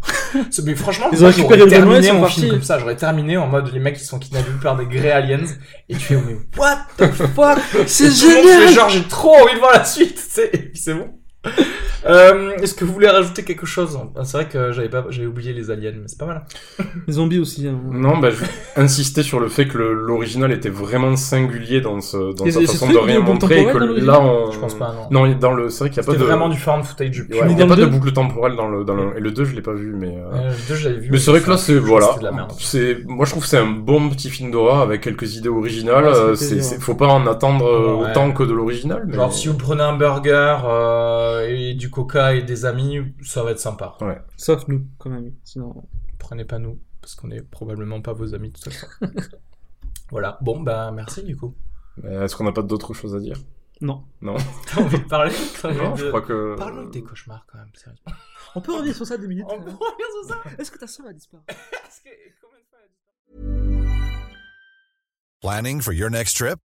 mais 0.64 0.74
franchement, 0.74 1.06
ils 1.12 1.22
ont 1.24 1.28
récupéré 1.28 1.68
terminé 1.68 2.10
mon 2.10 2.26
film 2.26 2.50
comme 2.50 2.62
ça. 2.62 2.80
J'aurais 2.80 2.96
terminé 2.96 3.36
en 3.36 3.46
mode 3.46 3.72
les 3.72 3.78
mecs 3.78 3.96
qui 3.96 4.04
sont 4.04 4.18
kidnappés 4.18 4.50
par 4.60 4.76
des 4.76 4.86
grey 4.86 5.12
aliens 5.12 5.44
et 5.88 5.94
tu 5.94 6.00
fais 6.00 6.16
mais 6.16 6.36
what 6.56 6.78
the 6.98 7.12
fuck? 7.12 7.58
C'est 7.86 8.10
génial. 8.10 8.72
Genre 8.72 8.88
j'ai 8.88 9.04
trop 9.04 9.36
envie 9.36 9.54
de 9.54 9.60
voir 9.60 9.72
la 9.74 9.84
suite, 9.84 10.16
tu 10.16 10.22
sais. 10.28 10.50
Et 10.52 10.58
puis 10.58 10.78
c'est 10.78 10.94
bon. 10.94 11.10
Euh, 12.08 12.56
Est-ce 12.58 12.74
que 12.74 12.84
vous 12.84 12.92
voulez 12.92 13.08
rajouter 13.08 13.42
quelque 13.42 13.66
chose? 13.66 13.98
Ah, 14.16 14.24
C'est 14.24 14.36
vrai 14.36 14.46
que 14.46 14.72
j'avais 14.72 14.88
pas, 14.88 15.06
j'avais 15.10 15.26
oublié 15.26 15.52
les 15.52 15.70
aliens, 15.70 15.92
mais 15.92 16.06
c'est 16.06 16.18
pas 16.18 16.26
mal. 16.26 16.44
Les 17.06 17.14
zombies 17.14 17.40
aussi. 17.40 17.66
Hein. 17.66 17.78
Non, 17.90 18.18
bah, 18.18 18.30
je 18.30 18.36
vais 18.36 18.46
insister 18.76 19.22
sur 19.22 19.40
le 19.40 19.48
fait 19.48 19.66
que 19.66 19.76
l'original 19.78 20.52
était 20.52 20.68
vraiment 20.68 21.16
singulier 21.16 21.80
dans, 21.80 22.00
ce, 22.00 22.34
dans 22.34 22.48
sa 22.48 22.60
façon 22.60 22.88
de 22.90 22.98
rien 22.98 23.20
montrer, 23.20 23.62
et 23.62 23.66
que 23.66 23.78
là, 23.78 24.20
on... 24.20 24.52
Je 24.52 24.58
pense 24.58 24.74
pas, 24.74 24.94
non. 25.10 25.26
Non, 25.26 25.34
dans 25.34 25.52
le, 25.52 25.68
c'est 25.68 25.80
vrai 25.80 25.90
qu'il 25.90 25.96
y 25.98 26.00
a 26.00 26.06
pas 26.06 26.12
de. 26.12 26.24
vraiment 26.24 26.48
du 26.48 26.58
found 26.58 26.84
footage. 26.84 27.20
Ouais, 27.28 27.40
il 27.50 27.58
y 27.58 27.62
a 27.62 27.66
pas 27.66 27.76
de 27.76 27.86
boucle 27.86 28.12
temporelle 28.12 28.56
dans 28.56 28.68
le, 28.68 28.84
dans 28.84 28.94
le, 28.94 29.16
et 29.16 29.20
le 29.20 29.30
2, 29.30 29.44
je 29.44 29.54
l'ai 29.54 29.62
pas 29.62 29.74
vu, 29.74 29.94
mais. 29.98 30.16
Euh... 30.16 30.50
le 30.50 30.68
2, 30.68 30.74
j'avais 30.76 30.98
vu. 30.98 31.08
Mais 31.10 31.18
c'est 31.18 31.30
vrai 31.30 31.40
que 31.40 31.50
là, 31.50 31.56
c'est, 31.56 31.74
voilà. 31.74 32.10
C'est, 32.58 32.98
moi, 33.06 33.24
je 33.24 33.30
trouve 33.30 33.42
que 33.42 33.48
c'est 33.48 33.58
un 33.58 33.66
bon 33.66 34.08
petit 34.10 34.30
film 34.30 34.50
d'horreur 34.50 34.78
avec 34.80 35.00
quelques 35.00 35.36
idées 35.36 35.48
originales. 35.48 36.06
Euh, 36.06 36.34
c'est, 36.36 36.60
faut 36.80 36.94
pas 36.94 37.08
en 37.08 37.26
attendre 37.26 37.66
euh, 37.66 38.08
autant 38.08 38.32
que 38.32 38.42
de 38.42 38.52
l'original. 38.52 39.06
Genre, 39.12 39.32
si 39.32 39.48
vous 39.48 39.54
prenez 39.54 39.82
un 39.82 39.96
burger, 39.96 40.56
euh, 40.64 41.35
et 41.44 41.74
du 41.74 41.90
coca 41.90 42.34
et 42.34 42.42
des 42.42 42.64
amis, 42.64 43.14
ça 43.22 43.42
va 43.42 43.50
être 43.52 43.58
sympa. 43.58 43.96
Ouais. 44.00 44.20
Sauf 44.36 44.66
nous, 44.68 44.86
comme 44.98 45.14
amis. 45.14 45.34
Sinon, 45.44 45.86
prenez 46.18 46.44
pas 46.44 46.58
nous, 46.58 46.80
parce 47.00 47.14
qu'on 47.14 47.30
est 47.30 47.42
probablement 47.42 48.00
pas 48.00 48.12
vos 48.12 48.34
amis 48.34 48.50
de 48.50 48.54
toute 48.58 48.72
façon. 48.72 48.86
voilà. 50.10 50.38
Bon, 50.40 50.60
bah 50.60 50.90
merci 50.92 51.22
du 51.22 51.36
coup. 51.36 51.54
Est-ce 52.04 52.36
qu'on 52.36 52.44
n'a 52.44 52.52
pas 52.52 52.62
d'autres 52.62 52.94
choses 52.94 53.14
à 53.14 53.20
dire? 53.20 53.38
Non. 53.80 54.04
Non. 54.22 54.36
T'as 54.66 54.82
envie 54.82 54.98
de 54.98 55.04
parler 55.04 55.32
Non, 55.64 55.96
je 55.96 56.08
crois 56.08 56.22
que. 56.22 56.56
Parlons 56.56 56.84
de 56.84 56.90
tes 56.90 57.02
cauchemars 57.02 57.46
quand 57.50 57.58
même, 57.58 57.70
sérieusement. 57.74 58.12
On 58.54 58.60
peut 58.60 58.74
revenir 58.74 58.94
sur 58.94 59.06
ça 59.06 59.18
deux 59.18 59.26
minutes. 59.26 59.46
On 59.48 59.60
peut 59.60 59.70
revenir 59.70 60.06
sur 60.22 60.34
ça 60.34 60.42
Est-ce 60.58 60.70
que 60.70 60.78
ta 60.78 60.86
soeur 60.86 61.06
a 61.06 61.12
disparu? 61.12 61.42
Planning 65.42 65.80
for 65.80 65.92
your 65.92 66.10
next 66.10 66.36
trip? 66.36 66.58